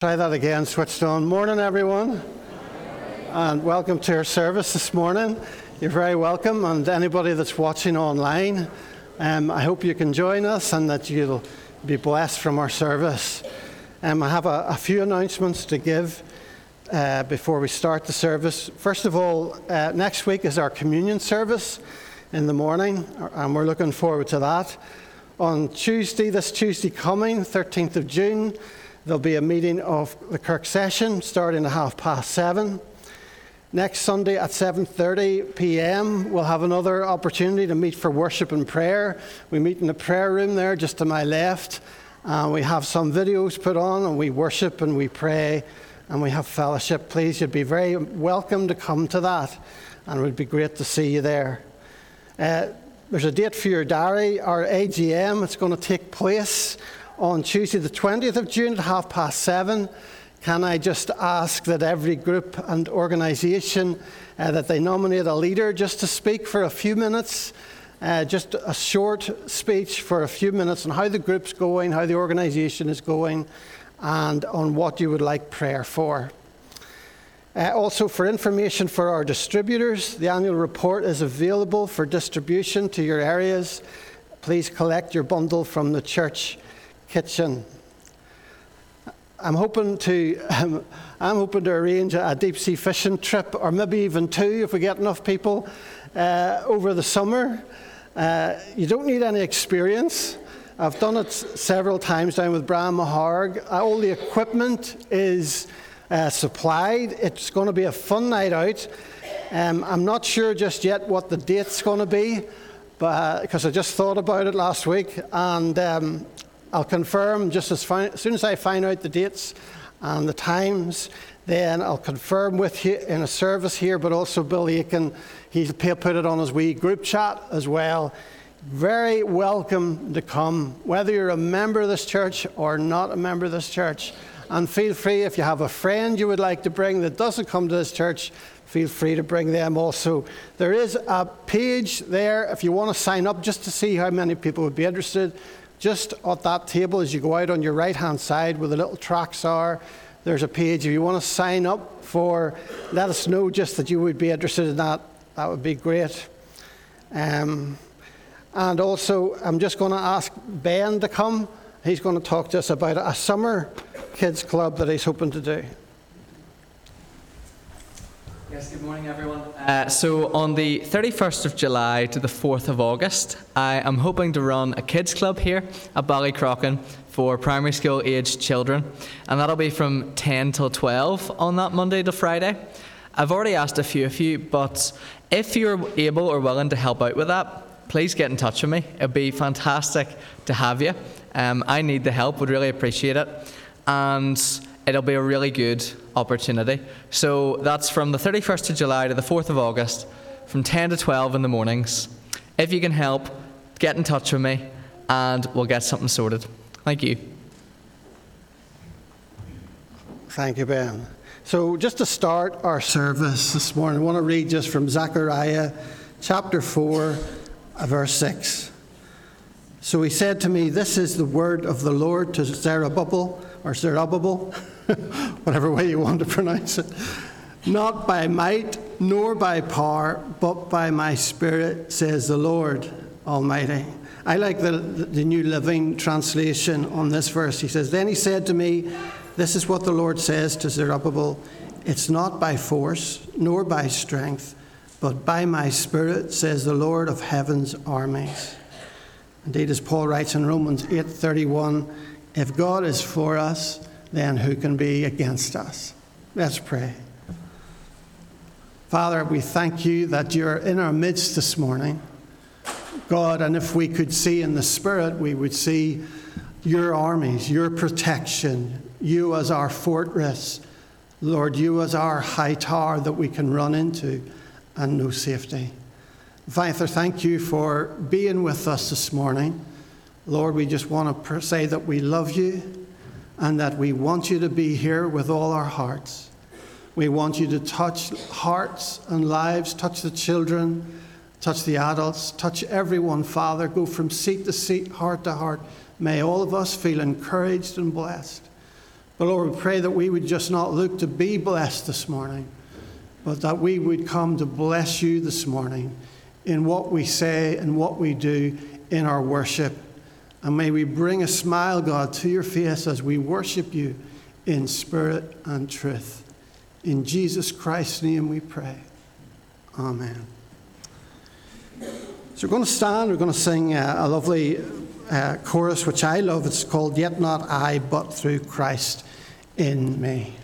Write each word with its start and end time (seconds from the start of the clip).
Try 0.00 0.16
that 0.16 0.32
again, 0.32 0.64
switched 0.64 1.02
on. 1.02 1.26
Morning, 1.26 1.58
everyone, 1.58 2.22
and 3.32 3.62
welcome 3.62 3.98
to 3.98 4.16
our 4.16 4.24
service 4.24 4.72
this 4.72 4.94
morning. 4.94 5.38
You're 5.78 5.90
very 5.90 6.14
welcome, 6.14 6.64
and 6.64 6.88
anybody 6.88 7.34
that's 7.34 7.58
watching 7.58 7.98
online, 7.98 8.66
um, 9.18 9.50
I 9.50 9.60
hope 9.60 9.84
you 9.84 9.94
can 9.94 10.14
join 10.14 10.46
us 10.46 10.72
and 10.72 10.88
that 10.88 11.10
you'll 11.10 11.42
be 11.84 11.96
blessed 11.96 12.40
from 12.40 12.58
our 12.58 12.70
service. 12.70 13.42
Um, 14.02 14.22
I 14.22 14.30
have 14.30 14.46
a, 14.46 14.64
a, 14.68 14.74
few 14.74 15.02
announcements 15.02 15.66
to 15.66 15.76
give 15.76 16.22
uh, 16.90 17.24
before 17.24 17.60
we 17.60 17.68
start 17.68 18.06
the 18.06 18.14
service. 18.14 18.70
First 18.78 19.04
of 19.04 19.14
all, 19.14 19.54
uh, 19.68 19.92
next 19.94 20.24
week 20.24 20.46
is 20.46 20.56
our 20.56 20.70
communion 20.70 21.20
service 21.20 21.78
in 22.32 22.46
the 22.46 22.54
morning, 22.54 23.04
and 23.34 23.54
we're 23.54 23.66
looking 23.66 23.92
forward 23.92 24.28
to 24.28 24.38
that. 24.38 24.74
On 25.38 25.68
Tuesday, 25.68 26.30
this 26.30 26.50
Tuesday 26.50 26.88
coming, 26.88 27.40
13th 27.40 27.96
of 27.96 28.06
June, 28.06 28.54
There'll 29.10 29.18
be 29.18 29.34
a 29.34 29.42
meeting 29.42 29.80
of 29.80 30.16
the 30.30 30.38
Kirk 30.38 30.64
session 30.64 31.20
starting 31.20 31.66
at 31.66 31.72
half 31.72 31.96
past 31.96 32.30
seven. 32.30 32.80
Next 33.72 34.02
Sunday 34.02 34.38
at 34.38 34.50
7:30 34.50 35.56
p.m., 35.56 36.30
we'll 36.30 36.44
have 36.44 36.62
another 36.62 37.04
opportunity 37.04 37.66
to 37.66 37.74
meet 37.74 37.96
for 37.96 38.08
worship 38.08 38.52
and 38.52 38.68
prayer. 38.68 39.18
We 39.50 39.58
meet 39.58 39.78
in 39.78 39.88
the 39.88 39.94
prayer 39.94 40.32
room 40.32 40.54
there, 40.54 40.76
just 40.76 40.98
to 40.98 41.04
my 41.04 41.24
left. 41.24 41.80
We 42.24 42.62
have 42.62 42.86
some 42.86 43.12
videos 43.12 43.60
put 43.60 43.76
on, 43.76 44.04
and 44.04 44.16
we 44.16 44.30
worship 44.30 44.80
and 44.80 44.96
we 44.96 45.08
pray, 45.08 45.64
and 46.08 46.22
we 46.22 46.30
have 46.30 46.46
fellowship. 46.46 47.08
Please, 47.08 47.40
you'd 47.40 47.50
be 47.50 47.64
very 47.64 47.96
welcome 47.96 48.68
to 48.68 48.76
come 48.76 49.08
to 49.08 49.18
that, 49.22 49.58
and 50.06 50.20
it 50.20 50.22
would 50.22 50.36
be 50.36 50.44
great 50.44 50.76
to 50.76 50.84
see 50.84 51.12
you 51.12 51.20
there. 51.20 51.62
Uh, 52.38 52.68
there's 53.10 53.24
a 53.24 53.32
date 53.32 53.56
for 53.56 53.66
your 53.66 53.84
diary, 53.84 54.38
our 54.38 54.64
AGM. 54.64 55.42
It's 55.42 55.56
going 55.56 55.72
to 55.72 55.76
take 55.76 56.12
place 56.12 56.76
on 57.20 57.42
Tuesday, 57.42 57.78
the 57.78 57.90
20th 57.90 58.36
of 58.36 58.48
June 58.48 58.72
at 58.72 58.78
half 58.78 59.10
past 59.10 59.40
seven. 59.40 59.90
Can 60.40 60.64
I 60.64 60.78
just 60.78 61.10
ask 61.20 61.64
that 61.64 61.82
every 61.82 62.16
group 62.16 62.58
and 62.66 62.88
organisation 62.88 64.00
uh, 64.38 64.50
that 64.52 64.68
they 64.68 64.80
nominate 64.80 65.26
a 65.26 65.34
leader 65.34 65.74
just 65.74 66.00
to 66.00 66.06
speak 66.06 66.48
for 66.48 66.62
a 66.62 66.70
few 66.70 66.96
minutes, 66.96 67.52
uh, 68.00 68.24
just 68.24 68.54
a 68.54 68.72
short 68.72 69.30
speech 69.50 70.00
for 70.00 70.22
a 70.22 70.28
few 70.28 70.50
minutes 70.50 70.86
on 70.86 70.92
how 70.92 71.08
the 71.08 71.18
group's 71.18 71.52
going, 71.52 71.92
how 71.92 72.06
the 72.06 72.14
organisation 72.14 72.88
is 72.88 73.02
going, 73.02 73.46
and 73.98 74.46
on 74.46 74.74
what 74.74 74.98
you 74.98 75.10
would 75.10 75.20
like 75.20 75.50
prayer 75.50 75.84
for. 75.84 76.32
Uh, 77.54 77.70
also, 77.74 78.08
for 78.08 78.24
information 78.24 78.88
for 78.88 79.10
our 79.10 79.24
distributors, 79.26 80.14
the 80.14 80.28
annual 80.28 80.54
report 80.54 81.04
is 81.04 81.20
available 81.20 81.86
for 81.86 82.06
distribution 82.06 82.88
to 82.88 83.02
your 83.02 83.20
areas. 83.20 83.82
Please 84.40 84.70
collect 84.70 85.14
your 85.14 85.24
bundle 85.24 85.64
from 85.64 85.92
the 85.92 86.00
church 86.00 86.56
kitchen. 87.10 87.64
I'm 89.40 89.54
hoping 89.54 89.98
to, 89.98 90.40
um, 90.50 90.84
I'm 91.18 91.36
hoping 91.36 91.64
to 91.64 91.70
arrange 91.72 92.14
a 92.14 92.36
deep 92.38 92.56
sea 92.56 92.76
fishing 92.76 93.18
trip, 93.18 93.56
or 93.58 93.72
maybe 93.72 93.98
even 93.98 94.28
two 94.28 94.62
if 94.62 94.72
we 94.72 94.78
get 94.78 94.98
enough 94.98 95.24
people 95.24 95.68
uh, 96.14 96.62
over 96.66 96.94
the 96.94 97.02
summer. 97.02 97.64
Uh, 98.14 98.60
you 98.76 98.86
don't 98.86 99.06
need 99.06 99.22
any 99.24 99.40
experience. 99.40 100.38
I've 100.78 101.00
done 101.00 101.16
it 101.16 101.32
several 101.32 101.98
times 101.98 102.36
down 102.36 102.52
with 102.52 102.64
Brian 102.64 102.94
Maharg. 102.94 103.58
Uh, 103.58 103.84
all 103.84 103.98
the 103.98 104.10
equipment 104.10 105.04
is 105.10 105.66
uh, 106.10 106.30
supplied. 106.30 107.12
It's 107.14 107.50
going 107.50 107.66
to 107.66 107.72
be 107.72 107.84
a 107.84 107.92
fun 107.92 108.30
night 108.30 108.52
out. 108.52 108.86
Um, 109.50 109.82
I'm 109.82 110.04
not 110.04 110.24
sure 110.24 110.54
just 110.54 110.84
yet 110.84 111.08
what 111.08 111.28
the 111.28 111.36
date's 111.36 111.82
going 111.82 111.98
to 111.98 112.06
be, 112.06 112.42
because 112.98 113.66
I 113.66 113.70
just 113.72 113.94
thought 113.94 114.16
about 114.16 114.46
it 114.46 114.54
last 114.54 114.86
week, 114.86 115.18
and 115.32 115.76
um, 115.78 116.26
I'll 116.72 116.84
confirm 116.84 117.50
just 117.50 117.72
as, 117.72 117.82
fi- 117.82 118.08
as 118.08 118.20
soon 118.20 118.34
as 118.34 118.44
I 118.44 118.54
find 118.54 118.84
out 118.84 119.00
the 119.00 119.08
dates 119.08 119.54
and 120.00 120.28
the 120.28 120.32
times, 120.32 121.10
then 121.46 121.82
I'll 121.82 121.98
confirm 121.98 122.58
with 122.58 122.84
you 122.84 122.96
in 122.96 123.22
a 123.22 123.26
service 123.26 123.76
here, 123.76 123.98
but 123.98 124.12
also 124.12 124.44
Bill 124.44 124.68
Aiken, 124.68 125.12
he'll 125.50 125.72
put 125.72 126.14
it 126.14 126.24
on 126.24 126.38
his 126.38 126.52
wee 126.52 126.74
group 126.74 127.02
chat 127.02 127.42
as 127.50 127.66
well. 127.66 128.14
Very 128.62 129.24
welcome 129.24 130.14
to 130.14 130.22
come, 130.22 130.76
whether 130.84 131.12
you're 131.12 131.30
a 131.30 131.36
member 131.36 131.80
of 131.80 131.88
this 131.88 132.06
church 132.06 132.46
or 132.56 132.78
not 132.78 133.10
a 133.10 133.16
member 133.16 133.46
of 133.46 133.52
this 133.52 133.68
church. 133.68 134.12
And 134.48 134.68
feel 134.68 134.94
free, 134.94 135.22
if 135.22 135.38
you 135.38 135.44
have 135.44 135.62
a 135.62 135.68
friend 135.68 136.18
you 136.18 136.28
would 136.28 136.40
like 136.40 136.62
to 136.64 136.70
bring 136.70 137.00
that 137.00 137.16
doesn't 137.16 137.48
come 137.48 137.68
to 137.68 137.74
this 137.74 137.90
church, 137.90 138.32
feel 138.66 138.88
free 138.88 139.16
to 139.16 139.22
bring 139.22 139.50
them 139.50 139.76
also. 139.76 140.24
There 140.56 140.72
is 140.72 140.96
a 141.08 141.24
page 141.24 142.00
there 142.00 142.44
if 142.44 142.62
you 142.62 142.70
want 142.70 142.94
to 142.94 143.00
sign 143.00 143.26
up 143.26 143.42
just 143.42 143.64
to 143.64 143.70
see 143.70 143.96
how 143.96 144.10
many 144.10 144.34
people 144.34 144.62
would 144.64 144.76
be 144.76 144.84
interested. 144.84 145.32
Just 145.80 146.12
at 146.26 146.42
that 146.42 146.68
table, 146.68 147.00
as 147.00 147.14
you 147.14 147.20
go 147.20 147.36
out 147.36 147.48
on 147.48 147.62
your 147.62 147.72
right 147.72 147.96
hand 147.96 148.20
side 148.20 148.58
where 148.58 148.68
the 148.68 148.76
little 148.76 148.98
tracks 148.98 149.46
are, 149.46 149.80
there's 150.24 150.42
a 150.42 150.48
page. 150.48 150.84
If 150.84 150.92
you 150.92 151.00
want 151.00 151.20
to 151.20 151.26
sign 151.26 151.64
up 151.64 152.04
for, 152.04 152.54
let 152.92 153.08
us 153.08 153.26
know 153.26 153.48
just 153.48 153.78
that 153.78 153.88
you 153.88 153.98
would 153.98 154.18
be 154.18 154.30
interested 154.30 154.68
in 154.68 154.76
that. 154.76 155.00
That 155.36 155.48
would 155.48 155.62
be 155.62 155.74
great. 155.74 156.28
Um, 157.12 157.78
and 158.52 158.78
also, 158.78 159.36
I'm 159.42 159.58
just 159.58 159.78
going 159.78 159.92
to 159.92 159.96
ask 159.96 160.30
Ben 160.46 161.00
to 161.00 161.08
come. 161.08 161.48
He's 161.82 162.00
going 162.00 162.16
to 162.16 162.22
talk 162.22 162.50
to 162.50 162.58
us 162.58 162.68
about 162.68 162.98
a 162.98 163.14
summer 163.14 163.72
kids 164.14 164.42
club 164.42 164.76
that 164.76 164.88
he's 164.88 165.04
hoping 165.04 165.30
to 165.30 165.40
do. 165.40 165.64
Yes, 168.52 168.72
good 168.72 168.82
morning, 168.82 169.06
everyone. 169.06 169.42
Uh, 169.58 169.88
so, 169.88 170.32
on 170.32 170.56
the 170.56 170.80
31st 170.80 171.46
of 171.46 171.54
July 171.54 172.06
to 172.06 172.18
the 172.18 172.26
4th 172.26 172.66
of 172.66 172.80
August, 172.80 173.36
I 173.54 173.76
am 173.76 173.98
hoping 173.98 174.32
to 174.32 174.40
run 174.40 174.74
a 174.76 174.82
kids' 174.82 175.14
club 175.14 175.38
here 175.38 175.62
at 175.94 176.08
Ballycrochan 176.08 176.82
for 177.06 177.38
primary 177.38 177.70
school 177.70 178.02
aged 178.04 178.40
children, 178.40 178.90
and 179.28 179.38
that'll 179.38 179.54
be 179.54 179.70
from 179.70 180.12
10 180.16 180.50
till 180.50 180.68
12 180.68 181.30
on 181.38 181.54
that 181.56 181.72
Monday 181.72 182.02
to 182.02 182.10
Friday. 182.10 182.56
I've 183.14 183.30
already 183.30 183.54
asked 183.54 183.78
a 183.78 183.84
few 183.84 184.06
of 184.06 184.18
you, 184.18 184.40
but 184.40 184.98
if 185.30 185.54
you're 185.54 185.88
able 185.96 186.26
or 186.26 186.40
willing 186.40 186.70
to 186.70 186.76
help 186.76 187.00
out 187.02 187.14
with 187.14 187.28
that, 187.28 187.88
please 187.88 188.14
get 188.14 188.32
in 188.32 188.36
touch 188.36 188.62
with 188.62 188.70
me. 188.72 188.84
It'd 188.96 189.14
be 189.14 189.30
fantastic 189.30 190.08
to 190.46 190.54
have 190.54 190.82
you. 190.82 190.94
Um, 191.36 191.62
I 191.68 191.82
need 191.82 192.02
the 192.02 192.10
help, 192.10 192.40
would 192.40 192.50
really 192.50 192.68
appreciate 192.68 193.16
it. 193.16 193.28
And 193.86 194.36
it'll 194.86 195.02
be 195.02 195.14
a 195.14 195.22
really 195.22 195.50
good 195.50 195.84
opportunity. 196.16 196.80
So 197.10 197.56
that's 197.58 197.88
from 197.88 198.12
the 198.12 198.18
31st 198.18 198.70
of 198.70 198.76
July 198.76 199.08
to 199.08 199.14
the 199.14 199.22
4th 199.22 199.50
of 199.50 199.58
August, 199.58 200.06
from 200.46 200.62
10 200.62 200.90
to 200.90 200.96
12 200.96 201.34
in 201.34 201.42
the 201.42 201.48
mornings. 201.48 202.08
If 202.58 202.72
you 202.72 202.80
can 202.80 202.92
help, 202.92 203.28
get 203.78 203.96
in 203.96 204.04
touch 204.04 204.32
with 204.32 204.42
me 204.42 204.68
and 205.08 205.46
we'll 205.54 205.64
get 205.66 205.82
something 205.82 206.08
sorted. 206.08 206.44
Thank 206.84 207.02
you. 207.02 207.16
Thank 210.28 210.58
you, 210.58 210.66
Ben. 210.66 211.06
So, 211.44 211.76
just 211.76 211.98
to 211.98 212.06
start 212.06 212.60
our 212.62 212.80
service 212.80 213.52
this 213.52 213.74
morning, 213.74 214.00
I 214.00 214.04
want 214.04 214.16
to 214.16 214.22
read 214.22 214.48
just 214.48 214.68
from 214.68 214.88
Zechariah 214.88 215.72
chapter 216.20 216.60
4, 216.60 217.16
uh, 217.76 217.86
verse 217.86 218.12
6. 218.14 218.70
So 219.80 220.02
he 220.02 220.10
said 220.10 220.40
to 220.42 220.48
me, 220.48 220.68
This 220.68 220.98
is 220.98 221.16
the 221.16 221.24
word 221.24 221.64
of 221.64 221.80
the 221.82 221.90
Lord 221.90 222.34
to 222.34 222.44
Zerubbabel, 222.44 223.44
or 223.64 223.74
Zerubbabel, 223.74 224.54
whatever 225.44 225.70
way 225.70 225.88
you 225.88 225.98
want 225.98 226.18
to 226.20 226.24
pronounce 226.24 226.78
it. 226.78 226.86
Not 227.66 228.06
by 228.06 228.26
might 228.26 228.78
nor 229.00 229.34
by 229.34 229.60
power, 229.60 230.24
but 230.40 230.70
by 230.70 230.90
my 230.90 231.14
spirit, 231.14 231.92
says 231.92 232.28
the 232.28 232.36
Lord 232.36 232.90
Almighty. 233.26 233.84
I 234.26 234.36
like 234.36 234.60
the, 234.60 234.72
the 234.72 235.24
New 235.24 235.42
Living 235.42 235.96
Translation 235.96 236.86
on 236.86 237.08
this 237.08 237.28
verse. 237.28 237.60
He 237.60 237.68
says, 237.68 237.90
Then 237.90 238.08
he 238.08 238.14
said 238.14 238.46
to 238.46 238.54
me, 238.54 238.90
This 239.36 239.56
is 239.56 239.68
what 239.68 239.84
the 239.84 239.92
Lord 239.92 240.18
says 240.18 240.56
to 240.56 240.70
Zerubbabel 240.70 241.38
It's 241.84 242.10
not 242.10 242.40
by 242.40 242.56
force 242.56 243.26
nor 243.36 243.64
by 243.64 243.88
strength, 243.88 244.54
but 245.00 245.24
by 245.24 245.44
my 245.44 245.70
spirit, 245.70 246.32
says 246.32 246.64
the 246.64 246.74
Lord 246.74 247.08
of 247.08 247.20
heaven's 247.20 247.74
armies. 247.86 248.56
Indeed, 249.46 249.70
as 249.70 249.80
Paul 249.80 250.06
writes 250.06 250.34
in 250.34 250.46
Romans 250.46 250.84
8:31, 250.84 251.86
if 252.34 252.54
God 252.56 252.84
is 252.84 253.00
for 253.00 253.38
us, 253.38 253.80
then 254.12 254.36
who 254.36 254.56
can 254.56 254.76
be 254.76 255.04
against 255.04 255.56
us? 255.56 255.94
Let's 256.34 256.58
pray. 256.58 256.94
Father, 258.88 259.24
we 259.24 259.40
thank 259.40 259.84
you 259.84 260.06
that 260.08 260.34
you're 260.34 260.56
in 260.56 260.80
our 260.80 260.92
midst 260.92 261.36
this 261.36 261.56
morning. 261.56 262.02
God, 263.08 263.40
and 263.40 263.56
if 263.56 263.74
we 263.74 263.86
could 263.88 264.12
see 264.12 264.42
in 264.42 264.54
the 264.54 264.62
Spirit, 264.62 265.16
we 265.16 265.34
would 265.34 265.54
see 265.54 266.04
your 266.64 266.94
armies, 266.94 267.50
your 267.50 267.70
protection, 267.70 268.82
you 269.00 269.34
as 269.36 269.50
our 269.50 269.70
fortress. 269.70 270.60
Lord, 271.22 271.54
you 271.56 271.82
as 271.82 271.94
our 271.94 272.20
high 272.20 272.54
tower 272.54 272.98
that 273.00 273.12
we 273.12 273.28
can 273.28 273.52
run 273.52 273.74
into 273.74 274.22
and 274.76 274.98
no 274.98 275.10
safety. 275.10 275.70
Father, 276.48 276.86
thank 276.86 277.22
you 277.22 277.38
for 277.38 277.86
being 278.08 278.42
with 278.42 278.66
us 278.66 278.90
this 278.90 279.12
morning. 279.12 279.64
Lord, 280.26 280.54
we 280.54 280.66
just 280.66 280.90
want 280.90 281.24
to 281.24 281.40
say 281.40 281.66
that 281.66 281.86
we 281.86 282.00
love 282.00 282.32
you 282.32 282.79
and 283.40 283.58
that 283.58 283.76
we 283.78 283.92
want 283.92 284.30
you 284.30 284.38
to 284.38 284.50
be 284.50 284.76
here 284.76 285.08
with 285.08 285.30
all 285.30 285.50
our 285.50 285.64
hearts. 285.64 286.30
We 286.94 287.08
want 287.08 287.40
you 287.40 287.46
to 287.48 287.58
touch 287.58 288.10
hearts 288.28 289.00
and 289.08 289.26
lives, 289.28 289.72
touch 289.72 290.02
the 290.02 290.10
children, 290.10 291.00
touch 291.40 291.64
the 291.64 291.78
adults, 291.78 292.32
touch 292.32 292.62
everyone, 292.64 293.24
Father. 293.24 293.66
Go 293.66 293.86
from 293.86 294.10
seat 294.10 294.44
to 294.44 294.52
seat, 294.52 294.88
heart 294.88 295.24
to 295.24 295.32
heart. 295.32 295.62
May 295.98 296.22
all 296.22 296.42
of 296.42 296.52
us 296.52 296.76
feel 296.76 297.00
encouraged 297.00 297.78
and 297.78 297.94
blessed. 297.94 298.46
But 299.16 299.28
Lord, 299.28 299.50
we 299.50 299.56
pray 299.58 299.80
that 299.80 299.90
we 299.90 300.10
would 300.10 300.26
just 300.26 300.50
not 300.50 300.72
look 300.72 300.98
to 300.98 301.06
be 301.06 301.38
blessed 301.38 301.86
this 301.86 302.10
morning, 302.10 302.46
but 303.24 303.40
that 303.40 303.58
we 303.58 303.78
would 303.78 304.06
come 304.06 304.36
to 304.36 304.46
bless 304.46 305.00
you 305.00 305.20
this 305.20 305.46
morning 305.46 305.96
in 306.44 306.66
what 306.66 306.92
we 306.92 307.06
say 307.06 307.56
and 307.56 307.76
what 307.76 307.98
we 307.98 308.12
do 308.12 308.58
in 308.90 309.06
our 309.06 309.22
worship. 309.22 309.74
And 310.42 310.56
may 310.56 310.70
we 310.70 310.84
bring 310.84 311.22
a 311.22 311.28
smile, 311.28 311.82
God, 311.82 312.12
to 312.14 312.28
your 312.28 312.42
face 312.42 312.86
as 312.86 313.02
we 313.02 313.18
worship 313.18 313.74
you 313.74 313.94
in 314.46 314.66
spirit 314.66 315.36
and 315.44 315.70
truth. 315.70 316.24
In 316.82 317.04
Jesus 317.04 317.52
Christ's 317.52 318.02
name 318.02 318.28
we 318.28 318.40
pray. 318.40 318.76
Amen. 319.78 320.26
So 322.34 322.46
we're 322.46 322.50
going 322.50 322.64
to 322.64 322.70
stand, 322.70 323.10
we're 323.10 323.16
going 323.16 323.32
to 323.32 323.38
sing 323.38 323.74
uh, 323.74 323.96
a 323.98 324.08
lovely 324.08 324.58
uh, 325.10 325.36
chorus 325.44 325.86
which 325.86 326.04
I 326.04 326.20
love. 326.20 326.46
It's 326.46 326.64
called 326.64 326.96
Yet 326.96 327.20
Not 327.20 327.50
I, 327.50 327.78
but 327.78 328.14
Through 328.14 328.40
Christ 328.40 329.04
in 329.58 330.00
Me. 330.00 330.39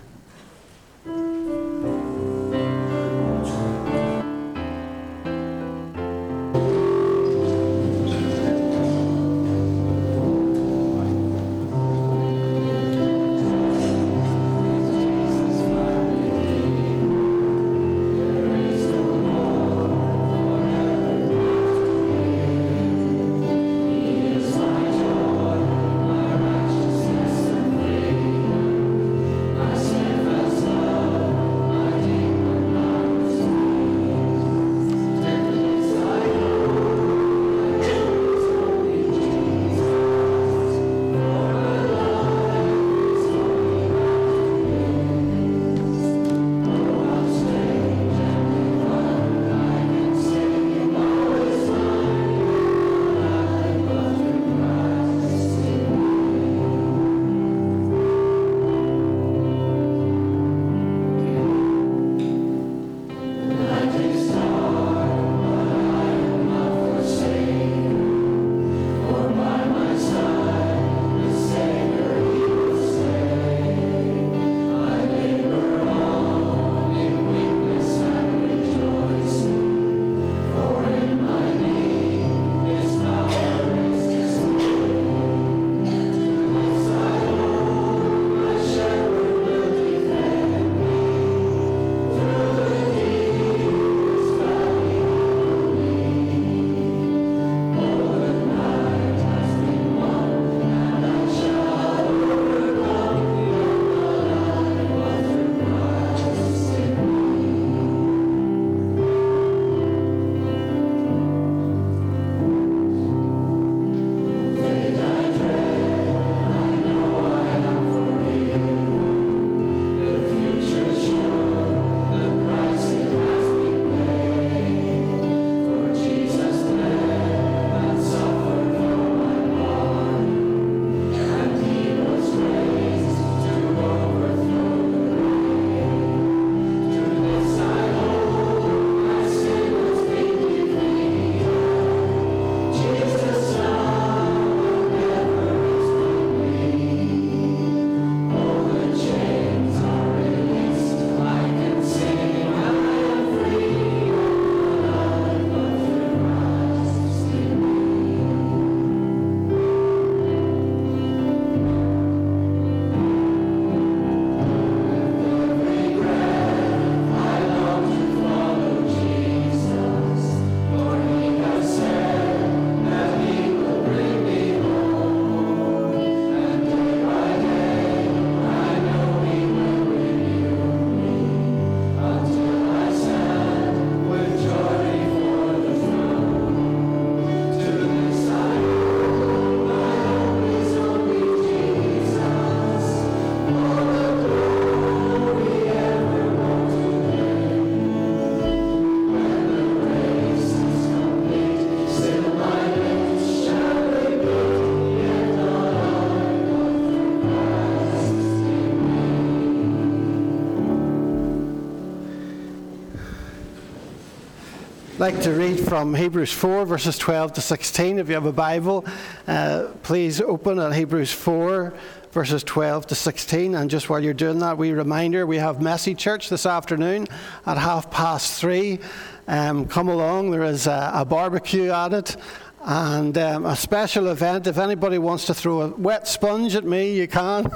Like 215.12 215.22
to 215.22 215.30
read 215.30 215.60
from 215.60 215.94
Hebrews 215.94 216.32
4, 216.32 216.66
verses 216.66 216.98
12 216.98 217.34
to 217.34 217.40
16. 217.40 218.00
If 218.00 218.08
you 218.08 218.14
have 218.14 218.26
a 218.26 218.32
Bible, 218.32 218.84
uh, 219.28 219.68
please 219.84 220.20
open 220.20 220.58
at 220.58 220.74
Hebrews 220.74 221.12
4, 221.12 221.72
verses 222.10 222.42
12 222.42 222.88
to 222.88 222.96
16. 222.96 223.54
And 223.54 223.70
just 223.70 223.88
while 223.88 224.00
you're 224.00 224.12
doing 224.12 224.40
that, 224.40 224.58
we 224.58 224.72
reminder 224.72 225.24
we 225.24 225.36
have 225.36 225.62
Messy 225.62 225.94
Church 225.94 226.28
this 226.28 226.44
afternoon 226.44 227.06
at 227.46 227.56
half 227.56 227.88
past 227.88 228.40
three. 228.40 228.80
Um, 229.28 229.66
come 229.66 229.86
along, 229.86 230.32
there 230.32 230.42
is 230.42 230.66
a, 230.66 230.90
a 230.92 231.04
barbecue 231.04 231.70
at 231.70 231.92
it 231.92 232.16
and 232.64 233.16
um, 233.16 233.46
a 233.46 233.54
special 233.54 234.08
event. 234.08 234.48
If 234.48 234.58
anybody 234.58 234.98
wants 234.98 235.26
to 235.26 235.34
throw 235.34 235.60
a 235.60 235.68
wet 235.68 236.08
sponge 236.08 236.56
at 236.56 236.64
me, 236.64 236.96
you 236.98 237.06
can. 237.06 237.48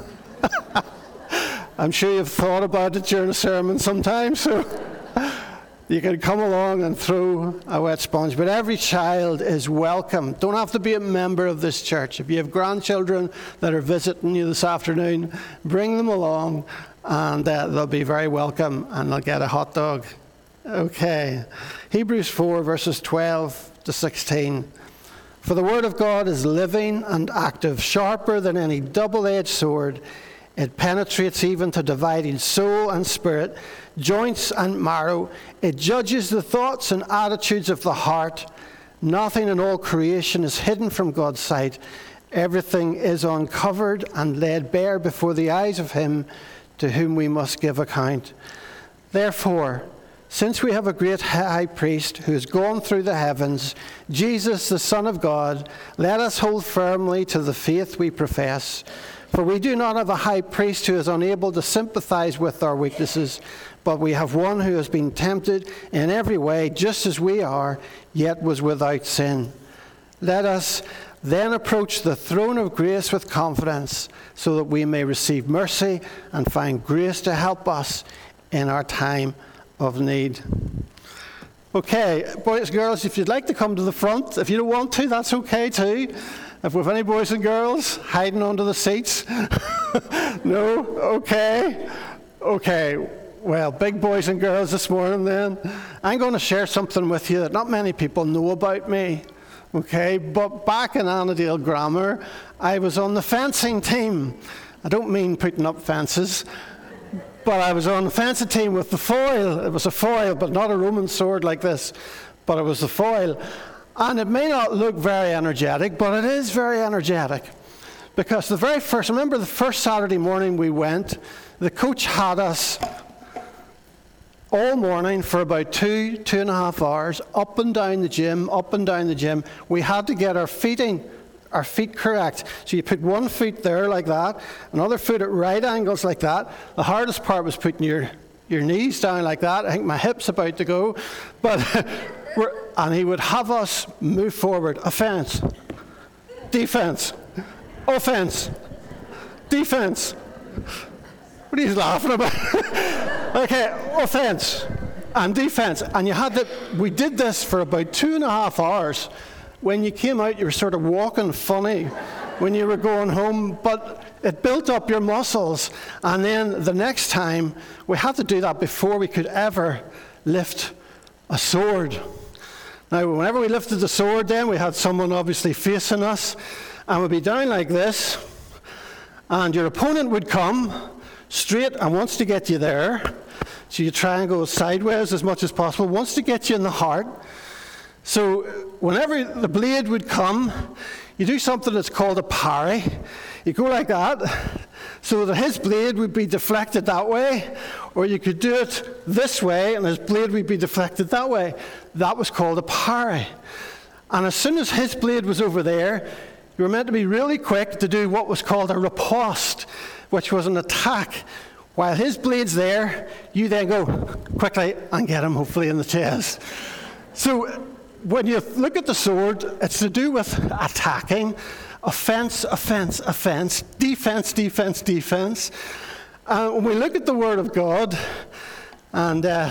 I'm 1.79 1.91
sure 1.91 2.15
you've 2.15 2.31
thought 2.31 2.63
about 2.63 2.95
it 2.95 3.07
during 3.07 3.31
a 3.31 3.35
sermon 3.35 3.81
sometimes. 3.81 4.39
So 4.39 4.65
you 5.91 6.01
can 6.01 6.21
come 6.21 6.39
along 6.39 6.85
and 6.85 6.97
throw 6.97 7.59
a 7.67 7.83
wet 7.83 7.99
sponge, 7.99 8.37
but 8.37 8.47
every 8.47 8.77
child 8.77 9.43
is 9.43 9.69
welcome. 9.69 10.35
Don't 10.35 10.55
have 10.55 10.71
to 10.71 10.79
be 10.79 10.95
a 10.95 11.01
member 11.01 11.49
of 11.49 11.61
this 11.61 11.83
church. 11.83 12.21
If 12.21 12.31
you 12.31 12.37
have 12.37 12.49
grandchildren 12.49 13.29
that 13.59 13.75
are 13.75 13.81
visiting 13.81 14.37
you 14.37 14.47
this 14.47 14.63
afternoon, 14.63 15.37
bring 15.65 15.97
them 15.97 16.07
along 16.07 16.65
and 17.05 17.47
uh, 17.49 17.67
they'll 17.67 17.89
be 17.89 18.05
very 18.05 18.29
welcome 18.29 18.87
and 18.91 19.11
they'll 19.11 19.19
get 19.19 19.43
a 19.43 19.49
hot 19.49 19.75
dog. 19.75 20.07
Okay. 20.65 21.45
Hebrews 21.91 22.29
4, 22.29 22.63
verses 22.63 23.01
12 23.01 23.81
to 23.83 23.93
16. 23.93 24.71
For 25.41 25.55
the 25.55 25.65
word 25.65 25.85
of 25.85 25.97
God 25.97 26.29
is 26.29 26.47
living 26.47 27.03
and 27.03 27.31
active, 27.31 27.83
sharper 27.83 28.41
than 28.41 28.57
any 28.57 28.79
double 28.79 29.27
edged 29.27 29.49
sword 29.49 30.01
It 30.61 30.77
penetrates 30.77 31.43
even 31.43 31.71
to 31.71 31.83
dividing 31.83 32.39
soul 32.39 32.91
and 32.91 33.07
spirit, 33.07 33.57
joints 33.97 34.53
and 34.53 34.79
marrow. 34.79 35.31
It 35.63 35.77
judges 35.77 36.29
the 36.29 36.43
thoughts 36.43 36.93
and 36.93 37.03
attitudes 37.09 37.71
of 37.71 37.81
the 37.81 37.95
heart. 37.95 38.45
Nothing 39.01 39.49
in 39.49 39.59
all 39.59 39.79
creation 39.79 40.45
is 40.45 40.59
hidden 40.59 40.91
from 40.91 41.13
God's 41.13 41.41
sight. 41.41 41.79
Everything 42.31 42.95
is 42.97 43.25
uncovered 43.25 44.07
and 44.15 44.39
laid 44.39 44.71
bare 44.71 44.99
before 44.99 45.33
the 45.33 45.51
eyes 45.51 45.79
of 45.79 45.93
Him 45.93 46.27
to 46.77 46.91
whom 46.91 47.15
we 47.15 47.27
must 47.27 47.63
give 47.63 47.79
account. 47.79 48.35
Therefore, 49.13 49.85
since 50.29 50.63
we 50.63 50.73
have 50.73 50.87
a 50.87 50.93
great 50.93 51.23
high 51.23 51.65
priest 51.65 52.19
who 52.19 52.33
has 52.33 52.45
gone 52.45 52.83
through 52.83 53.05
the 53.05 53.17
heavens, 53.17 53.75
Jesus, 54.11 54.69
the 54.69 54.79
Son 54.79 55.07
of 55.07 55.23
God, 55.23 55.71
let 55.97 56.21
us 56.21 56.39
hold 56.39 56.67
firmly 56.67 57.25
to 57.25 57.39
the 57.39 57.55
faith 57.55 57.99
we 57.99 58.11
profess. 58.11 58.85
For 59.31 59.45
we 59.45 59.59
do 59.59 59.77
not 59.77 59.97
have 59.97 60.11
a 60.11 60.17
high 60.17 60.41
priest 60.41 60.87
who 60.87 60.97
is 60.97 61.07
unable 61.07 61.53
to 61.53 61.63
sympathize 61.63 62.39
with 62.39 62.63
our 62.63 62.75
weaknesses, 62.75 63.41
but 63.85 64.01
we 64.01 64.13
have 64.13 64.35
one 64.35 64.61
who 64.61 64.75
has 64.75 64.89
been 64.89 65.13
tempted 65.13 65.71
in 65.93 66.11
every 66.11 66.37
way, 66.37 66.69
just 66.69 67.07
as 67.07 67.21
we 67.21 67.43
are, 67.43 67.79
yet 68.13 68.43
was 68.43 68.61
without 68.61 69.07
sin. 69.07 69.53
Let 70.21 70.45
us 70.45 70.83
then 71.23 71.53
approach 71.53 72.03
the 72.03 72.17
throne 72.17 72.59
of 72.59 72.75
grace 72.75 73.13
with 73.13 73.31
confidence, 73.31 74.09
so 74.35 74.57
that 74.57 74.65
we 74.65 74.85
may 74.85 75.05
receive 75.05 75.49
mercy 75.49 76.01
and 76.33 76.51
find 76.51 76.85
grace 76.85 77.21
to 77.23 77.35
help 77.35 77.69
us 77.69 78.05
in 78.51 78.69
our 78.69 78.85
time 78.85 79.35
of 79.79 80.01
need. 80.01 80.41
Okay, 81.73 82.25
boys 82.45 82.69
and 82.69 82.73
girls, 82.73 83.05
if 83.05 83.17
you'd 83.17 83.29
like 83.29 83.47
to 83.47 83.55
come 83.55 83.77
to 83.77 83.83
the 83.83 83.93
front, 83.93 84.39
if 84.39 84.51
you 84.51 84.57
don't 84.57 84.69
want 84.69 84.93
to, 84.95 85.07
that's 85.07 85.33
okay 85.33 85.71
too. 85.71 86.13
If 86.63 86.75
we've 86.75 86.87
any 86.89 87.01
boys 87.01 87.33
and 87.33 87.43
girls 87.43 87.97
hiding 87.97 88.43
under 88.43 88.65
the 88.65 88.75
seats, 88.75 89.27
no? 90.45 90.85
Okay. 91.17 91.89
Okay. 92.43 93.09
Well, 93.41 93.73
big 93.73 93.99
boys 93.99 94.29
and 94.29 94.39
girls 94.39 94.71
this 94.71 94.91
morning 94.91 95.25
then. 95.25 95.57
I'm 96.03 96.19
going 96.19 96.35
to 96.35 96.39
share 96.39 96.67
something 96.67 97.09
with 97.09 97.31
you 97.31 97.41
that 97.41 97.53
not 97.53 97.71
many 97.71 97.95
people 97.95 98.27
know 98.27 98.51
about 98.51 98.91
me. 98.91 99.23
Okay, 99.75 100.19
but 100.19 100.67
back 100.67 100.97
in 100.97 101.07
Annadale 101.07 101.57
Grammar, 101.57 102.23
I 102.59 102.79
was 102.79 102.99
on 102.99 103.15
the 103.15 103.23
fencing 103.23 103.81
team. 103.81 104.37
I 104.85 104.91
don't 104.91 105.09
mean 105.09 105.39
putting 105.39 105.65
up 105.65 105.81
fences. 105.81 106.45
But 107.47 107.61
I 107.61 107.73
was 107.73 107.87
on 107.87 108.05
the 108.05 108.11
fencing 108.11 108.49
team 108.49 108.75
with 108.75 108.91
the 108.91 108.99
foil. 108.99 109.61
It 109.61 109.71
was 109.71 109.87
a 109.87 109.91
foil, 109.91 110.35
but 110.35 110.51
not 110.53 110.71
a 110.71 110.77
Roman 110.77 111.09
sword 111.09 111.43
like 111.43 111.63
this, 111.63 111.95
but 112.45 112.59
it 112.59 112.63
was 112.63 112.81
the 112.81 112.89
foil. 112.89 113.41
And 114.01 114.19
it 114.19 114.27
may 114.27 114.49
not 114.49 114.75
look 114.75 114.95
very 114.95 115.35
energetic, 115.35 115.99
but 115.99 116.25
it 116.25 116.29
is 116.29 116.51
very 116.51 116.81
energetic. 116.81 117.45
Because 118.17 118.49
the 118.49 118.57
very 118.57 118.81
first, 118.81 119.11
remember 119.11 119.37
the 119.37 119.45
first 119.45 119.81
Saturday 119.81 120.17
morning 120.17 120.57
we 120.57 120.71
went, 120.71 121.19
the 121.59 121.71
coach 121.71 122.07
had 122.07 122.39
us 122.39 122.79
all 124.51 124.75
morning 124.75 125.21
for 125.21 125.43
about 125.43 125.71
two, 125.71 126.17
two 126.17 126.41
and 126.41 126.49
a 126.49 126.55
half 126.55 126.81
hours, 126.81 127.21
up 127.35 127.59
and 127.59 127.75
down 127.75 128.01
the 128.01 128.09
gym, 128.09 128.49
up 128.49 128.73
and 128.73 128.87
down 128.87 129.07
the 129.07 129.15
gym. 129.15 129.45
We 129.69 129.83
had 129.83 130.07
to 130.07 130.15
get 130.15 130.35
our 130.35 130.47
feeding 130.47 131.09
our 131.53 131.65
feet 131.65 131.97
correct. 131.97 132.45
So 132.65 132.77
you 132.77 132.83
put 132.83 133.01
one 133.01 133.29
foot 133.29 133.63
there 133.63 133.89
like 133.89 134.07
that, 134.07 134.41
another 134.73 134.99
foot 134.99 135.21
at 135.21 135.31
right 135.31 135.63
angles 135.63 136.05
like 136.05 136.21
that. 136.21 136.51
The 136.77 136.85
hardest 136.85 137.25
part 137.25 137.45
was 137.45 137.57
putting 137.57 137.83
your, 137.83 138.11
your 138.49 138.63
knees 138.63 139.01
down 139.01 139.25
like 139.25 139.41
that. 139.41 139.67
I 139.67 139.73
think 139.73 139.85
my 139.85 139.99
hip's 139.99 140.29
about 140.29 140.57
to 140.59 140.65
go. 140.65 140.97
But 141.43 141.61
and 142.77 142.95
he 142.95 143.05
would 143.05 143.21
have 143.21 143.51
us 143.51 143.87
move 144.01 144.35
forward. 144.35 144.79
Offense, 144.85 145.43
defense, 146.51 147.13
offense, 147.87 148.51
defense. 149.49 150.13
What 151.51 151.61
are 151.61 151.65
you 151.65 151.75
laughing 151.75 152.13
about? 152.13 152.35
okay, 153.37 153.75
offense 153.95 154.67
and 155.15 155.35
defense. 155.35 155.83
And 155.83 156.07
you 156.07 156.15
had 156.15 156.35
to, 156.35 156.47
we 156.77 156.91
did 156.91 157.19
this 157.19 157.43
for 157.43 157.61
about 157.61 157.93
two 157.93 158.15
and 158.15 158.25
a 158.25 158.31
half 158.31 158.61
hours 158.61 159.09
when 159.61 159.85
you 159.85 159.91
came 159.91 160.21
out, 160.21 160.39
you 160.39 160.45
were 160.47 160.51
sort 160.51 160.75
of 160.75 160.83
walking 160.83 161.33
funny 161.33 161.85
when 162.39 162.55
you 162.55 162.67
were 162.67 162.79
going 162.79 163.11
home, 163.11 163.59
but 163.63 164.03
it 164.23 164.43
built 164.43 164.71
up 164.71 164.89
your 164.89 165.01
muscles. 165.01 165.71
And 166.03 166.25
then 166.25 166.63
the 166.65 166.73
next 166.73 167.11
time, 167.11 167.55
we 167.87 167.99
had 167.99 168.17
to 168.17 168.25
do 168.25 168.41
that 168.41 168.59
before 168.59 168.97
we 168.99 169.07
could 169.07 169.27
ever 169.27 169.83
lift 170.25 170.73
a 171.29 171.37
sword. 171.37 172.01
Now, 172.93 173.09
whenever 173.09 173.39
we 173.39 173.47
lifted 173.47 173.77
the 173.77 173.87
sword, 173.87 174.27
then 174.27 174.49
we 174.49 174.57
had 174.57 174.75
someone 174.75 175.13
obviously 175.13 175.53
facing 175.53 176.03
us, 176.03 176.35
and 176.89 177.01
we'd 177.01 177.13
be 177.13 177.21
down 177.21 177.49
like 177.49 177.69
this, 177.69 178.19
and 179.29 179.55
your 179.55 179.67
opponent 179.67 180.11
would 180.11 180.29
come 180.29 180.91
straight 181.29 181.77
and 181.77 181.95
wants 181.95 182.17
to 182.17 182.25
get 182.25 182.51
you 182.51 182.59
there. 182.59 183.01
So 183.69 183.85
you 183.85 183.93
try 183.93 184.19
and 184.19 184.29
go 184.29 184.45
sideways 184.45 185.13
as 185.13 185.23
much 185.23 185.45
as 185.45 185.53
possible, 185.53 185.87
wants 185.87 186.17
to 186.17 186.23
get 186.23 186.51
you 186.51 186.57
in 186.57 186.65
the 186.65 186.71
heart. 186.71 187.07
So, 188.03 188.43
whenever 188.81 189.23
the 189.23 189.49
blade 189.49 189.87
would 189.87 190.09
come, 190.09 190.53
you 191.17 191.27
do 191.27 191.39
something 191.39 191.73
that's 191.73 191.91
called 191.91 192.19
a 192.19 192.25
parry. 192.25 192.83
You 193.45 193.53
go 193.53 193.67
like 193.67 193.87
that, 193.87 194.21
so 195.03 195.25
that 195.27 195.35
his 195.35 195.59
blade 195.59 195.97
would 195.97 196.13
be 196.13 196.27
deflected 196.27 196.87
that 196.87 197.09
way, 197.09 197.57
or 197.95 198.07
you 198.07 198.19
could 198.19 198.39
do 198.39 198.55
it 198.55 198.83
this 199.07 199.43
way, 199.43 199.75
and 199.75 199.87
his 199.87 199.99
blade 199.99 200.31
would 200.31 200.47
be 200.47 200.57
deflected 200.57 201.09
that 201.09 201.29
way. 201.29 201.55
That 201.95 202.17
was 202.17 202.31
called 202.31 202.59
a 202.59 202.63
parry. 202.63 203.27
And 204.11 204.27
as 204.27 204.35
soon 204.35 204.59
as 204.59 204.71
his 204.71 204.95
blade 204.95 205.25
was 205.25 205.41
over 205.41 205.63
there, 205.63 206.09
you 206.59 206.65
were 206.65 206.69
meant 206.69 206.87
to 206.89 206.93
be 206.93 207.07
really 207.07 207.39
quick 207.39 207.79
to 207.81 207.89
do 207.89 208.09
what 208.11 208.29
was 208.29 208.43
called 208.43 208.71
a 208.71 208.79
riposte, 208.79 209.63
which 210.11 210.33
was 210.33 210.47
an 210.47 210.57
attack. 210.57 211.25
While 211.75 211.95
his 211.95 212.19
blade's 212.19 212.55
there, 212.55 213.09
you 213.33 213.49
then 213.49 213.69
go 213.69 213.87
quickly 214.39 214.75
and 214.93 215.09
get 215.09 215.25
him, 215.25 215.35
hopefully, 215.35 215.69
in 215.69 215.79
the 215.79 215.85
chest. 215.85 216.43
So 217.15 217.47
when 218.03 218.27
you 218.27 218.41
look 218.57 218.77
at 218.77 218.87
the 218.87 218.95
sword, 218.95 219.45
it's 219.63 219.79
to 219.79 219.89
do 219.89 220.11
with 220.11 220.39
attacking, 220.61 221.35
offense, 221.83 222.45
offense, 222.45 223.01
offense, 223.01 223.63
defense, 223.79 224.33
defense, 224.33 224.83
defense. 224.83 225.51
Uh, 226.27 226.51
when 226.51 226.65
we 226.65 226.75
look 226.75 226.95
at 226.95 227.07
the 227.07 227.15
Word 227.15 227.39
of 227.39 227.53
God, 227.53 227.99
and 228.93 229.25
uh, 229.25 229.51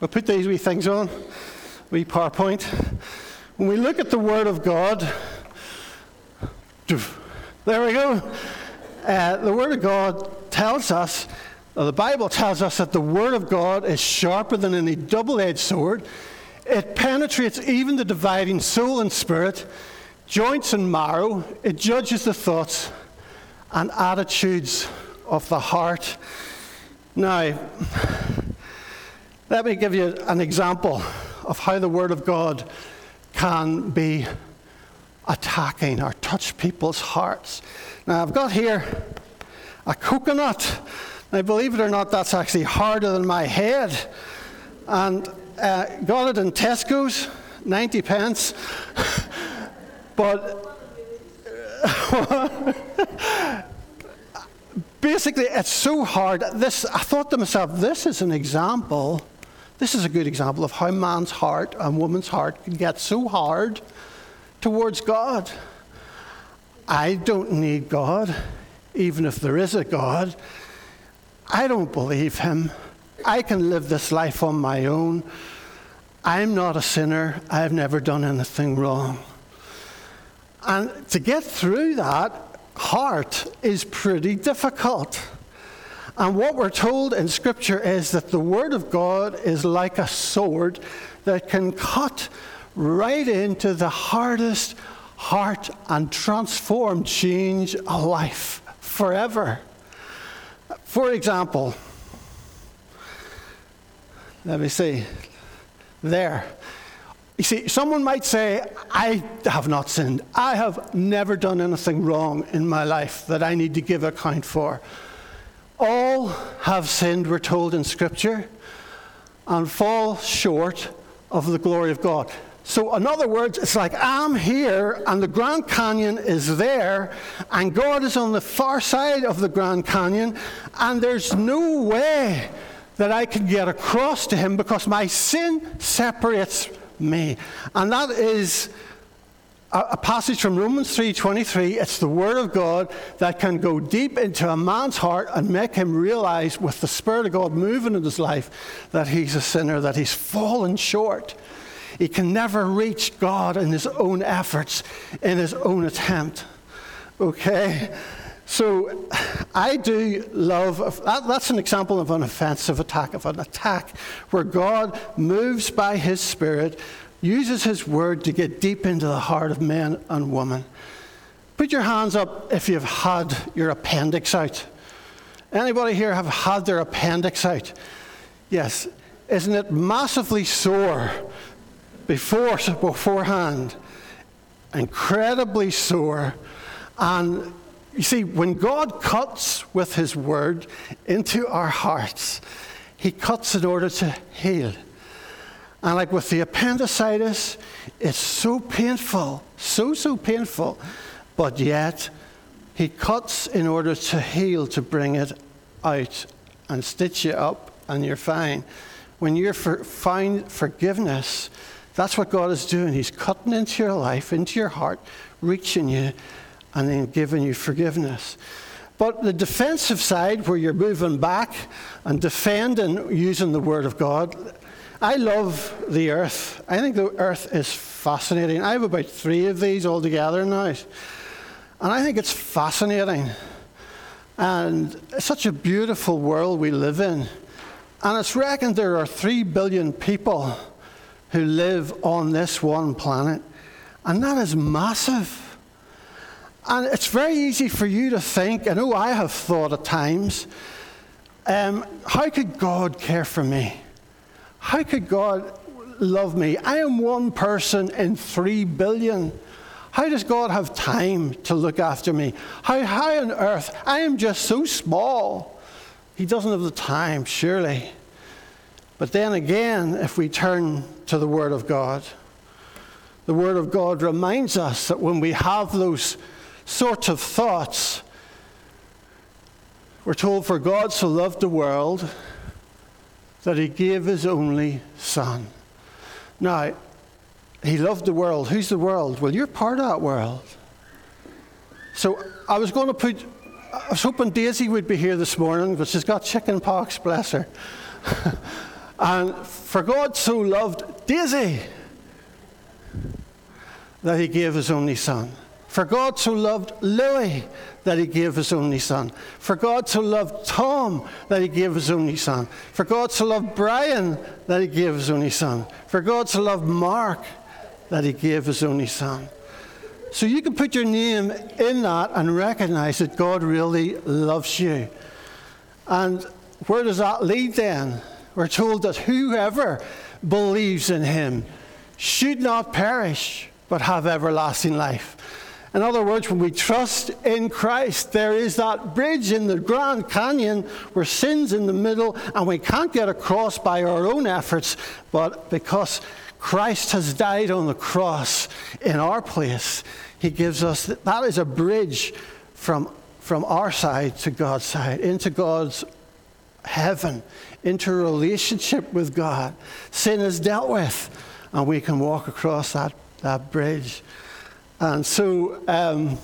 we'll 0.00 0.08
put 0.08 0.26
these 0.26 0.46
wee 0.46 0.56
things 0.56 0.88
on, 0.88 1.08
wee 1.90 2.04
PowerPoint. 2.04 2.62
When 3.56 3.68
we 3.68 3.76
look 3.76 3.98
at 3.98 4.10
the 4.10 4.18
Word 4.18 4.46
of 4.46 4.62
God, 4.62 5.00
there 6.86 7.86
we 7.86 7.92
go. 7.92 8.22
Uh, 9.04 9.36
the 9.36 9.52
Word 9.52 9.72
of 9.72 9.82
God 9.82 10.50
tells 10.50 10.90
us, 10.90 11.28
the 11.74 11.92
Bible 11.92 12.28
tells 12.28 12.62
us 12.62 12.78
that 12.78 12.92
the 12.92 13.00
Word 13.00 13.34
of 13.34 13.48
God 13.48 13.84
is 13.84 14.00
sharper 14.00 14.56
than 14.56 14.74
any 14.74 14.96
double 14.96 15.40
edged 15.40 15.58
sword 15.58 16.02
it 16.68 16.94
penetrates 16.94 17.58
even 17.66 17.96
the 17.96 18.04
dividing 18.04 18.60
soul 18.60 19.00
and 19.00 19.10
spirit, 19.10 19.66
joints 20.28 20.74
and 20.74 20.92
marrow. 20.92 21.42
It 21.62 21.76
judges 21.76 22.24
the 22.24 22.34
thoughts 22.34 22.92
and 23.72 23.90
attitudes 23.92 24.86
of 25.26 25.48
the 25.48 25.58
heart. 25.58 26.18
Now, 27.16 27.58
let 29.48 29.64
me 29.64 29.74
give 29.74 29.94
you 29.94 30.14
an 30.26 30.40
example 30.40 31.02
of 31.44 31.58
how 31.58 31.78
the 31.78 31.88
Word 31.88 32.10
of 32.10 32.26
God 32.26 32.68
can 33.32 33.90
be 33.90 34.26
attacking 35.26 36.02
or 36.02 36.12
touch 36.14 36.56
people's 36.58 37.00
hearts. 37.00 37.62
Now, 38.06 38.22
I've 38.22 38.34
got 38.34 38.52
here 38.52 38.84
a 39.86 39.94
coconut. 39.94 40.80
Now, 41.32 41.40
believe 41.40 41.72
it 41.72 41.80
or 41.80 41.88
not, 41.88 42.10
that's 42.10 42.34
actually 42.34 42.64
harder 42.64 43.12
than 43.12 43.26
my 43.26 43.44
head. 43.44 43.96
And 44.86 45.26
uh, 45.58 45.86
got 46.04 46.36
it 46.36 46.38
in 46.38 46.52
Tesco's, 46.52 47.28
90 47.64 48.02
pence. 48.02 48.52
but 50.18 50.76
basically, 55.00 55.44
it's 55.44 55.72
so 55.72 56.04
hard. 56.04 56.42
This, 56.54 56.84
I 56.84 56.98
thought 56.98 57.30
to 57.30 57.38
myself, 57.38 57.78
this 57.78 58.04
is 58.04 58.20
an 58.20 58.32
example. 58.32 59.22
This 59.78 59.94
is 59.94 60.04
a 60.04 60.08
good 60.08 60.26
example 60.26 60.64
of 60.64 60.72
how 60.72 60.90
man's 60.90 61.30
heart 61.30 61.76
and 61.78 61.96
woman's 61.96 62.26
heart 62.26 62.64
can 62.64 62.74
get 62.74 62.98
so 62.98 63.28
hard 63.28 63.80
towards 64.60 65.00
God. 65.00 65.48
I 66.88 67.14
don't 67.14 67.52
need 67.52 67.88
God, 67.88 68.34
even 68.96 69.24
if 69.24 69.36
there 69.36 69.56
is 69.56 69.76
a 69.76 69.84
God. 69.84 70.34
I 71.46 71.68
don't 71.68 71.92
believe 71.92 72.40
him. 72.40 72.72
I 73.24 73.42
can 73.42 73.70
live 73.70 73.88
this 73.88 74.10
life 74.10 74.42
on 74.42 74.56
my 74.56 74.86
own. 74.86 75.22
I'm 76.24 76.56
not 76.56 76.76
a 76.76 76.82
sinner. 76.82 77.40
I've 77.48 77.72
never 77.72 78.00
done 78.00 78.24
anything 78.24 78.74
wrong. 78.74 79.20
And 80.68 81.08
to 81.08 81.18
get 81.18 81.42
through 81.42 81.94
that 81.94 82.60
heart 82.76 83.46
is 83.62 83.84
pretty 83.84 84.34
difficult. 84.36 85.20
And 86.18 86.36
what 86.36 86.56
we're 86.56 86.68
told 86.68 87.14
in 87.14 87.26
Scripture 87.26 87.80
is 87.80 88.10
that 88.10 88.30
the 88.30 88.38
Word 88.38 88.74
of 88.74 88.90
God 88.90 89.40
is 89.40 89.64
like 89.64 89.96
a 89.96 90.06
sword 90.06 90.78
that 91.24 91.48
can 91.48 91.72
cut 91.72 92.28
right 92.76 93.26
into 93.26 93.72
the 93.72 93.88
hardest 93.88 94.76
heart 95.16 95.70
and 95.88 96.12
transform, 96.12 97.02
change 97.02 97.74
a 97.74 97.98
life 97.98 98.60
forever. 98.80 99.60
For 100.84 101.12
example, 101.12 101.74
let 104.44 104.60
me 104.60 104.68
see, 104.68 105.04
there. 106.02 106.44
You 107.38 107.44
see, 107.44 107.68
someone 107.68 108.02
might 108.02 108.24
say, 108.24 108.66
I 108.90 109.22
have 109.44 109.68
not 109.68 109.88
sinned. 109.88 110.22
I 110.34 110.56
have 110.56 110.92
never 110.92 111.36
done 111.36 111.60
anything 111.60 112.04
wrong 112.04 112.44
in 112.52 112.68
my 112.68 112.82
life 112.82 113.28
that 113.28 113.44
I 113.44 113.54
need 113.54 113.74
to 113.74 113.80
give 113.80 114.02
account 114.02 114.44
for. 114.44 114.80
All 115.78 116.28
have 116.62 116.88
sinned, 116.88 117.28
we're 117.28 117.38
told 117.38 117.74
in 117.74 117.84
Scripture, 117.84 118.48
and 119.46 119.70
fall 119.70 120.16
short 120.16 120.88
of 121.30 121.46
the 121.46 121.60
glory 121.60 121.92
of 121.92 122.00
God. 122.00 122.28
So, 122.64 122.96
in 122.96 123.06
other 123.06 123.28
words, 123.28 123.56
it's 123.56 123.76
like 123.76 123.94
I'm 123.94 124.34
here 124.34 125.02
and 125.06 125.22
the 125.22 125.28
Grand 125.28 125.68
Canyon 125.68 126.18
is 126.18 126.56
there, 126.56 127.12
and 127.52 127.72
God 127.72 128.02
is 128.02 128.16
on 128.16 128.32
the 128.32 128.40
far 128.40 128.80
side 128.80 129.24
of 129.24 129.38
the 129.38 129.48
Grand 129.48 129.86
Canyon, 129.86 130.36
and 130.80 131.00
there's 131.00 131.32
no 131.34 131.82
way 131.82 132.50
that 132.96 133.12
I 133.12 133.26
can 133.26 133.46
get 133.46 133.68
across 133.68 134.26
to 134.26 134.36
Him 134.36 134.56
because 134.56 134.88
my 134.88 135.06
sin 135.06 135.78
separates 135.78 136.68
me. 137.00 137.36
And 137.74 137.92
that 137.92 138.10
is 138.10 138.68
a, 139.72 139.96
passage 139.96 140.40
from 140.40 140.56
Romans 140.56 140.96
3:23. 140.96 141.80
It's 141.80 141.98
the 141.98 142.08
word 142.08 142.38
of 142.38 142.52
God 142.52 142.90
that 143.18 143.38
can 143.38 143.58
go 143.58 143.78
deep 143.80 144.16
into 144.16 144.48
a 144.48 144.56
man's 144.56 144.96
heart 144.96 145.28
and 145.34 145.50
make 145.50 145.74
him 145.74 145.94
realize 145.94 146.60
with 146.60 146.80
the 146.80 146.88
spirit 146.88 147.26
of 147.26 147.32
God 147.32 147.52
moving 147.52 147.94
in 147.94 148.02
his 148.02 148.18
life 148.18 148.88
that 148.92 149.08
he's 149.08 149.34
a 149.34 149.40
sinner, 149.40 149.80
that 149.80 149.96
he's 149.96 150.14
fallen 150.14 150.76
short. 150.76 151.34
He 151.98 152.08
can 152.08 152.32
never 152.32 152.64
reach 152.64 153.18
God 153.18 153.56
in 153.56 153.70
his 153.70 153.86
own 153.86 154.22
efforts, 154.22 154.82
in 155.22 155.36
his 155.36 155.52
own 155.52 155.84
attempt. 155.84 156.44
Okay? 157.20 157.94
So 158.50 159.06
I 159.54 159.76
do 159.76 160.26
love, 160.32 161.04
that, 161.04 161.28
that's 161.28 161.50
an 161.50 161.58
example 161.58 162.00
of 162.00 162.10
an 162.10 162.22
offensive 162.22 162.80
attack, 162.80 163.12
of 163.12 163.26
an 163.26 163.38
attack 163.38 163.94
where 164.30 164.42
God 164.42 164.98
moves 165.18 165.70
by 165.70 165.98
his 165.98 166.18
Spirit, 166.18 166.80
uses 167.20 167.62
his 167.62 167.86
word 167.86 168.24
to 168.24 168.32
get 168.32 168.58
deep 168.58 168.86
into 168.86 169.06
the 169.06 169.20
heart 169.20 169.50
of 169.50 169.60
men 169.60 170.02
and 170.08 170.32
women. 170.32 170.64
Put 171.58 171.72
your 171.72 171.82
hands 171.82 172.16
up 172.16 172.50
if 172.50 172.70
you've 172.70 172.84
had 172.84 173.36
your 173.54 173.68
appendix 173.68 174.34
out. 174.34 174.64
Anybody 175.52 175.92
here 175.92 176.14
have 176.14 176.26
had 176.26 176.64
their 176.64 176.78
appendix 176.78 177.44
out? 177.44 177.70
Yes. 178.48 178.88
Isn't 179.28 179.54
it 179.54 179.70
massively 179.70 180.44
sore 180.44 181.10
before, 182.06 182.56
beforehand? 182.56 183.76
Incredibly 184.72 185.70
sore. 185.70 186.34
And 186.98 187.52
you 187.94 188.02
see, 188.02 188.24
when 188.24 188.54
God 188.54 189.02
cuts 189.02 189.64
with 189.74 189.94
His 189.94 190.14
word 190.14 190.66
into 191.06 191.46
our 191.48 191.68
hearts, 191.68 192.40
He 192.96 193.10
cuts 193.10 193.54
in 193.54 193.64
order 193.64 193.88
to 193.90 194.14
heal. 194.32 194.72
And 195.82 195.94
like 195.94 196.12
with 196.12 196.28
the 196.30 196.40
appendicitis, 196.40 197.56
it's 198.00 198.18
so 198.18 198.60
painful, 198.60 199.42
so, 199.56 199.94
so 199.94 200.16
painful, 200.16 200.78
but 201.36 201.58
yet 201.58 202.10
He 202.74 202.88
cuts 202.88 203.46
in 203.46 203.66
order 203.66 203.94
to 203.94 204.20
heal, 204.20 204.66
to 204.68 204.82
bring 204.82 205.16
it 205.16 205.32
out 205.84 206.26
and 206.68 206.84
stitch 206.84 207.24
you 207.24 207.32
up, 207.32 207.72
and 207.88 208.04
you're 208.04 208.16
fine. 208.16 208.64
When 209.18 209.34
you 209.34 209.52
for, 209.52 209.82
find 209.82 210.50
forgiveness, 210.50 211.50
that's 211.94 212.16
what 212.16 212.30
God 212.30 212.50
is 212.52 212.66
doing. 212.66 212.92
He's 212.92 213.10
cutting 213.10 213.52
into 213.52 213.82
your 213.82 213.94
life, 213.94 214.32
into 214.32 214.60
your 214.60 214.68
heart, 214.68 215.00
reaching 215.40 215.88
you 215.88 216.12
and 216.78 216.88
then 216.88 217.06
giving 217.06 217.42
you 217.42 217.54
forgiveness. 217.54 218.38
But 218.98 219.24
the 219.24 219.32
defensive 219.32 220.00
side, 220.00 220.46
where 220.46 220.56
you're 220.56 220.72
moving 220.72 221.18
back 221.18 221.52
and 222.04 222.20
defending 222.20 223.10
using 223.10 223.50
the 223.50 223.58
Word 223.58 223.84
of 223.84 223.98
God, 223.98 224.54
I 225.02 225.16
love 225.16 225.74
the 225.88 226.12
earth. 226.12 226.64
I 226.68 226.78
think 226.78 226.94
the 226.94 227.08
earth 227.16 227.52
is 227.52 227.72
fascinating. 227.72 228.62
I 228.62 228.72
have 228.72 228.84
about 228.84 229.06
three 229.06 229.46
of 229.46 229.58
these 229.58 229.86
all 229.86 230.00
together 230.00 230.44
now. 230.44 230.66
And 230.66 231.92
I 231.92 232.04
think 232.04 232.16
it's 232.16 232.32
fascinating. 232.32 233.28
And 234.36 235.00
it's 235.10 235.24
such 235.24 235.46
a 235.46 235.52
beautiful 235.52 236.20
world 236.20 236.60
we 236.60 236.70
live 236.70 237.00
in. 237.00 237.26
And 238.04 238.18
it's 238.20 238.36
reckoned 238.36 238.76
there 238.76 238.98
are 238.98 239.06
three 239.06 239.42
billion 239.42 239.92
people 239.92 240.56
who 241.30 241.44
live 241.44 242.04
on 242.04 242.30
this 242.30 242.62
one 242.62 242.94
planet. 242.94 243.42
And 244.04 244.22
that 244.22 244.38
is 244.38 244.54
massive. 244.54 245.47
And 246.68 246.86
it's 246.86 247.06
very 247.06 247.32
easy 247.32 247.70
for 247.70 247.86
you 247.86 248.10
to 248.10 248.20
think, 248.20 248.68
I 248.68 248.74
know 248.74 248.92
I 248.92 249.12
have 249.12 249.32
thought 249.32 249.72
at 249.72 249.86
times, 249.86 250.46
um, 251.46 251.86
how 252.06 252.28
could 252.28 252.58
God 252.58 252.98
care 252.98 253.24
for 253.24 253.42
me? 253.42 253.80
How 254.58 254.82
could 254.82 255.08
God 255.08 255.58
love 255.98 256.36
me? 256.36 256.58
I 256.58 256.76
am 256.80 256.98
one 256.98 257.32
person 257.32 257.90
in 257.92 258.16
three 258.16 258.66
billion. 258.66 259.32
How 259.92 260.10
does 260.10 260.24
God 260.24 260.50
have 260.50 260.74
time 260.74 261.32
to 261.44 261.54
look 261.54 261.78
after 261.78 262.12
me? 262.12 262.34
How, 262.62 262.84
high 262.84 263.16
on 263.16 263.32
earth? 263.32 263.74
I 263.86 264.00
am 264.00 264.18
just 264.18 264.42
so 264.42 264.66
small. 264.66 265.58
He 266.16 266.26
doesn't 266.26 266.50
have 266.50 266.60
the 266.60 266.70
time, 266.70 267.24
surely. 267.24 267.90
But 268.98 269.12
then 269.12 269.32
again, 269.32 269.94
if 269.94 270.18
we 270.18 270.28
turn 270.28 270.84
to 271.06 271.16
the 271.16 271.26
Word 271.26 271.52
of 271.52 271.66
God, 271.66 272.02
the 273.24 273.32
Word 273.32 273.56
of 273.56 273.70
God 273.70 274.02
reminds 274.02 274.58
us 274.58 274.88
that 274.88 275.00
when 275.00 275.18
we 275.18 275.32
have 275.32 275.72
those 275.72 276.18
sorts 276.68 277.08
of 277.08 277.20
thoughts. 277.20 278.02
We're 280.04 280.14
told, 280.14 280.46
For 280.46 280.58
God 280.58 280.92
so 280.92 281.08
loved 281.08 281.40
the 281.40 281.48
world 281.48 282.08
that 283.44 283.56
he 283.56 283.68
gave 283.68 284.04
his 284.04 284.26
only 284.26 284.82
Son. 284.98 285.46
Now, 286.40 286.74
he 287.64 287.78
loved 287.78 288.04
the 288.04 288.12
world. 288.12 288.48
Who's 288.48 288.68
the 288.68 288.78
world? 288.78 289.20
Well, 289.20 289.34
you're 289.34 289.46
part 289.46 289.80
of 289.80 289.88
that 289.88 290.00
world. 290.00 290.44
So 291.94 292.22
I 292.48 292.58
was 292.58 292.70
going 292.70 292.86
to 292.86 292.94
put, 292.94 293.24
I 293.72 293.88
was 293.90 294.02
hoping 294.02 294.30
Daisy 294.30 294.68
would 294.68 294.86
be 294.86 294.96
here 294.96 295.16
this 295.16 295.38
morning, 295.38 295.74
but 295.74 295.88
she's 295.88 296.04
got 296.04 296.22
chicken 296.22 296.60
pox, 296.60 296.98
bless 296.98 297.32
her. 297.32 297.48
and 298.98 299.34
for 299.34 299.82
God 299.82 300.16
so 300.16 300.38
loved 300.38 301.06
Daisy 301.06 301.60
that 304.04 304.20
he 304.20 304.28
gave 304.28 304.54
his 304.54 304.70
only 304.70 304.94
Son. 304.94 305.32
For 305.68 305.84
God 305.84 306.18
so 306.18 306.32
loved 306.32 306.72
Louis 306.80 307.44
that 307.84 307.98
he 307.98 308.06
gave 308.06 308.34
his 308.34 308.52
only 308.52 308.78
son. 308.78 309.10
For 309.38 309.54
God 309.54 309.88
so 309.88 310.00
loved 310.00 310.46
Tom 310.46 311.06
that 311.28 311.42
he 311.42 311.48
gave 311.48 311.74
his 311.74 311.90
only 311.90 312.16
son. 312.16 312.46
For 312.72 312.84
God 312.84 313.12
so 313.12 313.26
loved 313.26 313.54
Brian 313.54 314.18
that 314.46 314.62
he 314.62 314.66
gave 314.66 314.94
his 314.94 315.10
only 315.10 315.30
son. 315.30 315.66
For 315.86 316.00
God 316.00 316.28
so 316.28 316.42
loved 316.42 316.66
Mark 316.66 317.22
that 317.90 318.02
he 318.02 318.12
gave 318.12 318.46
his 318.46 318.62
only 318.62 318.86
son. 318.86 319.28
So 320.10 320.24
you 320.24 320.40
can 320.40 320.54
put 320.54 320.74
your 320.74 320.86
name 320.86 321.30
in 321.30 321.82
that 321.82 322.12
and 322.14 322.34
recognize 322.34 322.98
that 322.98 323.16
God 323.16 323.42
really 323.42 323.96
loves 323.98 324.58
you. 324.58 324.88
And 325.86 326.24
where 326.66 326.82
does 326.82 326.96
that 326.96 327.22
lead 327.22 327.54
then? 327.54 328.00
We're 328.34 328.48
told 328.48 328.82
that 328.82 328.96
whoever 328.96 329.80
believes 330.26 330.88
in 330.90 331.02
him 331.02 331.44
should 331.98 332.40
not 332.40 332.72
perish, 332.72 333.50
but 333.68 333.82
have 333.82 334.06
everlasting 334.06 334.76
life. 334.76 335.16
In 335.78 335.84
other 335.84 336.02
words, 336.02 336.28
when 336.28 336.40
we 336.40 336.50
trust 336.50 337.10
in 337.24 337.48
Christ, 337.48 338.10
there 338.10 338.32
is 338.32 338.56
that 338.56 338.96
bridge 338.96 339.30
in 339.30 339.46
the 339.46 339.60
Grand 339.60 340.10
Canyon 340.10 340.64
where 340.92 341.04
sin's 341.04 341.52
in 341.52 341.66
the 341.66 341.72
middle 341.72 342.16
and 342.34 342.48
we 342.48 342.58
can't 342.58 342.92
get 342.92 343.08
across 343.08 343.58
by 343.58 343.84
our 343.84 344.04
own 344.04 344.26
efforts, 344.26 344.76
but 345.12 345.48
because 345.50 346.00
Christ 346.40 346.90
has 346.90 347.14
died 347.14 347.52
on 347.52 347.68
the 347.68 347.74
cross 347.74 348.48
in 348.80 348.96
our 348.96 349.22
place, 349.22 349.84
He 350.18 350.30
gives 350.30 350.64
us 350.64 350.86
that 350.86 351.22
is 351.22 351.38
a 351.38 351.44
bridge 351.44 352.12
from, 352.54 352.90
from 353.20 353.44
our 353.44 353.70
side 353.70 354.18
to 354.18 354.32
God's 354.32 354.64
side, 354.64 354.98
into 354.98 355.30
God's 355.30 355.84
heaven, 356.64 357.22
into 357.62 357.92
relationship 357.92 358.92
with 358.92 359.14
God. 359.14 359.54
Sin 359.92 360.18
is 360.18 360.40
dealt 360.40 360.70
with, 360.70 361.08
and 361.52 361.68
we 361.68 361.80
can 361.80 362.00
walk 362.00 362.26
across 362.26 362.72
that, 362.72 362.92
that 363.22 363.52
bridge. 363.52 364.02
And 364.80 365.04
so, 365.04 365.62
um, 365.66 366.18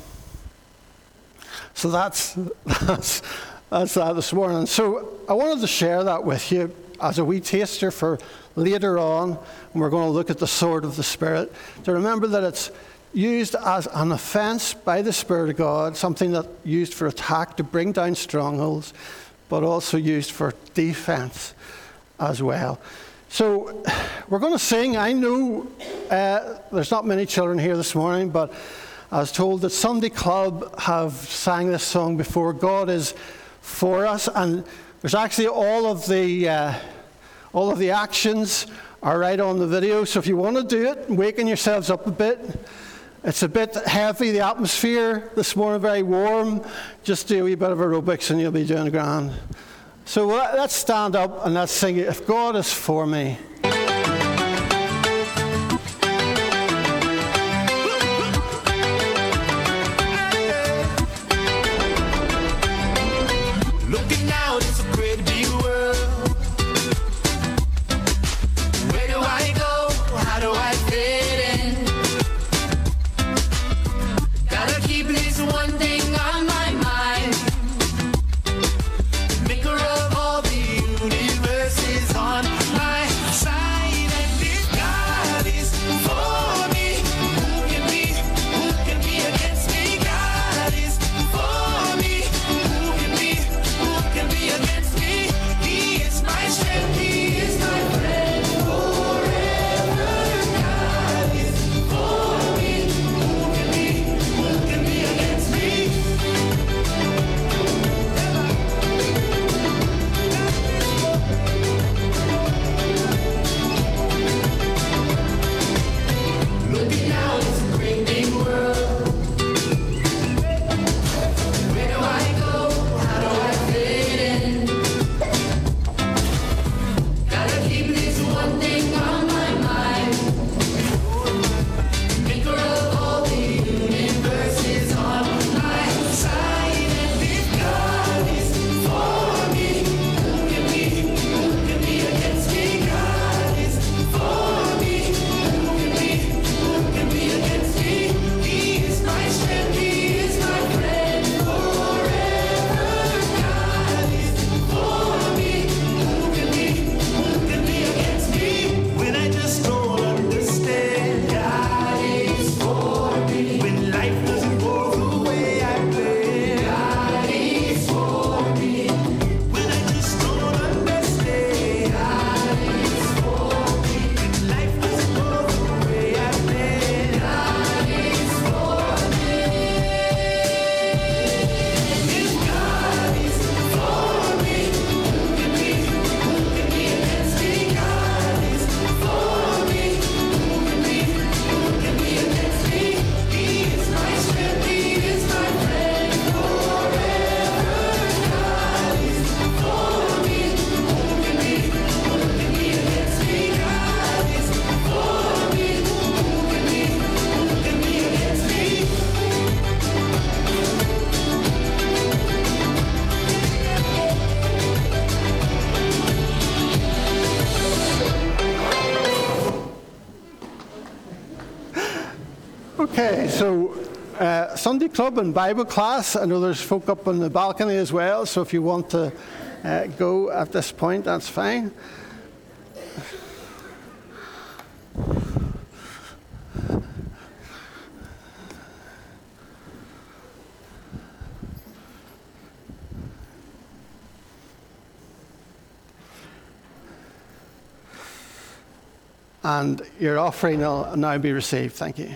so 1.74 1.90
that's, 1.90 2.34
that's, 2.82 3.22
that's 3.70 3.94
that 3.94 4.12
this 4.14 4.32
morning. 4.32 4.66
So 4.66 5.18
I 5.28 5.32
wanted 5.32 5.60
to 5.60 5.66
share 5.66 6.04
that 6.04 6.24
with 6.24 6.52
you 6.52 6.74
as 7.00 7.18
a 7.18 7.24
wee 7.24 7.40
taster 7.40 7.90
for 7.90 8.18
later 8.56 8.98
on, 8.98 9.30
and 9.72 9.82
we're 9.82 9.90
going 9.90 10.06
to 10.06 10.12
look 10.12 10.30
at 10.30 10.38
the 10.38 10.46
sword 10.46 10.84
of 10.84 10.96
the 10.96 11.02
Spirit, 11.02 11.52
to 11.84 11.92
remember 11.92 12.28
that 12.28 12.44
it's 12.44 12.70
used 13.12 13.54
as 13.56 13.86
an 13.92 14.12
offense 14.12 14.74
by 14.74 15.02
the 15.02 15.12
Spirit 15.12 15.50
of 15.50 15.56
God, 15.56 15.96
something 15.96 16.32
that 16.32 16.46
used 16.64 16.94
for 16.94 17.06
attack 17.06 17.56
to 17.56 17.64
bring 17.64 17.92
down 17.92 18.14
strongholds, 18.14 18.92
but 19.48 19.62
also 19.62 19.96
used 19.96 20.30
for 20.30 20.54
defense 20.74 21.54
as 22.20 22.42
well. 22.42 22.80
So 23.34 23.82
we're 24.28 24.38
going 24.38 24.52
to 24.52 24.60
sing. 24.60 24.96
I 24.96 25.12
know 25.12 25.66
uh, 26.08 26.60
there's 26.70 26.92
not 26.92 27.04
many 27.04 27.26
children 27.26 27.58
here 27.58 27.76
this 27.76 27.96
morning, 27.96 28.30
but 28.30 28.52
I 29.10 29.18
was 29.18 29.32
told 29.32 29.62
that 29.62 29.70
Sunday 29.70 30.08
Club 30.08 30.78
have 30.78 31.14
sang 31.14 31.66
this 31.66 31.82
song 31.82 32.16
before. 32.16 32.52
God 32.52 32.88
is 32.88 33.12
for 33.60 34.06
us. 34.06 34.28
And 34.32 34.64
there's 35.00 35.16
actually 35.16 35.48
all 35.48 35.86
of 35.86 36.06
the 36.06 36.48
uh, 36.48 36.74
all 37.52 37.72
of 37.72 37.80
the 37.80 37.90
actions 37.90 38.68
are 39.02 39.18
right 39.18 39.40
on 39.40 39.58
the 39.58 39.66
video. 39.66 40.04
So 40.04 40.20
if 40.20 40.28
you 40.28 40.36
want 40.36 40.56
to 40.56 40.62
do 40.62 40.88
it, 40.88 41.10
waking 41.10 41.48
yourselves 41.48 41.90
up 41.90 42.06
a 42.06 42.12
bit. 42.12 42.38
It's 43.24 43.42
a 43.42 43.48
bit 43.48 43.74
heavy, 43.74 44.30
the 44.30 44.46
atmosphere 44.46 45.32
this 45.34 45.56
morning, 45.56 45.82
very 45.82 46.04
warm. 46.04 46.64
Just 47.02 47.26
do 47.26 47.40
a 47.40 47.44
wee 47.46 47.56
bit 47.56 47.72
of 47.72 47.78
aerobics 47.78 48.30
and 48.30 48.40
you'll 48.40 48.52
be 48.52 48.64
doing 48.64 48.92
grand. 48.92 49.32
So 50.04 50.26
let's 50.26 50.74
stand 50.74 51.16
up 51.16 51.44
and 51.46 51.54
let's 51.54 51.72
sing 51.72 51.96
it. 51.96 52.08
If 52.08 52.26
God 52.26 52.56
is 52.56 52.72
for 52.72 53.06
me. 53.06 53.38
Club 224.94 225.18
and 225.18 225.34
Bible 225.34 225.64
class. 225.64 226.14
I 226.14 226.24
know 226.24 226.38
there's 226.38 226.62
folk 226.62 226.88
up 226.88 227.08
on 227.08 227.18
the 227.18 227.28
balcony 227.28 227.76
as 227.76 227.92
well, 227.92 228.26
so 228.26 228.42
if 228.42 228.52
you 228.52 228.62
want 228.62 228.90
to 228.90 229.12
uh, 229.64 229.86
go 229.98 230.30
at 230.30 230.52
this 230.52 230.70
point, 230.70 231.04
that's 231.04 231.28
fine. 231.28 231.72
And 249.42 249.82
your 249.98 250.18
offering 250.18 250.60
will 250.60 250.96
now 250.96 251.18
be 251.18 251.32
received. 251.32 251.74
Thank 251.74 251.98
you. 251.98 252.10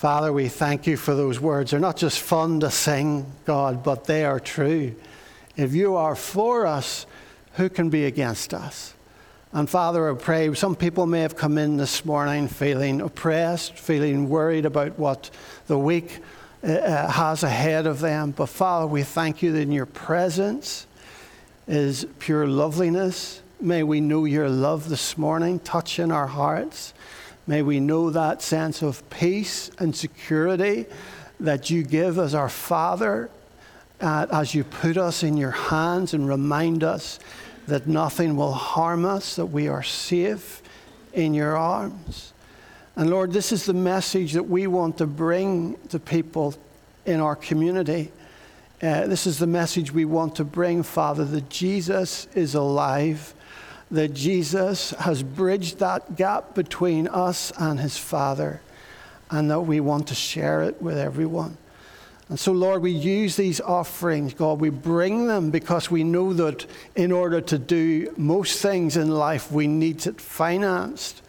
Father, 0.00 0.32
we 0.32 0.48
thank 0.48 0.86
you 0.86 0.96
for 0.96 1.14
those 1.14 1.40
words. 1.40 1.72
They're 1.72 1.78
not 1.78 1.98
just 1.98 2.20
fun 2.20 2.60
to 2.60 2.70
sing, 2.70 3.26
God, 3.44 3.82
but 3.82 4.04
they 4.04 4.24
are 4.24 4.40
true. 4.40 4.96
If 5.58 5.74
you 5.74 5.96
are 5.96 6.16
for 6.16 6.66
us, 6.66 7.04
who 7.56 7.68
can 7.68 7.90
be 7.90 8.06
against 8.06 8.54
us? 8.54 8.94
And 9.52 9.68
Father, 9.68 10.10
I 10.10 10.14
pray 10.14 10.54
some 10.54 10.74
people 10.74 11.04
may 11.04 11.20
have 11.20 11.36
come 11.36 11.58
in 11.58 11.76
this 11.76 12.02
morning 12.06 12.48
feeling 12.48 13.02
oppressed, 13.02 13.74
feeling 13.74 14.30
worried 14.30 14.64
about 14.64 14.98
what 14.98 15.28
the 15.66 15.78
week 15.78 16.20
uh, 16.64 16.68
uh 16.68 17.10
has 17.10 17.42
ahead 17.42 17.86
of 17.86 18.00
them. 18.00 18.30
But 18.30 18.46
Father, 18.46 18.86
we 18.86 19.02
thank 19.02 19.42
you 19.42 19.52
that 19.52 19.60
in 19.60 19.70
your 19.70 19.84
presence 19.84 20.86
is 21.68 22.06
pure 22.18 22.46
loveliness. 22.46 23.42
May 23.60 23.82
we 23.82 24.00
know 24.00 24.24
your 24.24 24.48
love 24.48 24.88
this 24.88 25.18
morning, 25.18 25.58
touch 25.58 25.98
in 25.98 26.10
our 26.10 26.28
hearts. 26.28 26.94
May 27.50 27.62
we 27.62 27.80
know 27.80 28.10
that 28.10 28.42
sense 28.42 28.80
of 28.80 29.10
peace 29.10 29.72
and 29.80 29.96
security 29.96 30.86
that 31.40 31.68
you 31.68 31.82
give 31.82 32.16
as 32.16 32.32
our 32.32 32.48
Father, 32.48 33.28
uh, 34.00 34.28
as 34.30 34.54
you 34.54 34.62
put 34.62 34.96
us 34.96 35.24
in 35.24 35.36
your 35.36 35.50
hands 35.50 36.14
and 36.14 36.28
remind 36.28 36.84
us 36.84 37.18
that 37.66 37.88
nothing 37.88 38.36
will 38.36 38.52
harm 38.52 39.04
us, 39.04 39.34
that 39.34 39.46
we 39.46 39.66
are 39.66 39.82
safe 39.82 40.62
in 41.12 41.34
your 41.34 41.56
arms. 41.56 42.32
And 42.94 43.10
Lord, 43.10 43.32
this 43.32 43.50
is 43.50 43.66
the 43.66 43.74
message 43.74 44.34
that 44.34 44.44
we 44.44 44.68
want 44.68 44.98
to 44.98 45.06
bring 45.08 45.76
to 45.88 45.98
people 45.98 46.54
in 47.04 47.18
our 47.18 47.34
community. 47.34 48.12
Uh, 48.80 49.08
this 49.08 49.26
is 49.26 49.40
the 49.40 49.48
message 49.48 49.90
we 49.90 50.04
want 50.04 50.36
to 50.36 50.44
bring, 50.44 50.84
Father, 50.84 51.24
that 51.24 51.50
Jesus 51.50 52.28
is 52.32 52.54
alive 52.54 53.34
that 53.90 54.14
Jesus 54.14 54.90
has 54.90 55.22
bridged 55.22 55.78
that 55.78 56.16
gap 56.16 56.54
between 56.54 57.08
us 57.08 57.52
and 57.58 57.80
his 57.80 57.98
Father, 57.98 58.60
and 59.30 59.50
that 59.50 59.60
we 59.60 59.80
want 59.80 60.08
to 60.08 60.14
share 60.14 60.62
it 60.62 60.80
with 60.80 60.96
everyone. 60.98 61.56
And 62.28 62.38
so, 62.38 62.52
Lord, 62.52 62.82
we 62.82 62.92
use 62.92 63.34
these 63.34 63.60
offerings, 63.60 64.34
God. 64.34 64.60
We 64.60 64.70
bring 64.70 65.26
them 65.26 65.50
because 65.50 65.90
we 65.90 66.04
know 66.04 66.32
that 66.34 66.64
in 66.94 67.10
order 67.10 67.40
to 67.40 67.58
do 67.58 68.14
most 68.16 68.62
things 68.62 68.96
in 68.96 69.10
life, 69.10 69.50
we 69.50 69.66
need 69.66 70.06
it 70.06 70.20
financed. 70.20 71.22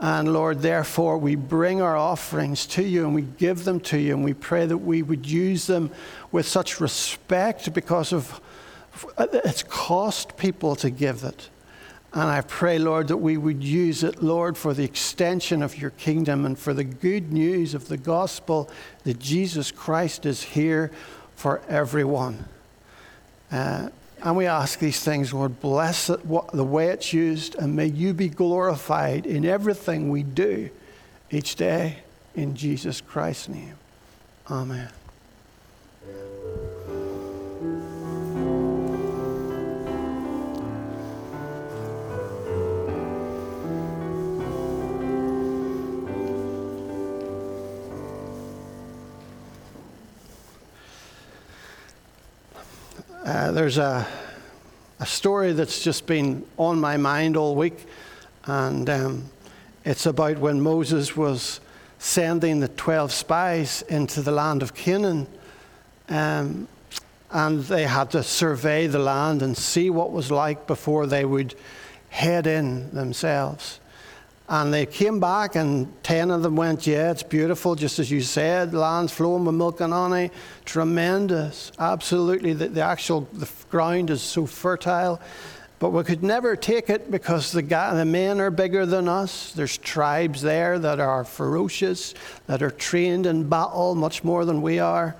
And 0.00 0.34
Lord, 0.34 0.60
therefore, 0.60 1.16
we 1.16 1.34
bring 1.34 1.80
our 1.80 1.96
offerings 1.96 2.66
to 2.66 2.82
you 2.82 3.06
and 3.06 3.14
we 3.14 3.22
give 3.22 3.64
them 3.64 3.80
to 3.80 3.98
you, 3.98 4.12
and 4.12 4.22
we 4.22 4.34
pray 4.34 4.66
that 4.66 4.76
we 4.76 5.02
would 5.02 5.24
use 5.24 5.66
them 5.66 5.90
with 6.30 6.46
such 6.46 6.78
respect 6.78 7.72
because 7.72 8.12
of 8.12 8.38
it's 9.16 9.62
cost 9.62 10.36
people 10.36 10.76
to 10.76 10.90
give 10.90 11.24
it. 11.24 11.48
And 12.14 12.30
I 12.30 12.42
pray, 12.42 12.78
Lord, 12.78 13.08
that 13.08 13.16
we 13.16 13.36
would 13.36 13.64
use 13.64 14.04
it, 14.04 14.22
Lord, 14.22 14.56
for 14.56 14.72
the 14.72 14.84
extension 14.84 15.64
of 15.64 15.76
your 15.76 15.90
kingdom 15.90 16.46
and 16.46 16.56
for 16.56 16.72
the 16.72 16.84
good 16.84 17.32
news 17.32 17.74
of 17.74 17.88
the 17.88 17.96
gospel 17.96 18.70
that 19.02 19.18
Jesus 19.18 19.72
Christ 19.72 20.24
is 20.24 20.40
here 20.40 20.92
for 21.34 21.60
everyone. 21.68 22.44
Uh, 23.50 23.88
and 24.22 24.36
we 24.36 24.46
ask 24.46 24.78
these 24.78 25.00
things, 25.00 25.34
Lord, 25.34 25.60
bless 25.60 26.08
it, 26.08 26.24
what, 26.24 26.52
the 26.52 26.64
way 26.64 26.88
it's 26.88 27.12
used, 27.12 27.56
and 27.56 27.74
may 27.74 27.86
you 27.86 28.14
be 28.14 28.28
glorified 28.28 29.26
in 29.26 29.44
everything 29.44 30.08
we 30.08 30.22
do 30.22 30.70
each 31.32 31.56
day. 31.56 31.98
In 32.36 32.54
Jesus 32.54 33.00
Christ's 33.00 33.48
name. 33.48 33.74
Amen. 34.50 34.88
Uh, 53.24 53.52
there's 53.52 53.78
a, 53.78 54.06
a 55.00 55.06
story 55.06 55.54
that's 55.54 55.82
just 55.82 56.06
been 56.06 56.44
on 56.58 56.78
my 56.78 56.98
mind 56.98 57.38
all 57.38 57.56
week, 57.56 57.86
and 58.44 58.90
um, 58.90 59.24
it's 59.82 60.04
about 60.04 60.36
when 60.36 60.60
Moses 60.60 61.16
was 61.16 61.60
sending 61.98 62.60
the 62.60 62.68
12 62.68 63.10
spies 63.10 63.80
into 63.88 64.20
the 64.20 64.30
land 64.30 64.62
of 64.62 64.74
Canaan. 64.74 65.26
Um, 66.10 66.68
and 67.30 67.64
they 67.64 67.84
had 67.84 68.10
to 68.10 68.22
survey 68.22 68.88
the 68.88 68.98
land 68.98 69.40
and 69.40 69.56
see 69.56 69.88
what 69.88 70.12
was 70.12 70.30
like 70.30 70.66
before 70.66 71.06
they 71.06 71.24
would 71.24 71.54
head 72.10 72.46
in 72.46 72.94
themselves. 72.94 73.80
And 74.46 74.74
they 74.74 74.84
came 74.84 75.20
back, 75.20 75.56
and 75.56 75.90
10 76.02 76.30
of 76.30 76.42
them 76.42 76.56
went, 76.56 76.86
Yeah, 76.86 77.10
it's 77.10 77.22
beautiful, 77.22 77.74
just 77.74 77.98
as 77.98 78.10
you 78.10 78.20
said. 78.20 78.74
Land's 78.74 79.12
flowing 79.12 79.44
with 79.46 79.54
milk 79.54 79.80
and 79.80 79.92
honey. 79.92 80.30
Tremendous. 80.66 81.72
Absolutely. 81.78 82.52
The, 82.52 82.68
the 82.68 82.82
actual 82.82 83.22
the 83.32 83.48
ground 83.70 84.10
is 84.10 84.20
so 84.20 84.44
fertile. 84.44 85.20
But 85.78 85.90
we 85.90 86.04
could 86.04 86.22
never 86.22 86.56
take 86.56 86.88
it 86.88 87.10
because 87.10 87.52
the, 87.52 87.62
guy, 87.62 87.94
the 87.94 88.04
men 88.04 88.40
are 88.40 88.50
bigger 88.50 88.86
than 88.86 89.08
us. 89.08 89.52
There's 89.52 89.76
tribes 89.78 90.40
there 90.40 90.78
that 90.78 91.00
are 91.00 91.24
ferocious, 91.24 92.14
that 92.46 92.62
are 92.62 92.70
trained 92.70 93.26
in 93.26 93.48
battle 93.48 93.94
much 93.94 94.24
more 94.24 94.44
than 94.44 94.62
we 94.62 94.78
are. 94.78 95.16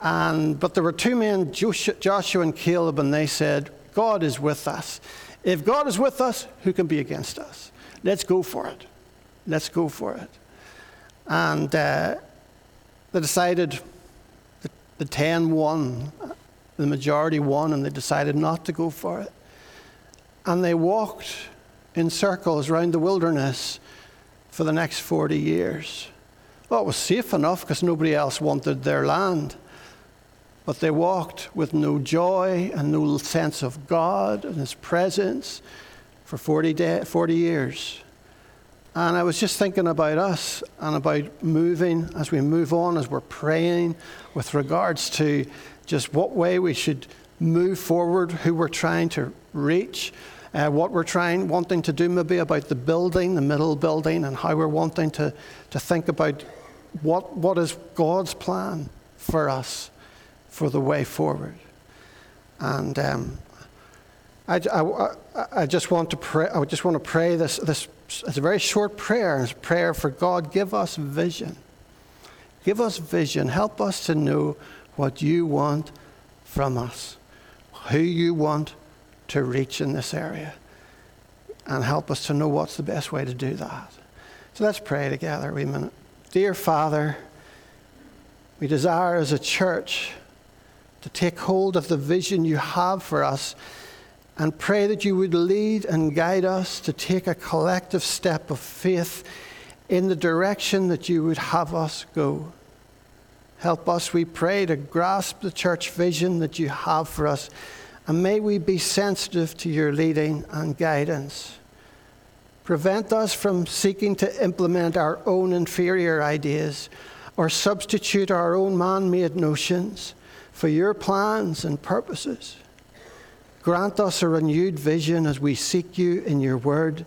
And, 0.00 0.58
but 0.58 0.74
there 0.74 0.82
were 0.82 0.92
two 0.92 1.16
men, 1.16 1.52
Joshua 1.52 2.42
and 2.42 2.54
Caleb, 2.54 2.98
and 2.98 3.12
they 3.12 3.26
said, 3.26 3.70
God 3.94 4.22
is 4.22 4.40
with 4.40 4.68
us. 4.68 5.00
If 5.44 5.64
God 5.64 5.86
is 5.86 5.98
with 5.98 6.20
us, 6.20 6.46
who 6.62 6.72
can 6.72 6.86
be 6.86 6.98
against 6.98 7.38
us? 7.38 7.72
Let's 8.08 8.24
go 8.24 8.42
for 8.42 8.66
it. 8.66 8.86
Let's 9.46 9.68
go 9.68 9.88
for 9.88 10.14
it. 10.14 10.30
And 11.26 11.72
uh, 11.74 12.16
they 13.12 13.20
decided 13.20 13.78
the, 14.62 14.70
the 14.96 15.04
10 15.04 15.50
won, 15.50 16.10
the 16.78 16.86
majority 16.86 17.38
won, 17.38 17.74
and 17.74 17.84
they 17.84 17.90
decided 17.90 18.34
not 18.34 18.64
to 18.64 18.72
go 18.72 18.88
for 18.88 19.20
it. 19.20 19.30
And 20.46 20.64
they 20.64 20.72
walked 20.72 21.36
in 21.94 22.08
circles 22.08 22.70
around 22.70 22.94
the 22.94 22.98
wilderness 22.98 23.78
for 24.50 24.64
the 24.64 24.72
next 24.72 25.00
40 25.00 25.38
years. 25.38 26.08
Well, 26.70 26.80
it 26.80 26.86
was 26.86 26.96
safe 26.96 27.34
enough 27.34 27.60
because 27.60 27.82
nobody 27.82 28.14
else 28.14 28.40
wanted 28.40 28.84
their 28.84 29.04
land. 29.04 29.56
But 30.64 30.80
they 30.80 30.90
walked 30.90 31.54
with 31.54 31.74
no 31.74 31.98
joy 31.98 32.70
and 32.74 32.90
no 32.90 33.18
sense 33.18 33.62
of 33.62 33.86
God 33.86 34.46
and 34.46 34.56
His 34.56 34.72
presence 34.72 35.60
for 36.28 36.36
40, 36.36 36.74
day, 36.74 37.04
40 37.06 37.34
years. 37.34 38.02
And 38.94 39.16
I 39.16 39.22
was 39.22 39.40
just 39.40 39.58
thinking 39.58 39.88
about 39.88 40.18
us 40.18 40.62
and 40.78 40.94
about 40.94 41.42
moving 41.42 42.10
as 42.16 42.30
we 42.30 42.42
move 42.42 42.74
on, 42.74 42.98
as 42.98 43.08
we're 43.08 43.22
praying 43.22 43.96
with 44.34 44.52
regards 44.52 45.08
to 45.10 45.46
just 45.86 46.12
what 46.12 46.32
way 46.32 46.58
we 46.58 46.74
should 46.74 47.06
move 47.40 47.78
forward, 47.78 48.30
who 48.30 48.54
we're 48.54 48.68
trying 48.68 49.08
to 49.10 49.32
reach, 49.54 50.12
uh, 50.52 50.68
what 50.68 50.90
we're 50.90 51.02
trying, 51.02 51.48
wanting 51.48 51.80
to 51.80 51.94
do 51.94 52.10
maybe 52.10 52.36
about 52.36 52.68
the 52.68 52.74
building, 52.74 53.34
the 53.34 53.40
middle 53.40 53.74
building, 53.74 54.26
and 54.26 54.36
how 54.36 54.54
we're 54.54 54.68
wanting 54.68 55.10
to, 55.12 55.32
to 55.70 55.80
think 55.80 56.08
about 56.08 56.44
what, 57.00 57.38
what 57.38 57.56
is 57.56 57.74
God's 57.94 58.34
plan 58.34 58.90
for 59.16 59.48
us 59.48 59.90
for 60.50 60.68
the 60.68 60.80
way 60.80 61.04
forward. 61.04 61.54
And 62.60 62.98
um, 62.98 63.38
I, 64.48 64.60
I, 64.72 65.44
I, 65.52 65.66
just 65.66 65.90
want 65.90 66.08
to 66.10 66.16
pray. 66.16 66.48
I 66.48 66.64
just 66.64 66.82
want 66.82 66.94
to 66.94 67.00
pray 67.00 67.36
this. 67.36 67.58
This 67.58 67.86
it's 68.08 68.38
a 68.38 68.40
very 68.40 68.58
short 68.58 68.96
prayer. 68.96 69.42
It's 69.42 69.52
a 69.52 69.56
prayer 69.56 69.92
for 69.92 70.08
God. 70.08 70.50
Give 70.50 70.72
us 70.72 70.96
vision. 70.96 71.56
Give 72.64 72.80
us 72.80 72.96
vision. 72.96 73.48
Help 73.48 73.78
us 73.80 74.06
to 74.06 74.14
know 74.14 74.56
what 74.96 75.20
you 75.20 75.44
want 75.44 75.92
from 76.44 76.78
us, 76.78 77.18
who 77.90 77.98
you 77.98 78.32
want 78.32 78.74
to 79.28 79.44
reach 79.44 79.82
in 79.82 79.92
this 79.92 80.14
area, 80.14 80.54
and 81.66 81.84
help 81.84 82.10
us 82.10 82.26
to 82.26 82.34
know 82.34 82.48
what's 82.48 82.78
the 82.78 82.82
best 82.82 83.12
way 83.12 83.26
to 83.26 83.34
do 83.34 83.52
that. 83.54 83.92
So 84.54 84.64
let's 84.64 84.80
pray 84.80 85.10
together. 85.10 85.52
We 85.52 85.66
minute. 85.66 85.92
Dear 86.30 86.54
Father, 86.54 87.18
we 88.60 88.66
desire 88.66 89.16
as 89.16 89.30
a 89.30 89.38
church 89.38 90.12
to 91.02 91.10
take 91.10 91.38
hold 91.38 91.76
of 91.76 91.88
the 91.88 91.98
vision 91.98 92.46
you 92.46 92.56
have 92.56 93.02
for 93.02 93.22
us 93.22 93.54
and 94.38 94.56
pray 94.56 94.86
that 94.86 95.04
you 95.04 95.16
would 95.16 95.34
lead 95.34 95.84
and 95.84 96.14
guide 96.14 96.44
us 96.44 96.78
to 96.80 96.92
take 96.92 97.26
a 97.26 97.34
collective 97.34 98.04
step 98.04 98.50
of 98.50 98.60
faith 98.60 99.24
in 99.88 100.06
the 100.06 100.16
direction 100.16 100.88
that 100.88 101.08
you 101.08 101.24
would 101.24 101.38
have 101.38 101.74
us 101.74 102.06
go. 102.14 102.52
Help 103.58 103.88
us, 103.88 104.12
we 104.12 104.24
pray, 104.24 104.64
to 104.64 104.76
grasp 104.76 105.40
the 105.40 105.50
church 105.50 105.90
vision 105.90 106.38
that 106.38 106.60
you 106.60 106.68
have 106.68 107.08
for 107.08 107.26
us, 107.26 107.50
and 108.06 108.22
may 108.22 108.38
we 108.38 108.58
be 108.58 108.78
sensitive 108.78 109.56
to 109.56 109.68
your 109.68 109.92
leading 109.92 110.44
and 110.50 110.78
guidance. 110.78 111.58
Prevent 112.62 113.12
us 113.12 113.34
from 113.34 113.66
seeking 113.66 114.14
to 114.16 114.44
implement 114.44 114.96
our 114.96 115.18
own 115.26 115.52
inferior 115.52 116.22
ideas 116.22 116.88
or 117.36 117.48
substitute 117.48 118.30
our 118.30 118.54
own 118.54 118.78
man 118.78 119.10
made 119.10 119.34
notions 119.34 120.14
for 120.52 120.68
your 120.68 120.94
plans 120.94 121.64
and 121.64 121.80
purposes. 121.82 122.56
Grant 123.68 124.00
us 124.00 124.22
a 124.22 124.28
renewed 124.28 124.78
vision 124.78 125.26
as 125.26 125.40
we 125.40 125.54
seek 125.54 125.98
you 125.98 126.22
in 126.22 126.40
your 126.40 126.56
word. 126.56 127.04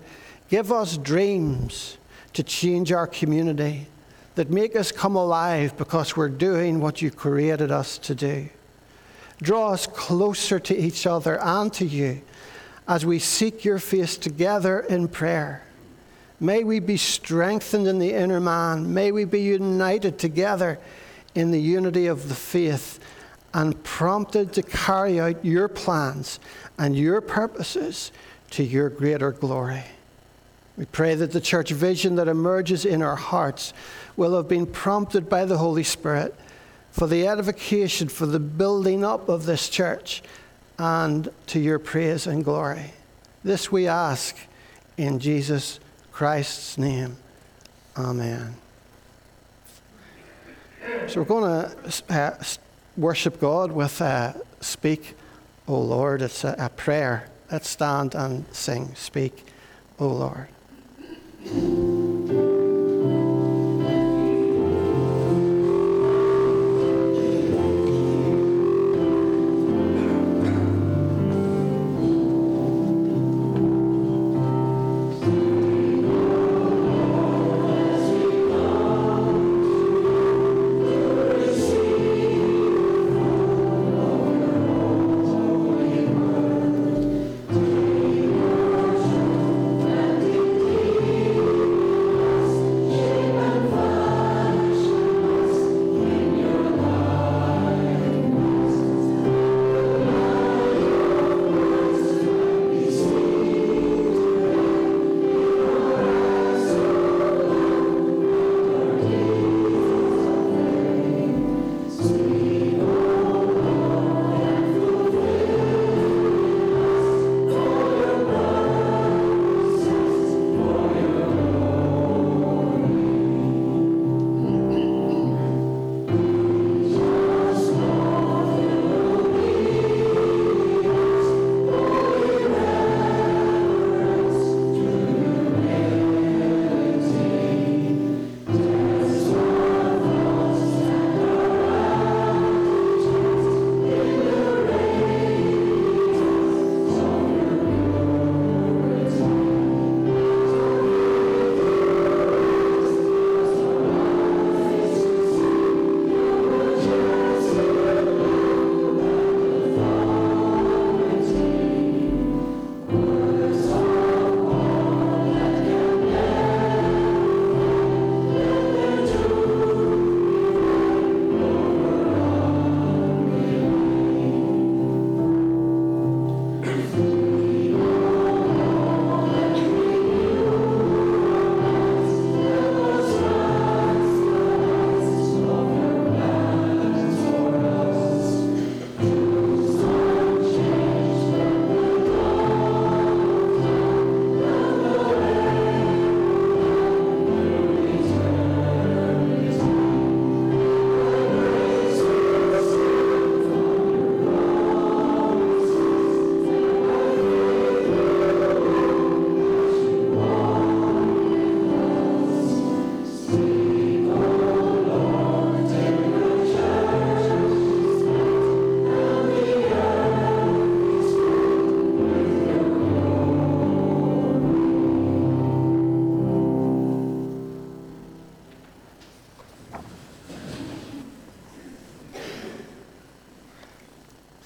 Give 0.47 0.71
us 0.71 0.95
dreams 0.95 1.97
to 2.34 2.43
change 2.43 2.91
our 2.91 3.08
community 3.08 3.88
that 4.36 4.52
make 4.52 4.76
us 4.76 4.91
come 4.91 5.15
alive 5.15 5.76
because 5.76 6.15
we're 6.15 6.30
doing 6.30 6.80
what 6.80 7.02
you 7.02 7.10
created 7.10 7.71
us 7.71 7.97
to 7.97 8.13
do. 8.13 8.47
Draw 9.41 9.71
us 9.71 9.88
closer 9.88 10.60
to 10.60 10.78
each 10.78 11.08
other 11.08 11.41
and 11.41 11.74
to 11.74 11.84
you 11.84 12.21
as 12.88 13.08
we 13.08 13.17
seek 13.17 13.65
your 13.65 13.80
face 13.80 14.15
together 14.15 14.82
in 14.82 15.08
prayer. 15.08 15.63
May 16.39 16.63
we 16.63 16.80
be 16.80 16.97
strengthened 16.97 17.88
in 17.88 17.97
the 17.97 18.13
inner 18.13 18.39
man. 18.39 18.93
May 18.93 19.12
we 19.12 19.26
be 19.26 19.41
united 19.41 20.19
together 20.19 20.78
in 21.34 21.50
the 21.50 21.60
unity 21.60 22.06
of 22.06 22.30
the 22.30 22.36
faith 22.36 23.00
and 23.54 23.84
prompted 23.84 24.54
to 24.54 24.64
carry 24.64 25.20
out 25.20 25.44
your 25.44 25.68
plans 25.68 26.40
and 26.78 26.96
your 26.96 27.22
purposes 27.22 28.12
to 28.52 28.64
your 28.64 28.90
greater 28.90 29.32
glory. 29.32 29.84
We 30.78 30.86
pray 30.86 31.16
that 31.16 31.32
the 31.32 31.42
church 31.42 31.72
vision 31.72 32.16
that 32.16 32.28
emerges 32.28 32.86
in 32.86 33.02
our 33.02 33.16
hearts 33.16 33.74
will 34.16 34.36
have 34.36 34.48
been 34.48 34.66
prompted 34.66 35.30
by 35.30 35.46
the 35.46 35.58
Holy 35.58 35.84
Spirit 35.84 36.34
for 36.92 37.08
the 37.08 37.28
edification, 37.28 38.08
for 38.08 38.26
the 38.26 38.40
building 38.40 39.04
up 39.04 39.30
of 39.30 39.46
this 39.46 39.70
church, 39.70 40.22
and 40.78 41.30
to 41.48 41.60
your 41.60 41.80
praise 41.80 42.28
and 42.28 42.44
glory. 42.44 42.94
This 43.44 43.72
we 43.72 43.88
ask 43.88 44.36
in 44.98 45.20
Jesus 45.20 45.80
Christ's 46.12 46.78
name. 46.78 47.18
Amen. 47.98 48.56
So 51.08 51.22
we're 51.22 51.26
going 51.26 51.70
to 51.70 52.04
uh, 52.10 52.44
worship 53.02 53.40
God 53.40 53.72
with 53.72 54.00
uh, 54.00 54.34
Speak, 54.62 55.16
O 55.68 55.80
Lord. 55.80 56.22
It's 56.22 56.44
a, 56.44 56.56
a 56.58 56.70
prayer. 56.70 57.28
Let's 57.52 57.68
stand 57.68 58.14
and 58.14 58.46
sing, 58.54 58.94
Speak, 58.96 59.44
O 60.00 60.08
Lord. 60.08 60.48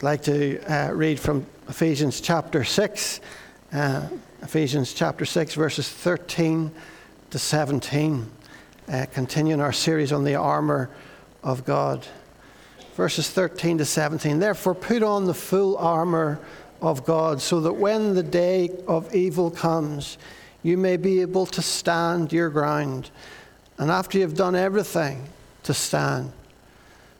Like 0.06 0.22
to 0.22 0.62
uh, 0.72 0.92
read 0.94 1.20
from 1.20 1.48
Ephesians 1.68 2.22
chapter 2.22 2.64
6, 2.64 3.22
uh, 3.74 4.08
Ephesians 4.44 4.94
chapter 4.94 5.26
6, 5.26 5.56
verses 5.56 5.90
13 5.90 6.70
to 7.32 7.40
17, 7.40 8.30
uh, 8.88 9.06
continuing 9.12 9.60
our 9.60 9.74
series 9.74 10.12
on 10.12 10.24
the 10.24 10.36
armor 10.36 10.92
of 11.42 11.66
God. 11.66 12.06
Verses 12.94 13.32
13 13.32 13.80
to 13.80 13.86
17. 13.86 14.38
Therefore, 14.38 14.76
put 14.76 15.02
on 15.02 15.26
the 15.26 15.34
full 15.34 15.76
armor 15.76 16.40
of 16.84 17.04
God, 17.04 17.42
so 17.42 17.60
that 17.62 17.74
when 17.74 18.14
the 18.14 18.22
day 18.22 18.70
of 18.88 19.12
evil 19.16 19.50
comes, 19.50 20.20
you 20.62 20.78
may 20.78 20.98
be 20.98 21.22
able 21.22 21.48
to 21.48 21.64
stand 21.64 22.32
your 22.32 22.52
ground. 22.52 23.10
And 23.80 23.90
after 23.90 24.20
you've 24.20 24.36
done 24.36 24.56
everything, 24.56 25.28
to 25.64 25.74
stand. 25.74 26.32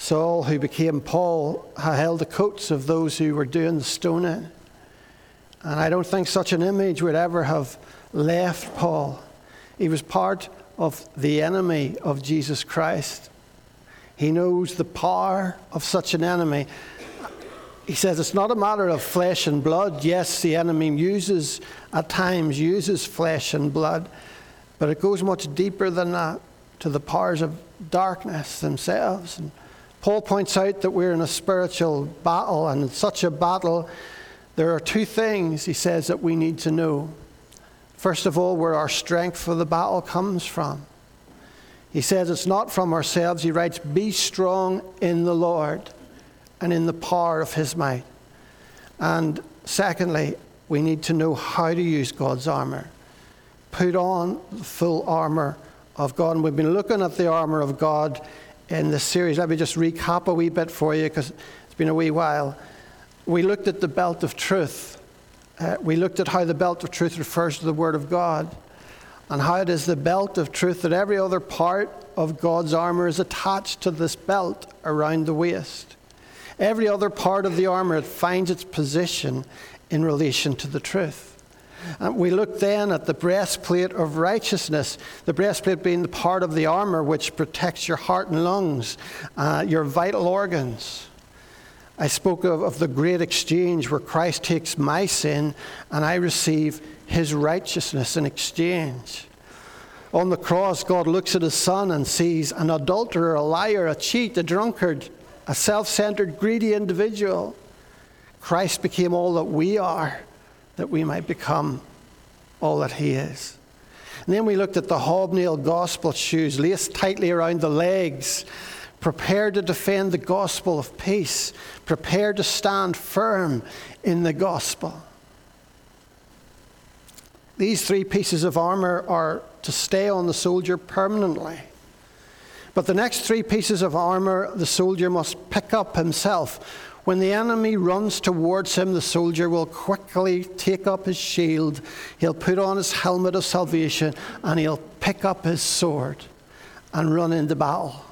Saul, 0.00 0.44
who 0.44 0.58
became 0.58 1.02
Paul, 1.02 1.70
held 1.76 2.20
the 2.20 2.26
coats 2.26 2.70
of 2.70 2.86
those 2.86 3.18
who 3.18 3.34
were 3.34 3.44
doing 3.44 3.76
the 3.76 3.84
stoning. 3.84 4.48
And 5.62 5.78
I 5.78 5.90
don't 5.90 6.06
think 6.06 6.26
such 6.26 6.54
an 6.54 6.62
image 6.62 7.02
would 7.02 7.14
ever 7.14 7.44
have 7.44 7.76
left 8.14 8.74
Paul. 8.76 9.22
He 9.76 9.90
was 9.90 10.00
part 10.00 10.48
of 10.78 11.06
the 11.18 11.42
enemy 11.42 11.96
of 12.02 12.22
Jesus 12.22 12.64
Christ. 12.64 13.28
He 14.16 14.32
knows 14.32 14.74
the 14.74 14.86
power 14.86 15.58
of 15.70 15.84
such 15.84 16.14
an 16.14 16.24
enemy. 16.24 16.66
He 17.86 17.94
says 17.94 18.18
it's 18.18 18.32
not 18.32 18.50
a 18.50 18.56
matter 18.56 18.88
of 18.88 19.02
flesh 19.02 19.46
and 19.46 19.62
blood. 19.62 20.02
Yes, 20.02 20.40
the 20.40 20.56
enemy 20.56 20.96
uses, 20.96 21.60
at 21.92 22.08
times, 22.08 22.58
uses 22.58 23.04
flesh 23.04 23.52
and 23.52 23.70
blood, 23.70 24.08
but 24.78 24.88
it 24.88 24.98
goes 24.98 25.22
much 25.22 25.54
deeper 25.54 25.90
than 25.90 26.12
that 26.12 26.40
to 26.78 26.88
the 26.88 27.00
powers 27.00 27.42
of 27.42 27.60
darkness 27.90 28.60
themselves. 28.60 29.38
And 29.38 29.50
Paul 30.00 30.22
points 30.22 30.56
out 30.56 30.80
that 30.80 30.90
we're 30.90 31.12
in 31.12 31.20
a 31.20 31.26
spiritual 31.26 32.06
battle, 32.06 32.68
and 32.68 32.82
in 32.82 32.88
such 32.88 33.22
a 33.22 33.30
battle, 33.30 33.88
there 34.56 34.74
are 34.74 34.80
two 34.80 35.04
things, 35.04 35.64
he 35.64 35.72
says, 35.74 36.06
that 36.06 36.22
we 36.22 36.36
need 36.36 36.58
to 36.60 36.70
know. 36.70 37.10
First 37.96 38.24
of 38.24 38.38
all, 38.38 38.56
where 38.56 38.74
our 38.74 38.88
strength 38.88 39.38
for 39.38 39.54
the 39.54 39.66
battle 39.66 40.00
comes 40.00 40.46
from. 40.46 40.86
He 41.92 42.00
says 42.00 42.30
it's 42.30 42.46
not 42.46 42.72
from 42.72 42.94
ourselves. 42.94 43.42
He 43.42 43.50
writes, 43.50 43.78
Be 43.78 44.10
strong 44.10 44.82
in 45.02 45.24
the 45.24 45.34
Lord 45.34 45.90
and 46.60 46.72
in 46.72 46.86
the 46.86 46.92
power 46.92 47.40
of 47.40 47.52
his 47.52 47.76
might. 47.76 48.04
And 48.98 49.40
secondly, 49.64 50.36
we 50.68 50.82
need 50.82 51.02
to 51.04 51.12
know 51.12 51.34
how 51.34 51.74
to 51.74 51.82
use 51.82 52.12
God's 52.12 52.46
armor. 52.46 52.88
Put 53.70 53.96
on 53.96 54.40
the 54.52 54.64
full 54.64 55.08
armor 55.08 55.58
of 55.96 56.16
God. 56.16 56.36
And 56.36 56.44
we've 56.44 56.56
been 56.56 56.72
looking 56.72 57.02
at 57.02 57.16
the 57.16 57.28
armor 57.28 57.60
of 57.60 57.78
God 57.78 58.26
in 58.70 58.90
this 58.90 59.02
series. 59.02 59.38
Let 59.38 59.48
me 59.48 59.56
just 59.56 59.76
recap 59.76 60.28
a 60.28 60.34
wee 60.34 60.48
bit 60.48 60.70
for 60.70 60.94
you 60.94 61.04
because 61.04 61.30
it's 61.30 61.74
been 61.76 61.88
a 61.88 61.94
wee 61.94 62.10
while. 62.10 62.56
We 63.26 63.42
looked 63.42 63.68
at 63.68 63.80
the 63.80 63.88
belt 63.88 64.22
of 64.22 64.36
truth. 64.36 65.00
Uh, 65.58 65.76
we 65.82 65.96
looked 65.96 66.20
at 66.20 66.28
how 66.28 66.44
the 66.44 66.54
belt 66.54 66.84
of 66.84 66.90
truth 66.90 67.18
refers 67.18 67.58
to 67.58 67.66
the 67.66 67.72
Word 67.72 67.94
of 67.94 68.08
God 68.08 68.56
and 69.28 69.42
how 69.42 69.56
it 69.56 69.68
is 69.68 69.86
the 69.86 69.96
belt 69.96 70.38
of 70.38 70.52
truth 70.52 70.82
that 70.82 70.92
every 70.92 71.18
other 71.18 71.40
part 71.40 72.06
of 72.16 72.40
God's 72.40 72.72
armor 72.72 73.06
is 73.06 73.20
attached 73.20 73.80
to 73.82 73.90
this 73.90 74.16
belt 74.16 74.72
around 74.84 75.26
the 75.26 75.34
waist. 75.34 75.96
Every 76.58 76.88
other 76.88 77.10
part 77.10 77.46
of 77.46 77.56
the 77.56 77.66
armor 77.66 78.00
finds 78.02 78.50
its 78.50 78.64
position 78.64 79.44
in 79.90 80.04
relation 80.04 80.54
to 80.56 80.68
the 80.68 80.80
truth. 80.80 81.29
And 81.98 82.16
we 82.16 82.30
look 82.30 82.60
then 82.60 82.92
at 82.92 83.06
the 83.06 83.14
breastplate 83.14 83.92
of 83.92 84.16
righteousness, 84.16 84.98
the 85.24 85.32
breastplate 85.32 85.82
being 85.82 86.02
the 86.02 86.08
part 86.08 86.42
of 86.42 86.54
the 86.54 86.66
armor 86.66 87.02
which 87.02 87.36
protects 87.36 87.88
your 87.88 87.96
heart 87.96 88.28
and 88.28 88.44
lungs, 88.44 88.98
uh, 89.36 89.64
your 89.66 89.84
vital 89.84 90.26
organs. 90.26 91.08
I 91.98 92.06
spoke 92.06 92.44
of, 92.44 92.62
of 92.62 92.78
the 92.78 92.88
great 92.88 93.20
exchange 93.20 93.90
where 93.90 94.00
Christ 94.00 94.42
takes 94.42 94.78
my 94.78 95.04
sin 95.04 95.54
and 95.90 96.04
I 96.04 96.14
receive 96.14 96.80
his 97.06 97.34
righteousness 97.34 98.16
in 98.16 98.24
exchange. 98.24 99.26
On 100.14 100.30
the 100.30 100.36
cross, 100.36 100.82
God 100.82 101.06
looks 101.06 101.36
at 101.36 101.42
his 101.42 101.54
son 101.54 101.90
and 101.90 102.06
sees 102.06 102.52
an 102.52 102.70
adulterer, 102.70 103.34
a 103.34 103.42
liar, 103.42 103.86
a 103.86 103.94
cheat, 103.94 104.36
a 104.38 104.42
drunkard, 104.42 105.08
a 105.46 105.54
self 105.54 105.88
centered, 105.88 106.38
greedy 106.38 106.72
individual. 106.72 107.54
Christ 108.40 108.80
became 108.80 109.12
all 109.12 109.34
that 109.34 109.44
we 109.44 109.76
are 109.76 110.20
that 110.80 110.88
we 110.88 111.04
might 111.04 111.26
become 111.26 111.80
all 112.60 112.78
that 112.78 112.92
He 112.92 113.12
is. 113.12 113.56
And 114.24 114.34
then 114.34 114.44
we 114.44 114.56
looked 114.56 114.76
at 114.76 114.88
the 114.88 114.98
hobnail 114.98 115.56
gospel 115.56 116.12
shoes 116.12 116.58
laced 116.58 116.94
tightly 116.94 117.30
around 117.30 117.60
the 117.60 117.70
legs, 117.70 118.44
prepared 119.00 119.54
to 119.54 119.62
defend 119.62 120.12
the 120.12 120.18
gospel 120.18 120.78
of 120.78 120.96
peace, 120.98 121.52
prepared 121.84 122.38
to 122.38 122.42
stand 122.42 122.96
firm 122.96 123.62
in 124.04 124.22
the 124.22 124.32
gospel. 124.32 125.02
These 127.56 127.86
three 127.86 128.04
pieces 128.04 128.42
of 128.42 128.56
armor 128.56 129.04
are 129.06 129.42
to 129.62 129.72
stay 129.72 130.08
on 130.08 130.26
the 130.26 130.34
soldier 130.34 130.78
permanently. 130.78 131.60
But 132.72 132.86
the 132.86 132.94
next 132.94 133.20
three 133.20 133.42
pieces 133.42 133.82
of 133.82 133.94
armor, 133.94 134.50
the 134.54 134.64
soldier 134.64 135.10
must 135.10 135.50
pick 135.50 135.74
up 135.74 135.96
himself 135.96 136.89
when 137.04 137.18
the 137.18 137.32
enemy 137.32 137.76
runs 137.76 138.20
towards 138.20 138.74
him, 138.74 138.92
the 138.92 139.00
soldier 139.00 139.48
will 139.48 139.66
quickly 139.66 140.44
take 140.44 140.86
up 140.86 141.06
his 141.06 141.16
shield, 141.16 141.80
he'll 142.18 142.34
put 142.34 142.58
on 142.58 142.76
his 142.76 142.92
helmet 142.92 143.34
of 143.34 143.44
salvation, 143.44 144.14
and 144.42 144.60
he'll 144.60 144.80
pick 145.00 145.24
up 145.24 145.44
his 145.44 145.62
sword 145.62 146.24
and 146.92 147.14
run 147.14 147.32
into 147.32 147.56
battle. 147.56 148.04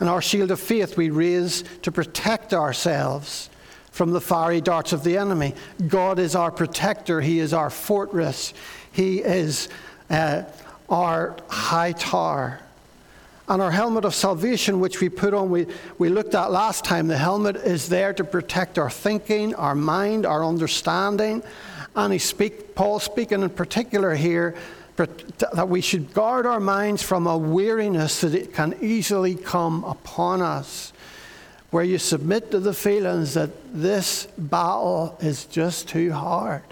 And 0.00 0.08
our 0.08 0.22
shield 0.22 0.50
of 0.50 0.60
faith 0.60 0.96
we 0.96 1.10
raise 1.10 1.64
to 1.82 1.90
protect 1.90 2.54
ourselves 2.54 3.50
from 3.90 4.12
the 4.12 4.20
fiery 4.20 4.60
darts 4.60 4.92
of 4.92 5.02
the 5.02 5.18
enemy. 5.18 5.54
God 5.88 6.20
is 6.20 6.36
our 6.36 6.52
protector, 6.52 7.20
He 7.20 7.40
is 7.40 7.52
our 7.52 7.70
fortress, 7.70 8.54
He 8.92 9.18
is 9.18 9.68
uh, 10.08 10.44
our 10.88 11.36
high 11.48 11.92
tower. 11.92 12.60
And 13.48 13.62
our 13.62 13.70
helmet 13.70 14.04
of 14.04 14.14
salvation, 14.14 14.78
which 14.78 15.00
we 15.00 15.08
put 15.08 15.32
on, 15.32 15.48
we, 15.48 15.66
we 15.96 16.10
looked 16.10 16.34
at 16.34 16.50
last 16.50 16.84
time, 16.84 17.08
the 17.08 17.16
helmet 17.16 17.56
is 17.56 17.88
there 17.88 18.12
to 18.12 18.22
protect 18.22 18.78
our 18.78 18.90
thinking, 18.90 19.54
our 19.54 19.74
mind, 19.74 20.26
our 20.26 20.44
understanding. 20.44 21.42
And 21.96 22.12
he 22.12 22.18
speak, 22.18 22.74
Paul 22.74 23.00
speaking 23.00 23.42
in 23.42 23.48
particular 23.50 24.14
here 24.14 24.54
that 24.96 25.68
we 25.68 25.80
should 25.80 26.12
guard 26.12 26.44
our 26.44 26.60
minds 26.60 27.02
from 27.02 27.26
a 27.26 27.38
weariness 27.38 28.20
that 28.20 28.34
it 28.34 28.52
can 28.52 28.74
easily 28.80 29.34
come 29.34 29.84
upon 29.84 30.42
us, 30.42 30.92
where 31.70 31.84
you 31.84 31.98
submit 31.98 32.50
to 32.50 32.60
the 32.60 32.74
feelings 32.74 33.34
that 33.34 33.50
this 33.72 34.26
battle 34.36 35.16
is 35.20 35.44
just 35.46 35.88
too 35.88 36.12
hard. 36.12 36.64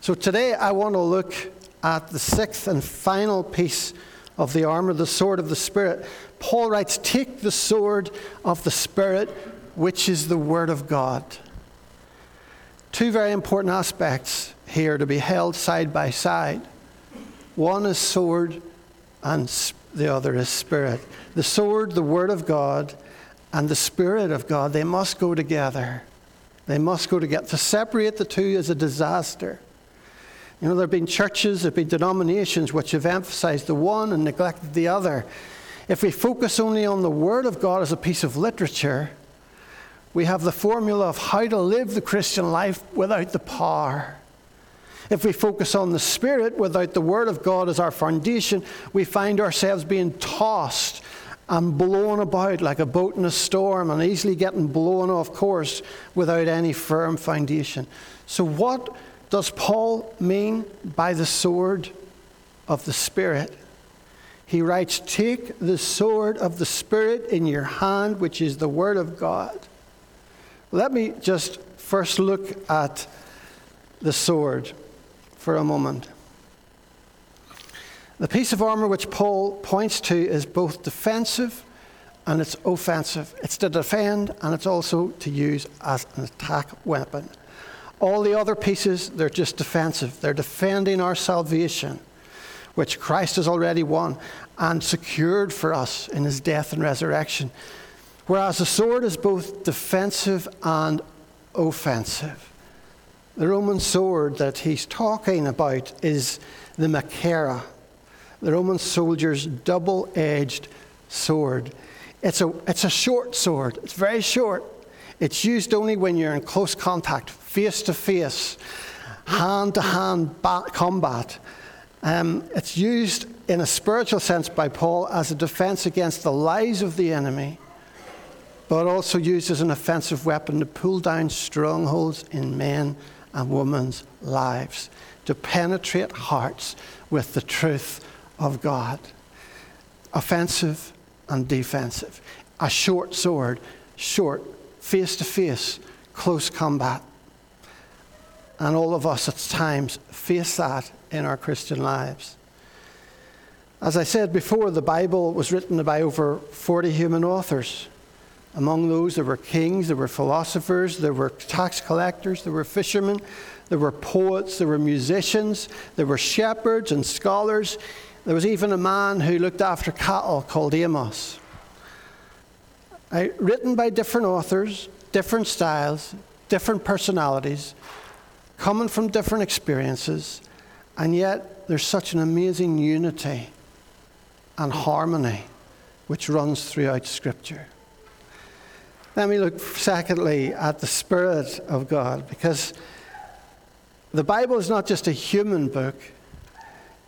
So 0.00 0.14
today 0.14 0.54
I 0.54 0.72
want 0.72 0.94
to 0.94 1.00
look 1.00 1.34
at 1.82 2.08
the 2.08 2.18
sixth 2.18 2.68
and 2.68 2.84
final 2.84 3.42
piece 3.42 3.94
of 4.40 4.54
the 4.54 4.64
armor, 4.64 4.94
the 4.94 5.06
sword 5.06 5.38
of 5.38 5.50
the 5.50 5.54
Spirit. 5.56 6.04
Paul 6.38 6.70
writes, 6.70 6.98
Take 7.02 7.42
the 7.42 7.50
sword 7.50 8.10
of 8.42 8.64
the 8.64 8.70
Spirit, 8.70 9.28
which 9.74 10.08
is 10.08 10.28
the 10.28 10.38
Word 10.38 10.70
of 10.70 10.88
God. 10.88 11.22
Two 12.90 13.12
very 13.12 13.32
important 13.32 13.74
aspects 13.74 14.54
here 14.66 14.96
to 14.96 15.04
be 15.04 15.18
held 15.18 15.54
side 15.54 15.92
by 15.92 16.08
side. 16.08 16.62
One 17.54 17.84
is 17.84 17.98
sword, 17.98 18.62
and 19.22 19.46
the 19.94 20.12
other 20.12 20.34
is 20.34 20.48
spirit. 20.48 21.00
The 21.34 21.42
sword, 21.42 21.92
the 21.92 22.02
Word 22.02 22.30
of 22.30 22.46
God, 22.46 22.94
and 23.52 23.68
the 23.68 23.76
Spirit 23.76 24.30
of 24.30 24.48
God, 24.48 24.72
they 24.72 24.84
must 24.84 25.18
go 25.18 25.34
together. 25.34 26.02
They 26.64 26.78
must 26.78 27.10
go 27.10 27.18
together. 27.18 27.46
To 27.48 27.58
separate 27.58 28.16
the 28.16 28.24
two 28.24 28.42
is 28.42 28.70
a 28.70 28.74
disaster. 28.74 29.60
You 30.60 30.68
know, 30.68 30.74
there 30.74 30.82
have 30.82 30.90
been 30.90 31.06
churches, 31.06 31.62
there 31.62 31.70
have 31.70 31.76
been 31.76 31.88
denominations 31.88 32.72
which 32.72 32.90
have 32.90 33.06
emphasized 33.06 33.66
the 33.66 33.74
one 33.74 34.12
and 34.12 34.24
neglected 34.24 34.74
the 34.74 34.88
other. 34.88 35.24
If 35.88 36.02
we 36.02 36.10
focus 36.10 36.60
only 36.60 36.84
on 36.84 37.02
the 37.02 37.10
Word 37.10 37.46
of 37.46 37.60
God 37.60 37.80
as 37.80 37.92
a 37.92 37.96
piece 37.96 38.24
of 38.24 38.36
literature, 38.36 39.10
we 40.12 40.26
have 40.26 40.42
the 40.42 40.52
formula 40.52 41.08
of 41.08 41.16
how 41.16 41.46
to 41.46 41.58
live 41.58 41.94
the 41.94 42.00
Christian 42.00 42.52
life 42.52 42.82
without 42.94 43.32
the 43.32 43.38
power. 43.38 44.16
If 45.08 45.24
we 45.24 45.32
focus 45.32 45.74
on 45.74 45.90
the 45.90 45.98
Spirit 45.98 46.58
without 46.58 46.94
the 46.94 47.00
Word 47.00 47.28
of 47.28 47.42
God 47.42 47.68
as 47.68 47.80
our 47.80 47.90
foundation, 47.90 48.62
we 48.92 49.04
find 49.04 49.40
ourselves 49.40 49.84
being 49.84 50.12
tossed 50.18 51.02
and 51.48 51.76
blown 51.76 52.20
about 52.20 52.60
like 52.60 52.78
a 52.78 52.86
boat 52.86 53.16
in 53.16 53.24
a 53.24 53.30
storm 53.30 53.90
and 53.90 54.02
easily 54.02 54.36
getting 54.36 54.68
blown 54.68 55.10
off 55.10 55.32
course 55.32 55.82
without 56.14 56.46
any 56.46 56.72
firm 56.72 57.16
foundation. 57.16 57.86
So, 58.26 58.44
what 58.44 58.94
does 59.30 59.50
Paul 59.50 60.14
mean 60.20 60.64
by 60.96 61.14
the 61.14 61.26
sword 61.26 61.88
of 62.68 62.84
the 62.84 62.92
Spirit? 62.92 63.56
He 64.44 64.62
writes, 64.62 65.00
Take 65.06 65.58
the 65.60 65.78
sword 65.78 66.36
of 66.38 66.58
the 66.58 66.66
Spirit 66.66 67.26
in 67.30 67.46
your 67.46 67.62
hand, 67.62 68.20
which 68.20 68.42
is 68.42 68.58
the 68.58 68.68
Word 68.68 68.96
of 68.96 69.16
God. 69.16 69.58
Let 70.72 70.92
me 70.92 71.14
just 71.20 71.60
first 71.76 72.18
look 72.18 72.68
at 72.70 73.06
the 74.00 74.12
sword 74.12 74.72
for 75.36 75.56
a 75.56 75.64
moment. 75.64 76.08
The 78.18 78.28
piece 78.28 78.52
of 78.52 78.60
armor 78.60 78.86
which 78.86 79.08
Paul 79.10 79.56
points 79.62 80.00
to 80.02 80.14
is 80.14 80.44
both 80.44 80.82
defensive 80.82 81.64
and 82.26 82.40
it's 82.40 82.56
offensive. 82.64 83.34
It's 83.42 83.56
to 83.58 83.68
defend 83.68 84.34
and 84.42 84.52
it's 84.52 84.66
also 84.66 85.08
to 85.08 85.30
use 85.30 85.66
as 85.80 86.06
an 86.16 86.24
attack 86.24 86.68
weapon. 86.84 87.28
All 88.00 88.22
the 88.22 88.38
other 88.38 88.54
pieces, 88.54 89.10
they're 89.10 89.28
just 89.28 89.56
defensive. 89.56 90.20
They're 90.20 90.34
defending 90.34 91.00
our 91.00 91.14
salvation, 91.14 92.00
which 92.74 92.98
Christ 92.98 93.36
has 93.36 93.46
already 93.46 93.82
won 93.82 94.16
and 94.58 94.82
secured 94.82 95.52
for 95.52 95.74
us 95.74 96.08
in 96.08 96.24
his 96.24 96.40
death 96.40 96.72
and 96.72 96.82
resurrection. 96.82 97.50
Whereas 98.26 98.58
the 98.58 98.66
sword 98.66 99.04
is 99.04 99.16
both 99.16 99.64
defensive 99.64 100.48
and 100.62 101.02
offensive. 101.54 102.50
The 103.36 103.48
Roman 103.48 103.80
sword 103.80 104.38
that 104.38 104.58
he's 104.58 104.86
talking 104.86 105.46
about 105.46 105.92
is 106.04 106.40
the 106.76 106.86
Machaira, 106.86 107.62
the 108.40 108.52
Roman 108.52 108.78
soldier's 108.78 109.46
double 109.46 110.10
edged 110.14 110.68
sword. 111.08 111.72
It's 112.22 112.40
a, 112.40 112.52
it's 112.66 112.84
a 112.84 112.90
short 112.90 113.34
sword, 113.34 113.78
it's 113.82 113.94
very 113.94 114.20
short. 114.20 114.64
It's 115.20 115.44
used 115.44 115.74
only 115.74 115.96
when 115.96 116.16
you're 116.16 116.34
in 116.34 116.40
close 116.40 116.74
contact, 116.74 117.28
face 117.28 117.82
to 117.82 117.94
face, 117.94 118.56
hand 119.26 119.74
to 119.74 119.82
hand 119.82 120.34
combat. 120.42 121.38
Um, 122.02 122.48
it's 122.56 122.76
used 122.76 123.26
in 123.50 123.60
a 123.60 123.66
spiritual 123.66 124.20
sense 124.20 124.48
by 124.48 124.68
Paul 124.68 125.06
as 125.08 125.30
a 125.30 125.34
defense 125.34 125.84
against 125.84 126.22
the 126.22 126.32
lies 126.32 126.80
of 126.80 126.96
the 126.96 127.12
enemy, 127.12 127.58
but 128.68 128.86
also 128.86 129.18
used 129.18 129.50
as 129.50 129.60
an 129.60 129.70
offensive 129.70 130.24
weapon 130.24 130.60
to 130.60 130.66
pull 130.66 131.00
down 131.00 131.28
strongholds 131.28 132.24
in 132.30 132.56
men 132.56 132.96
and 133.34 133.50
women's 133.50 134.04
lives, 134.22 134.88
to 135.26 135.34
penetrate 135.34 136.12
hearts 136.12 136.76
with 137.10 137.34
the 137.34 137.42
truth 137.42 138.02
of 138.38 138.62
God. 138.62 138.98
Offensive 140.14 140.92
and 141.28 141.46
defensive. 141.46 142.22
A 142.58 142.70
short 142.70 143.14
sword, 143.14 143.60
short, 143.96 144.42
face 144.90 145.14
to 145.14 145.24
face, 145.24 145.78
close 146.14 146.50
combat. 146.50 147.00
And 148.58 148.74
all 148.74 148.92
of 148.92 149.06
us 149.06 149.28
at 149.28 149.36
times 149.56 150.00
face 150.10 150.56
that 150.56 150.90
in 151.12 151.24
our 151.24 151.36
Christian 151.36 151.80
lives. 151.80 152.36
As 153.80 153.96
I 153.96 154.02
said 154.02 154.32
before, 154.32 154.68
the 154.72 154.82
Bible 154.82 155.32
was 155.32 155.52
written 155.52 155.80
by 155.84 156.02
over 156.02 156.38
40 156.38 156.90
human 156.90 157.24
authors. 157.24 157.86
Among 158.56 158.88
those, 158.88 159.14
there 159.14 159.22
were 159.22 159.36
kings, 159.36 159.86
there 159.86 159.96
were 159.96 160.08
philosophers, 160.08 160.98
there 160.98 161.12
were 161.12 161.30
tax 161.30 161.80
collectors, 161.80 162.42
there 162.42 162.52
were 162.52 162.64
fishermen, 162.64 163.20
there 163.68 163.78
were 163.78 163.92
poets, 163.92 164.58
there 164.58 164.66
were 164.66 164.76
musicians, 164.76 165.68
there 165.94 166.06
were 166.06 166.18
shepherds 166.18 166.90
and 166.90 167.06
scholars. 167.06 167.78
There 168.26 168.34
was 168.34 168.44
even 168.44 168.72
a 168.72 168.76
man 168.76 169.20
who 169.20 169.38
looked 169.38 169.60
after 169.60 169.92
cattle 169.92 170.42
called 170.42 170.74
Amos. 170.74 171.38
Written 173.10 173.74
by 173.74 173.90
different 173.90 174.26
authors, 174.26 174.88
different 175.12 175.46
styles, 175.46 176.14
different 176.48 176.84
personalities, 176.84 177.74
coming 178.58 178.88
from 178.88 179.08
different 179.08 179.42
experiences, 179.42 180.40
and 180.96 181.14
yet 181.14 181.66
there's 181.66 181.86
such 181.86 182.12
an 182.12 182.20
amazing 182.20 182.78
unity 182.78 183.48
and 184.58 184.72
harmony 184.72 185.44
which 186.06 186.28
runs 186.28 186.70
throughout 186.70 187.06
Scripture. 187.06 187.66
Let 189.16 189.28
me 189.28 189.38
look, 189.38 189.58
secondly, 189.58 190.52
at 190.54 190.78
the 190.78 190.86
Spirit 190.86 191.60
of 191.68 191.88
God, 191.88 192.28
because 192.28 192.74
the 194.12 194.24
Bible 194.24 194.58
is 194.58 194.68
not 194.68 194.86
just 194.86 195.08
a 195.08 195.12
human 195.12 195.68
book, 195.68 195.94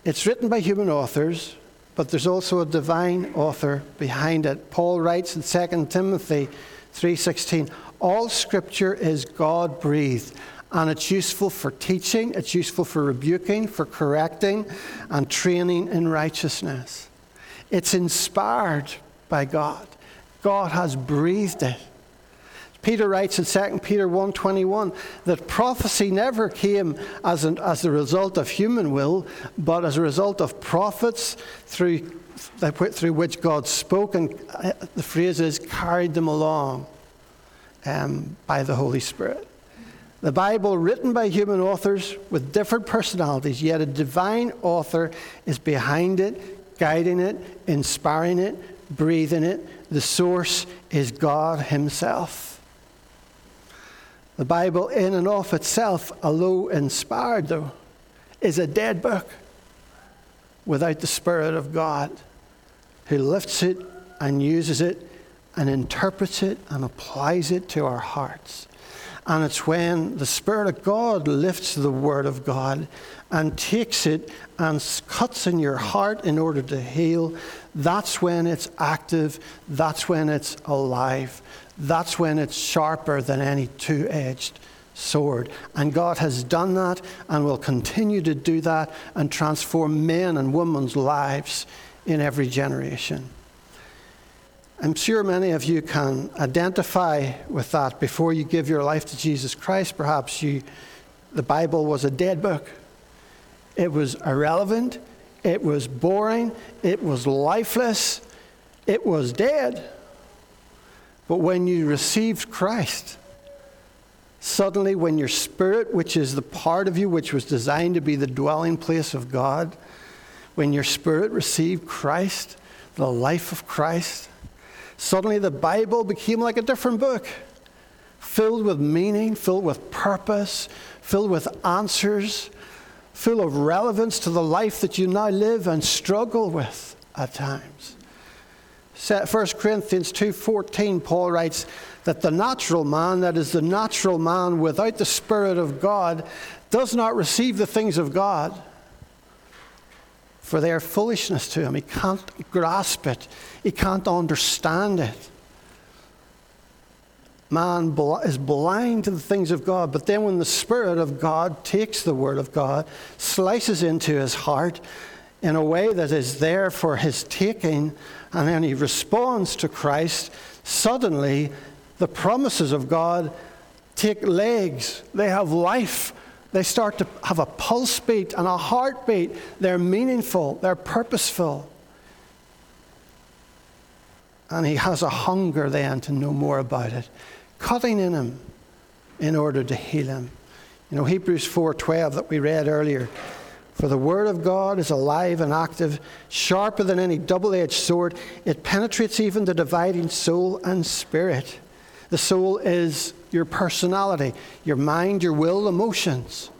it's 0.04 0.26
written 0.26 0.48
by 0.48 0.60
human 0.60 0.88
authors, 0.88 1.56
but 1.94 2.08
there's 2.08 2.26
also 2.26 2.60
a 2.60 2.66
divine 2.66 3.32
author 3.34 3.82
behind 3.98 4.46
it. 4.46 4.70
Paul 4.70 5.00
writes 5.00 5.36
in 5.36 5.42
2 5.42 5.90
Timothy 5.90 6.48
3:16, 6.92 7.68
"All 8.00 8.28
scripture 8.28 8.94
is 8.94 9.24
God-breathed 9.24 10.34
and 10.72 10.90
it's 10.90 11.10
useful 11.10 11.50
for 11.50 11.70
teaching, 11.70 12.32
it's 12.34 12.54
useful 12.54 12.84
for 12.84 13.04
rebuking, 13.04 13.68
for 13.68 13.84
correcting, 13.84 14.64
and 15.10 15.28
training 15.28 15.88
in 15.88 16.08
righteousness. 16.08 17.08
It's 17.70 17.92
inspired 17.94 18.90
by 19.28 19.44
God. 19.44 19.86
God 20.42 20.72
has 20.72 20.96
breathed 20.96 21.62
it. 21.62 21.76
Peter 22.82 23.08
writes 23.08 23.38
in 23.38 23.44
2 23.44 23.78
Peter 23.78 24.08
1.21 24.08 24.94
that 25.24 25.46
prophecy 25.46 26.10
never 26.10 26.48
came 26.48 26.98
as, 27.24 27.44
an, 27.44 27.58
as 27.58 27.82
the 27.82 27.90
result 27.90 28.36
of 28.36 28.50
human 28.50 28.90
will, 28.90 29.26
but 29.56 29.84
as 29.84 29.96
a 29.96 30.00
result 30.00 30.40
of 30.40 30.60
prophets 30.60 31.36
through, 31.66 32.00
through 32.36 33.12
which 33.12 33.40
God 33.40 33.68
spoke, 33.68 34.16
and 34.16 34.34
uh, 34.52 34.72
the 34.96 35.02
phrase 35.02 35.38
is 35.38 35.60
carried 35.60 36.12
them 36.12 36.26
along 36.26 36.86
um, 37.86 38.36
by 38.48 38.64
the 38.64 38.74
Holy 38.74 39.00
Spirit. 39.00 39.46
The 40.20 40.32
Bible, 40.32 40.76
written 40.76 41.12
by 41.12 41.28
human 41.28 41.60
authors 41.60 42.16
with 42.30 42.52
different 42.52 42.86
personalities, 42.86 43.62
yet 43.62 43.80
a 43.80 43.86
divine 43.86 44.52
author 44.62 45.12
is 45.46 45.58
behind 45.58 46.20
it, 46.20 46.78
guiding 46.78 47.20
it, 47.20 47.36
inspiring 47.68 48.38
it, 48.38 48.56
breathing 48.96 49.44
it. 49.44 49.90
The 49.90 50.00
source 50.00 50.66
is 50.90 51.12
God 51.12 51.60
Himself. 51.60 52.51
The 54.42 54.46
Bible, 54.46 54.88
in 54.88 55.14
and 55.14 55.28
of 55.28 55.54
itself, 55.54 56.10
although 56.20 56.66
inspired, 56.66 57.46
though, 57.46 57.70
is 58.40 58.58
a 58.58 58.66
dead 58.66 59.00
book 59.00 59.30
without 60.66 60.98
the 60.98 61.06
Spirit 61.06 61.54
of 61.54 61.72
God 61.72 62.10
who 63.06 63.18
lifts 63.18 63.62
it 63.62 63.78
and 64.20 64.42
uses 64.42 64.80
it 64.80 65.08
and 65.54 65.70
interprets 65.70 66.42
it 66.42 66.58
and 66.70 66.82
applies 66.82 67.52
it 67.52 67.68
to 67.68 67.86
our 67.86 68.00
hearts. 68.00 68.66
And 69.28 69.44
it's 69.44 69.64
when 69.64 70.18
the 70.18 70.26
Spirit 70.26 70.76
of 70.76 70.82
God 70.82 71.28
lifts 71.28 71.76
the 71.76 71.92
Word 71.92 72.26
of 72.26 72.44
God 72.44 72.88
and 73.30 73.56
takes 73.56 74.06
it 74.06 74.28
and 74.58 74.84
cuts 75.06 75.46
in 75.46 75.60
your 75.60 75.76
heart 75.76 76.24
in 76.24 76.36
order 76.36 76.62
to 76.62 76.80
heal, 76.80 77.36
that's 77.76 78.20
when 78.20 78.48
it's 78.48 78.68
active, 78.78 79.38
that's 79.68 80.08
when 80.08 80.28
it's 80.28 80.56
alive, 80.64 81.40
that's 81.78 82.18
when 82.18 82.38
it's 82.38 82.56
sharper 82.56 83.22
than 83.22 83.40
any 83.40 83.66
two 83.78 84.06
edged 84.10 84.58
sword. 84.94 85.48
And 85.74 85.92
God 85.92 86.18
has 86.18 86.44
done 86.44 86.74
that 86.74 87.00
and 87.28 87.44
will 87.44 87.58
continue 87.58 88.22
to 88.22 88.34
do 88.34 88.60
that 88.62 88.92
and 89.14 89.30
transform 89.30 90.06
men 90.06 90.36
and 90.36 90.52
women's 90.52 90.96
lives 90.96 91.66
in 92.06 92.20
every 92.20 92.48
generation. 92.48 93.30
I'm 94.80 94.94
sure 94.94 95.22
many 95.22 95.52
of 95.52 95.64
you 95.64 95.80
can 95.80 96.28
identify 96.38 97.32
with 97.48 97.70
that 97.70 98.00
before 98.00 98.32
you 98.32 98.42
give 98.42 98.68
your 98.68 98.82
life 98.82 99.04
to 99.06 99.16
Jesus 99.16 99.54
Christ. 99.54 99.96
Perhaps 99.96 100.42
you, 100.42 100.62
the 101.32 101.42
Bible 101.42 101.86
was 101.86 102.04
a 102.04 102.10
dead 102.10 102.42
book. 102.42 102.68
It 103.76 103.92
was 103.92 104.16
irrelevant. 104.26 104.98
It 105.44 105.62
was 105.62 105.86
boring. 105.86 106.52
It 106.82 107.02
was 107.02 107.26
lifeless. 107.26 108.20
It 108.86 109.06
was 109.06 109.32
dead. 109.32 109.88
But 111.32 111.38
when 111.38 111.66
you 111.66 111.86
received 111.86 112.50
Christ, 112.50 113.16
suddenly, 114.38 114.94
when 114.94 115.16
your 115.16 115.28
spirit, 115.28 115.94
which 115.94 116.14
is 116.14 116.34
the 116.34 116.42
part 116.42 116.88
of 116.88 116.98
you 116.98 117.08
which 117.08 117.32
was 117.32 117.46
designed 117.46 117.94
to 117.94 118.02
be 118.02 118.16
the 118.16 118.26
dwelling 118.26 118.76
place 118.76 119.14
of 119.14 119.32
God, 119.32 119.74
when 120.56 120.74
your 120.74 120.84
spirit 120.84 121.32
received 121.32 121.86
Christ, 121.86 122.58
the 122.96 123.10
life 123.10 123.50
of 123.50 123.66
Christ, 123.66 124.28
Suddenly, 124.98 125.38
the 125.38 125.50
Bible 125.50 126.04
became 126.04 126.38
like 126.38 126.58
a 126.58 126.62
different 126.62 127.00
book, 127.00 127.26
filled 128.20 128.66
with 128.66 128.78
meaning, 128.78 129.34
filled 129.34 129.64
with 129.64 129.90
purpose, 129.90 130.68
filled 131.00 131.30
with 131.30 131.48
answers, 131.64 132.50
full 133.14 133.40
of 133.40 133.56
relevance 133.56 134.18
to 134.18 134.28
the 134.28 134.42
life 134.42 134.82
that 134.82 134.98
you 134.98 135.06
now 135.06 135.30
live 135.30 135.66
and 135.66 135.82
struggle 135.82 136.50
with 136.50 136.94
at 137.16 137.32
times. 137.32 137.96
1 139.08 139.58
Corinthians 139.58 140.12
2:14 140.12 141.00
Paul 141.02 141.32
writes 141.32 141.66
that 142.04 142.20
the 142.20 142.30
natural 142.30 142.84
man 142.84 143.20
that 143.20 143.36
is 143.36 143.52
the 143.52 143.62
natural 143.62 144.18
man 144.18 144.60
without 144.60 144.98
the 144.98 145.04
spirit 145.04 145.58
of 145.58 145.80
God 145.80 146.24
does 146.70 146.94
not 146.94 147.16
receive 147.16 147.58
the 147.58 147.66
things 147.66 147.98
of 147.98 148.12
God 148.12 148.60
for 150.52 150.60
they 150.60 150.70
are 150.70 150.80
foolishness 150.80 151.48
to 151.48 151.60
him. 151.62 151.74
He 151.74 151.80
can't 151.80 152.50
grasp 152.50 153.06
it, 153.06 153.26
he 153.62 153.70
can't 153.70 154.06
understand 154.06 155.00
it. 155.00 155.30
Man 157.48 157.96
is 158.24 158.36
blind 158.36 159.04
to 159.04 159.12
the 159.12 159.18
things 159.18 159.50
of 159.50 159.64
God, 159.64 159.92
but 159.92 160.04
then 160.04 160.24
when 160.24 160.38
the 160.38 160.44
Spirit 160.44 160.98
of 160.98 161.18
God 161.18 161.64
takes 161.64 162.02
the 162.02 162.12
Word 162.12 162.36
of 162.36 162.52
God, 162.52 162.86
slices 163.16 163.82
into 163.82 164.12
his 164.12 164.34
heart 164.34 164.80
in 165.40 165.56
a 165.56 165.64
way 165.64 165.90
that 165.90 166.12
is 166.12 166.38
there 166.38 166.70
for 166.70 166.96
his 166.96 167.24
taking, 167.24 167.94
and 168.32 168.48
then 168.48 168.62
he 168.62 168.74
responds 168.74 169.56
to 169.56 169.68
Christ, 169.68 170.32
suddenly 170.64 171.50
the 171.98 172.08
promises 172.08 172.72
of 172.72 172.88
God 172.88 173.32
take 173.94 174.26
legs, 174.26 175.02
they 175.14 175.28
have 175.28 175.52
life 175.52 176.12
they 176.52 176.62
start 176.62 176.98
to 176.98 177.06
have 177.24 177.38
a 177.38 177.46
pulse 177.46 177.98
beat 177.98 178.34
and 178.34 178.46
a 178.46 178.56
heartbeat. 178.56 179.32
They're 179.58 179.78
meaningful, 179.78 180.56
they're 180.56 180.76
purposeful. 180.76 181.68
And 184.50 184.66
he 184.66 184.76
has 184.76 185.02
a 185.02 185.08
hunger 185.08 185.70
then 185.70 186.02
to 186.02 186.12
know 186.12 186.32
more 186.32 186.58
about 186.58 186.92
it, 186.92 187.08
cutting 187.58 187.98
in 187.98 188.12
him 188.12 188.38
in 189.18 189.34
order 189.34 189.64
to 189.64 189.74
heal 189.74 190.06
him. 190.06 190.30
You 190.90 190.98
know, 190.98 191.04
Hebrews 191.04 191.46
4:12 191.46 192.14
that 192.16 192.28
we 192.28 192.38
read 192.38 192.68
earlier. 192.68 193.08
For 193.74 193.88
the 193.88 193.98
word 193.98 194.26
of 194.26 194.44
God 194.44 194.78
is 194.78 194.90
alive 194.90 195.40
and 195.40 195.52
active, 195.52 196.00
sharper 196.28 196.84
than 196.84 196.98
any 196.98 197.18
double-edged 197.18 197.72
sword. 197.72 198.14
It 198.44 198.62
penetrates 198.62 199.18
even 199.18 199.44
the 199.44 199.54
dividing 199.54 200.08
soul 200.08 200.58
and 200.64 200.84
spirit. 200.84 201.58
The 202.10 202.18
soul 202.18 202.58
is 202.58 203.14
your 203.30 203.44
personality, 203.46 204.34
your 204.64 204.76
mind, 204.76 205.22
your 205.22 205.32
will, 205.32 205.68
emotions. 205.68 206.50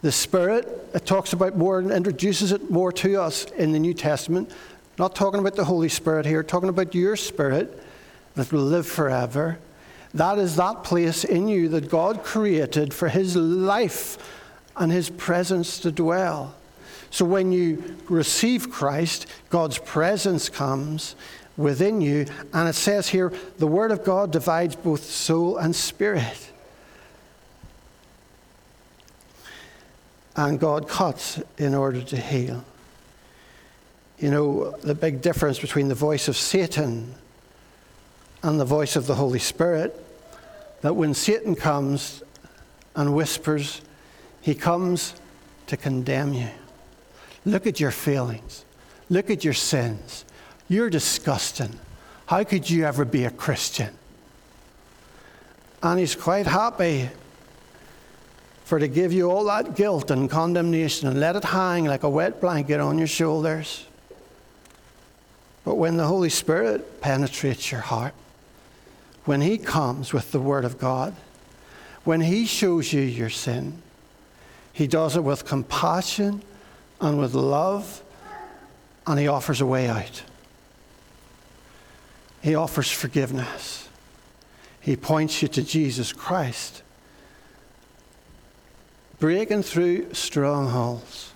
The 0.00 0.12
Spirit, 0.12 0.68
it 0.94 1.06
talks 1.06 1.32
about 1.32 1.56
more 1.56 1.78
and 1.78 1.90
introduces 1.90 2.52
it 2.52 2.70
more 2.70 2.92
to 2.92 3.22
us 3.22 3.44
in 3.52 3.72
the 3.72 3.78
New 3.78 3.94
Testament. 3.94 4.50
Not 4.98 5.14
talking 5.14 5.40
about 5.40 5.56
the 5.56 5.64
Holy 5.64 5.88
Spirit 5.88 6.26
here, 6.26 6.42
talking 6.42 6.68
about 6.68 6.94
your 6.94 7.16
spirit 7.16 7.82
that 8.34 8.52
will 8.52 8.64
live 8.64 8.86
forever. 8.86 9.58
That 10.12 10.38
is 10.38 10.56
that 10.56 10.84
place 10.84 11.24
in 11.24 11.48
you 11.48 11.70
that 11.70 11.88
God 11.88 12.22
created 12.22 12.92
for 12.92 13.08
His 13.08 13.34
life 13.34 14.18
and 14.76 14.90
His 14.90 15.10
presence 15.10 15.78
to 15.80 15.92
dwell. 15.92 16.54
So 17.10 17.24
when 17.24 17.52
you 17.52 17.96
receive 18.08 18.70
Christ, 18.70 19.26
God's 19.50 19.78
presence 19.78 20.48
comes 20.48 21.14
within 21.56 22.00
you. 22.00 22.26
And 22.52 22.68
it 22.68 22.74
says 22.74 23.08
here 23.08 23.32
the 23.58 23.66
Word 23.66 23.92
of 23.92 24.04
God 24.04 24.32
divides 24.32 24.74
both 24.76 25.04
soul 25.04 25.56
and 25.56 25.74
spirit. 25.74 26.50
And 30.36 30.58
God 30.58 30.88
cuts 30.88 31.40
in 31.58 31.74
order 31.74 32.02
to 32.02 32.16
heal. 32.16 32.64
You 34.18 34.30
know, 34.30 34.70
the 34.82 34.94
big 34.94 35.22
difference 35.22 35.58
between 35.58 35.88
the 35.88 35.94
voice 35.94 36.28
of 36.28 36.36
Satan 36.36 37.14
and 38.42 38.58
the 38.58 38.64
voice 38.64 38.96
of 38.96 39.06
the 39.06 39.14
Holy 39.14 39.38
Spirit, 39.38 39.94
that 40.80 40.94
when 40.94 41.14
Satan 41.14 41.54
comes 41.54 42.22
and 42.96 43.14
whispers, 43.14 43.80
he 44.44 44.54
comes 44.54 45.14
to 45.68 45.76
condemn 45.78 46.34
you. 46.34 46.50
Look 47.46 47.66
at 47.66 47.80
your 47.80 47.90
feelings. 47.90 48.66
Look 49.08 49.30
at 49.30 49.42
your 49.42 49.54
sins. 49.54 50.26
You're 50.68 50.90
disgusting. 50.90 51.80
How 52.26 52.44
could 52.44 52.68
you 52.68 52.84
ever 52.84 53.06
be 53.06 53.24
a 53.24 53.30
Christian? 53.30 53.94
And 55.82 55.98
he's 55.98 56.14
quite 56.14 56.46
happy 56.46 57.08
for 58.66 58.78
to 58.78 58.86
give 58.86 59.14
you 59.14 59.30
all 59.30 59.44
that 59.44 59.76
guilt 59.76 60.10
and 60.10 60.28
condemnation 60.28 61.08
and 61.08 61.18
let 61.18 61.36
it 61.36 61.44
hang 61.44 61.86
like 61.86 62.02
a 62.02 62.10
wet 62.10 62.38
blanket 62.42 62.80
on 62.80 62.98
your 62.98 63.06
shoulders. 63.06 63.86
But 65.64 65.76
when 65.76 65.96
the 65.96 66.06
Holy 66.06 66.28
Spirit 66.28 67.00
penetrates 67.00 67.72
your 67.72 67.80
heart, 67.80 68.12
when 69.24 69.40
He 69.40 69.56
comes 69.56 70.12
with 70.12 70.32
the 70.32 70.40
Word 70.40 70.66
of 70.66 70.78
God, 70.78 71.14
when 72.04 72.20
He 72.20 72.44
shows 72.44 72.92
you 72.92 73.00
your 73.00 73.30
sin, 73.30 73.80
He 74.74 74.88
does 74.88 75.16
it 75.16 75.22
with 75.22 75.46
compassion 75.46 76.42
and 77.00 77.18
with 77.18 77.32
love, 77.32 78.02
and 79.06 79.18
He 79.20 79.28
offers 79.28 79.60
a 79.60 79.66
way 79.66 79.86
out. 79.86 80.22
He 82.42 82.56
offers 82.56 82.90
forgiveness. 82.90 83.88
He 84.80 84.96
points 84.96 85.40
you 85.40 85.48
to 85.48 85.62
Jesus 85.62 86.12
Christ, 86.12 86.82
breaking 89.20 89.62
through 89.62 90.12
strongholds. 90.12 91.32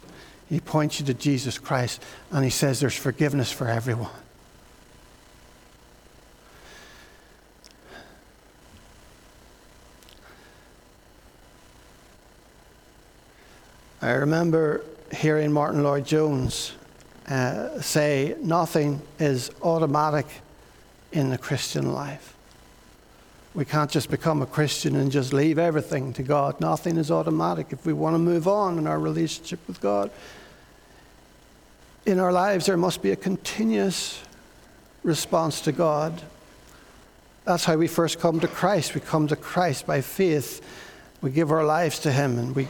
He 0.49 0.59
points 0.59 0.99
you 0.99 1.07
to 1.07 1.15
Jesus 1.15 1.59
Christ, 1.59 2.03
and 2.33 2.45
He 2.45 2.51
says 2.51 2.81
there's 2.81 2.97
forgiveness 2.97 3.53
for 3.53 3.69
everyone. 3.69 4.11
I 14.01 14.13
remember 14.13 14.85
hearing 15.11 15.51
Martyn 15.51 15.83
Lloyd-Jones 15.83 16.73
uh, 17.29 17.81
say, 17.81 18.37
Nothing 18.41 19.03
is 19.19 19.51
automatic 19.61 20.27
in 21.11 21.31
the 21.31 21.39
Christian 21.39 21.93
life. 21.93 22.37
We 23.55 23.65
can't 23.65 23.91
just 23.91 24.09
become 24.09 24.41
a 24.41 24.47
Christian 24.47 24.95
and 24.95 25.11
just 25.11 25.33
leave 25.33 25.59
everything 25.59 26.13
to 26.13 26.23
God. 26.23 26.61
Nothing 26.61 26.97
is 26.97 27.11
automatic. 27.11 27.69
If 27.71 27.85
we 27.85 27.93
want 27.93 28.15
to 28.15 28.19
move 28.19 28.47
on 28.47 28.79
in 28.79 28.87
our 28.87 29.01
relationship 29.01 29.59
with 29.67 29.81
God, 29.81 30.13
in 32.07 32.21
our 32.21 32.33
lives, 32.33 32.67
there 32.67 32.77
must 32.77 33.03
be 33.03 33.11
a 33.11 33.17
continuous 33.17 34.23
response 35.03 35.61
to 35.63 35.73
God. 35.73 36.23
That's 37.45 37.65
how 37.65 37.77
we 37.77 37.89
first 37.89 38.21
come 38.21 38.39
to 38.41 38.49
Christ. 38.49 38.95
We 38.95 39.01
come 39.01 39.27
to 39.27 39.37
Christ 39.37 39.89
by 39.89 40.03
faith. 40.03 40.65
We 41.21 41.33
give 41.33 41.51
our 41.51 41.65
lives 41.65 41.99
to 42.01 42.13
Him 42.13 42.39
and 42.39 42.55
we 42.55 42.69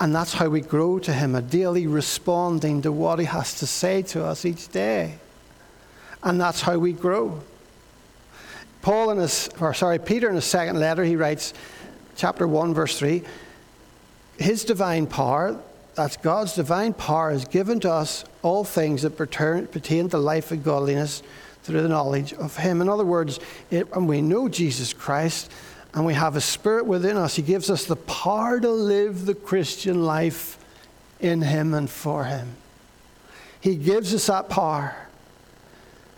and 0.00 0.14
that's 0.14 0.34
how 0.34 0.48
we 0.48 0.60
grow 0.60 0.98
to 1.00 1.12
Him, 1.12 1.34
a 1.34 1.42
daily 1.42 1.86
responding 1.86 2.82
to 2.82 2.92
what 2.92 3.18
He 3.18 3.24
has 3.24 3.58
to 3.60 3.66
say 3.66 4.02
to 4.02 4.24
us 4.24 4.44
each 4.44 4.68
day. 4.68 5.18
And 6.22 6.40
that's 6.40 6.60
how 6.60 6.78
we 6.78 6.92
grow. 6.92 7.40
Paul 8.82 9.10
in 9.10 9.18
his, 9.18 9.48
or 9.60 9.74
sorry, 9.74 9.98
Peter 9.98 10.28
in 10.28 10.36
his 10.36 10.44
second 10.44 10.78
letter, 10.78 11.02
he 11.02 11.16
writes, 11.16 11.52
chapter 12.14 12.46
1, 12.46 12.72
verse 12.72 12.98
3, 12.98 13.22
His 14.38 14.64
divine 14.64 15.06
power, 15.08 15.58
that's 15.94 16.16
God's 16.16 16.54
divine 16.54 16.92
power, 16.92 17.32
is 17.32 17.44
given 17.46 17.80
to 17.80 17.90
us 17.90 18.24
all 18.42 18.62
things 18.62 19.02
that 19.02 19.16
pertain, 19.16 19.66
pertain 19.66 20.08
to 20.10 20.18
life 20.18 20.52
and 20.52 20.62
godliness 20.62 21.22
through 21.64 21.82
the 21.82 21.88
knowledge 21.88 22.32
of 22.34 22.56
Him. 22.56 22.80
In 22.80 22.88
other 22.88 23.04
words, 23.04 23.40
it, 23.70 23.90
we 23.96 24.20
know 24.20 24.48
Jesus 24.48 24.92
Christ, 24.92 25.50
and 25.96 26.04
we 26.04 26.12
have 26.12 26.36
a 26.36 26.42
spirit 26.42 26.84
within 26.84 27.16
us. 27.16 27.36
He 27.36 27.42
gives 27.42 27.70
us 27.70 27.86
the 27.86 27.96
power 27.96 28.60
to 28.60 28.70
live 28.70 29.24
the 29.24 29.34
Christian 29.34 30.04
life 30.04 30.58
in 31.20 31.40
Him 31.40 31.72
and 31.72 31.88
for 31.88 32.24
Him. 32.24 32.54
He 33.62 33.76
gives 33.76 34.14
us 34.14 34.26
that 34.26 34.50
power. 34.50 34.94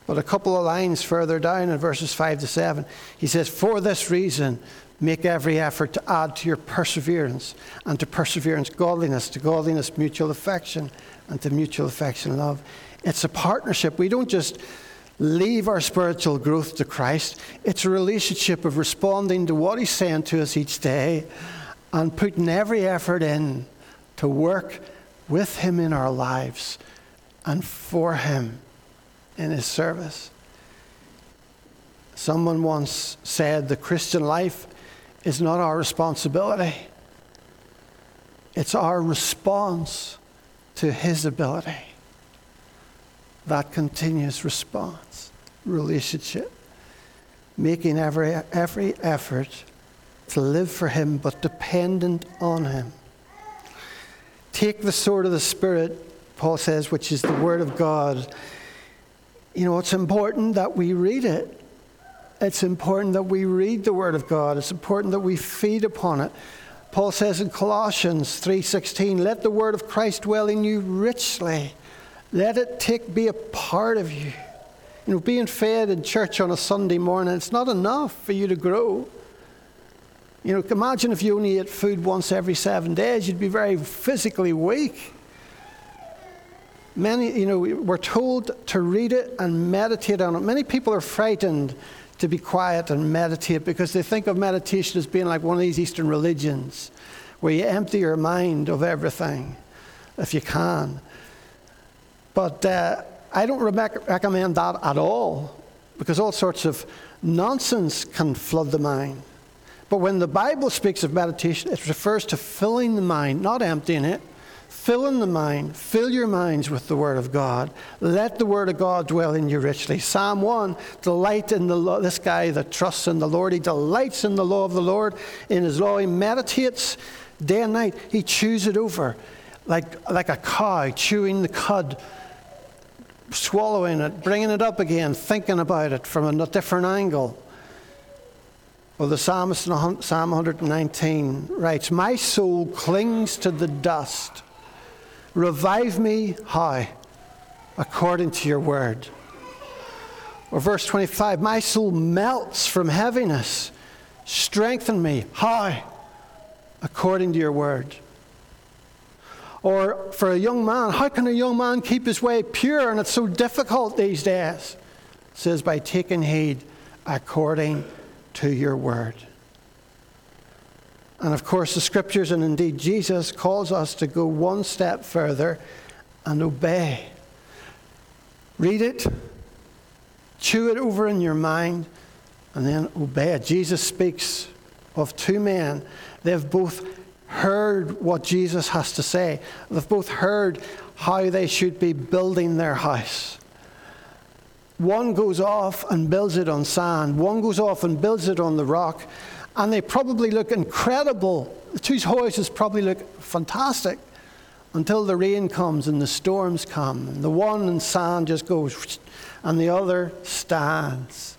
But 0.05 0.19
a 0.19 0.23
couple 0.25 0.57
of 0.57 0.65
lines 0.65 1.05
further 1.05 1.39
down 1.39 1.69
in 1.69 1.79
verses 1.79 2.13
5 2.13 2.41
to 2.41 2.47
7, 2.49 2.85
he 3.19 3.29
says, 3.29 3.49
For 3.49 3.81
this 3.81 4.11
reason, 4.11 4.59
make 5.01 5.25
every 5.25 5.61
effort 5.61 5.93
to 5.93 6.11
add 6.11 6.35
to 6.37 6.49
your 6.49 6.57
perseverance, 6.57 7.55
and 7.87 8.01
to 8.01 8.07
perseverance, 8.07 8.71
godliness, 8.71 9.29
to 9.31 9.39
godliness, 9.39 9.97
mutual 9.97 10.33
affection, 10.33 10.91
and 11.29 11.41
to 11.43 11.51
mutual 11.51 11.87
affection, 11.87 12.37
love. 12.37 12.61
It's 13.05 13.23
a 13.23 13.29
partnership. 13.29 13.97
We 13.97 14.09
don't 14.09 14.29
just 14.29 14.59
leave 15.19 15.69
our 15.69 15.81
spiritual 15.81 16.39
growth 16.39 16.77
to 16.77 16.85
Christ. 16.85 17.41
It's 17.65 17.85
a 17.85 17.91
relationship 17.91 18.65
of 18.65 18.79
responding 18.79 19.47
to 19.47 19.55
what 19.55 19.79
He's 19.79 19.91
saying 19.91 20.25
to 20.25 20.43
us 20.43 20.57
each 20.57 20.79
day 20.79 21.27
and 21.93 22.17
putting 22.17 22.49
every 22.49 22.87
effort 22.87 23.23
in 23.23 23.67
to 24.17 24.29
work 24.29 24.81
with 25.29 25.59
Him 25.59 25.81
in 25.81 25.93
our 25.93 26.11
lives 26.11 26.79
and 27.45 27.65
for 27.65 28.15
Him 28.15 28.61
in 29.37 29.51
His 29.51 29.67
service. 29.67 30.31
Someone 32.15 32.63
once 32.63 33.17
said 33.23 33.69
the 33.69 33.77
Christian 33.77 34.23
life 34.23 34.67
is 35.25 35.41
not 35.41 35.61
our 35.61 35.77
responsibility, 35.77 36.75
it's 38.55 38.75
our 38.75 39.01
response 39.03 40.19
to 40.77 40.93
His 40.93 41.25
ability. 41.25 41.88
That 43.49 43.73
continuous 43.73 44.45
response 44.45 45.33
relationship, 45.65 46.53
making 47.57 47.99
every, 47.99 48.35
every 48.53 48.95
effort 48.99 49.65
to 50.29 50.41
live 50.41 50.71
for 50.71 50.89
Him 50.89 51.19
but 51.19 51.41
dependent 51.43 52.25
on 52.41 52.65
Him. 52.67 52.93
Take 54.53 54.83
the 54.83 54.93
sword 54.93 55.27
of 55.27 55.33
the 55.33 55.41
Spirit, 55.41 55.97
Paul 56.37 56.57
says, 56.57 56.91
which 56.91 57.13
is 57.13 57.23
the 57.23 57.33
Word 57.33 57.61
of 57.61 57.77
God. 57.77 58.35
You 59.55 59.65
know, 59.65 59.79
it's 59.79 59.93
important 59.93 60.55
that 60.57 60.77
we 60.77 60.93
read 60.93 61.25
it. 61.25 61.61
It's 62.41 62.63
important 62.63 63.15
that 63.15 63.25
we 63.25 63.45
read 63.45 63.85
the 63.85 63.93
Word 63.93 64.15
of 64.15 64.29
God. 64.29 64.59
It's 64.59 64.71
important 64.71 65.13
that 65.13 65.21
we 65.21 65.37
feed 65.37 65.85
upon 65.85 66.21
it. 66.21 66.33
Paul 66.91 67.13
says 67.13 67.41
in 67.41 67.51
Colossians 67.51 68.41
3:16, 68.41 69.23
"Let 69.23 69.43
the 69.43 69.51
word 69.51 69.75
of 69.75 69.87
Christ 69.87 70.23
dwell 70.23 70.49
in 70.49 70.65
you 70.65 70.81
richly. 70.81 71.75
Let 72.33 72.57
it 72.57 72.79
take 72.79 73.15
be 73.15 73.29
a 73.29 73.33
part 73.33 73.97
of 73.97 74.13
you." 74.13 74.33
You 75.07 75.15
know, 75.15 75.21
being 75.21 75.47
fed 75.47 75.89
in 75.89 76.03
church 76.03 76.41
on 76.41 76.51
a 76.51 76.57
Sunday 76.57 76.99
morning, 76.99 77.35
it's 77.35 77.53
not 77.53 77.69
enough 77.69 78.15
for 78.25 78.33
you 78.33 78.47
to 78.47 78.57
grow. 78.57 79.09
You 80.45 80.55
know, 80.55 80.63
imagine 80.71 81.13
if 81.13 81.23
you 81.23 81.37
only 81.37 81.59
ate 81.59 81.69
food 81.69 82.05
once 82.05 82.31
every 82.31 82.55
seven 82.55 82.95
days, 82.95 83.27
you'd 83.27 83.41
be 83.41 83.49
very 83.49 83.77
physically 83.77 84.53
weak. 84.53 85.15
Many, 86.95 87.39
you 87.39 87.47
know, 87.47 87.59
we're 87.59 87.97
told 87.97 88.51
to 88.69 88.81
read 88.81 89.13
it 89.13 89.35
and 89.39 89.71
meditate 89.71 90.21
on 90.21 90.35
it. 90.35 90.41
Many 90.41 90.65
people 90.65 90.93
are 90.93 91.01
frightened 91.01 91.75
to 92.19 92.29
be 92.29 92.39
quiet 92.39 92.91
and 92.91 93.13
meditate 93.13 93.65
because 93.65 93.93
they 93.93 94.03
think 94.03 94.27
of 94.27 94.37
meditation 94.37 94.99
as 94.99 95.07
being 95.07 95.27
like 95.27 95.43
one 95.43 95.57
of 95.57 95.61
these 95.61 95.79
Eastern 95.79 96.09
religions 96.09 96.91
where 97.41 97.53
you 97.53 97.65
empty 97.65 98.01
your 98.01 98.17
mind 98.17 98.69
of 98.69 98.83
everything 98.83 99.57
if 100.19 100.35
you 100.35 100.41
can. 100.41 101.01
But 102.39 102.65
uh, 102.67 103.03
I 103.33 103.47
don't 103.47 103.59
re- 103.59 103.89
recommend 104.07 104.55
that 104.55 104.77
at 104.81 104.97
all 104.97 105.61
because 105.99 106.21
all 106.21 106.31
sorts 106.31 106.65
of 106.67 106.87
nonsense 107.21 108.05
can 108.05 108.37
flood 108.37 108.71
the 108.71 108.79
mind. 108.79 109.23
But 109.89 109.97
when 109.97 110.21
the 110.21 110.29
Bible 110.29 110.71
speaks 110.71 111.03
of 111.03 111.13
meditation, 111.13 111.73
it 111.73 111.89
refers 111.89 112.25
to 112.27 112.37
filling 112.37 112.95
the 112.95 113.03
mind, 113.03 113.43
not 113.43 113.61
emptying 113.61 114.05
it. 114.05 114.21
Filling 114.69 115.19
the 115.19 115.27
mind, 115.27 115.77
fill 115.77 116.11
your 116.11 116.29
minds 116.29 116.71
with 116.71 116.87
the 116.87 116.95
Word 116.95 117.19
of 117.19 117.33
God. 117.33 117.73
Let 118.01 118.39
the 118.39 118.47
Word 118.47 118.69
of 118.69 118.79
God 118.79 119.09
dwell 119.09 119.35
in 119.35 119.49
you 119.49 119.59
richly. 119.59 119.99
Psalm 119.99 120.41
1 120.41 120.77
Delight 121.03 121.51
in 121.51 121.67
the 121.67 121.77
law. 121.77 121.99
This 121.99 122.21
guy 122.21 122.53
that 122.53 122.71
trusts 122.71 123.09
in 123.09 123.19
the 123.19 123.29
Lord, 123.29 123.53
he 123.53 123.59
delights 123.59 124.23
in 124.23 124.37
the 124.37 124.45
law 124.45 124.65
of 124.65 124.75
the 124.75 124.81
Lord. 124.81 125.15
In 125.49 125.65
his 125.65 125.81
law, 125.81 125.99
he 125.99 126.07
meditates 126.07 126.99
day 127.45 127.63
and 127.63 127.73
night. 127.73 127.97
He 128.13 128.23
chews 128.23 128.69
it 128.69 128.77
over 128.77 129.17
like, 129.69 130.11
like 130.11 130.29
a 130.29 130.37
cow 130.37 130.91
chewing 130.91 131.43
the 131.43 131.49
cud 131.49 132.01
swallowing 133.31 134.01
it, 134.01 134.23
bringing 134.23 134.51
it 134.51 134.63
up 134.63 134.81
again, 134.81 135.15
thinking 135.15 135.59
about 135.59 135.93
it 135.93 136.07
from 136.07 136.41
a 136.41 136.47
different 136.47 136.87
angle. 136.87 137.43
Well, 138.99 139.09
the 139.09 139.19
psalmist 139.19 139.67
in 139.69 140.03
Psalm 140.03 140.31
119 140.31 141.49
writes, 141.51 141.91
My 141.91 142.17
soul 142.17 142.67
clings 142.67 143.37
to 143.39 143.51
the 143.51 143.69
dust. 143.69 144.43
Revive 145.35 146.01
me, 146.01 146.37
how? 146.47 146.87
According 147.77 148.33
to 148.33 148.49
your 148.49 148.59
word. 148.59 149.07
Or 150.51 150.59
verse 150.59 150.85
25, 150.87 151.41
my 151.41 151.61
soul 151.61 151.93
melts 151.93 152.67
from 152.67 152.89
heaviness. 152.89 153.71
Strengthen 154.25 155.01
me, 155.01 155.27
how? 155.33 155.85
According 156.83 157.35
to 157.35 157.39
your 157.39 157.53
word. 157.53 157.95
Or 159.63 160.13
for 160.13 160.33
a 160.33 160.37
young 160.37 160.65
man, 160.65 160.91
how 160.91 161.09
can 161.09 161.27
a 161.27 161.33
young 161.33 161.57
man 161.57 161.81
keep 161.81 162.07
his 162.07 162.23
way 162.23 162.43
pure? 162.43 162.91
And 162.91 163.01
it's 163.01 163.11
so 163.11 163.27
difficult 163.27 163.97
these 163.97 164.23
days. 164.23 164.77
It 165.33 165.39
says, 165.39 165.63
by 165.63 165.79
taking 165.79 166.23
heed 166.23 166.63
according 167.07 167.85
to 168.35 168.53
your 168.53 168.77
word. 168.77 169.15
And 171.21 171.35
of 171.35 171.45
course, 171.45 171.75
the 171.75 171.81
scriptures 171.81 172.31
and 172.31 172.45
indeed 172.45 172.79
Jesus 172.79 173.33
calls 173.33 173.73
us 173.73 173.95
to 173.97 174.07
go 174.07 174.27
one 174.27 174.63
step 174.63 175.05
further 175.05 175.59
and 176.25 176.43
obey. 176.43 177.07
Read 178.59 178.83
it, 178.83 179.07
chew 180.39 180.71
it 180.71 180.79
over 180.79 181.09
in 181.09 181.21
your 181.21 181.35
mind, 181.35 181.87
and 182.55 182.67
then 182.67 182.89
obey. 182.97 183.39
Jesus 183.45 183.83
speaks 183.83 184.49
of 184.95 185.17
two 185.17 185.41
men. 185.41 185.85
They've 186.23 186.49
both 186.49 186.98
heard 187.29 188.01
what 188.01 188.25
Jesus 188.25 188.69
has 188.69 188.93
to 188.93 189.03
say, 189.03 189.41
they've 189.71 189.89
both 189.89 190.09
heard 190.09 190.61
how 190.97 191.31
they 191.31 191.47
should 191.47 191.79
be 191.79 191.93
building 191.93 192.57
their 192.57 192.75
house. 192.75 193.39
One 194.79 195.15
goes 195.15 195.41
off 195.41 195.89
and 195.91 196.11
builds 196.11 196.37
it 196.37 196.49
on 196.49 196.65
sand, 196.65 197.19
one 197.19 197.41
goes 197.41 197.59
off 197.59 197.85
and 197.85 198.01
builds 198.01 198.29
it 198.29 198.41
on 198.41 198.57
the 198.57 198.65
rock, 198.65 199.03
and 199.57 199.73
they 199.73 199.81
probably 199.81 200.31
look 200.31 200.53
incredible. 200.53 201.55
The 201.73 201.81
two 201.81 201.99
houses 202.01 202.49
probably 202.49 202.83
look 202.83 203.21
fantastic 203.21 203.99
until 204.75 205.05
the 205.05 205.17
rain 205.17 205.49
comes 205.49 205.89
and 205.89 206.01
the 206.01 206.07
storms 206.07 206.65
come. 206.65 207.09
And 207.09 207.25
the 207.25 207.31
one 207.31 207.69
in 207.69 207.81
sand 207.81 208.29
just 208.29 208.47
goes, 208.47 208.99
and 209.43 209.59
the 209.61 209.69
other 209.69 210.13
stands. 210.23 211.38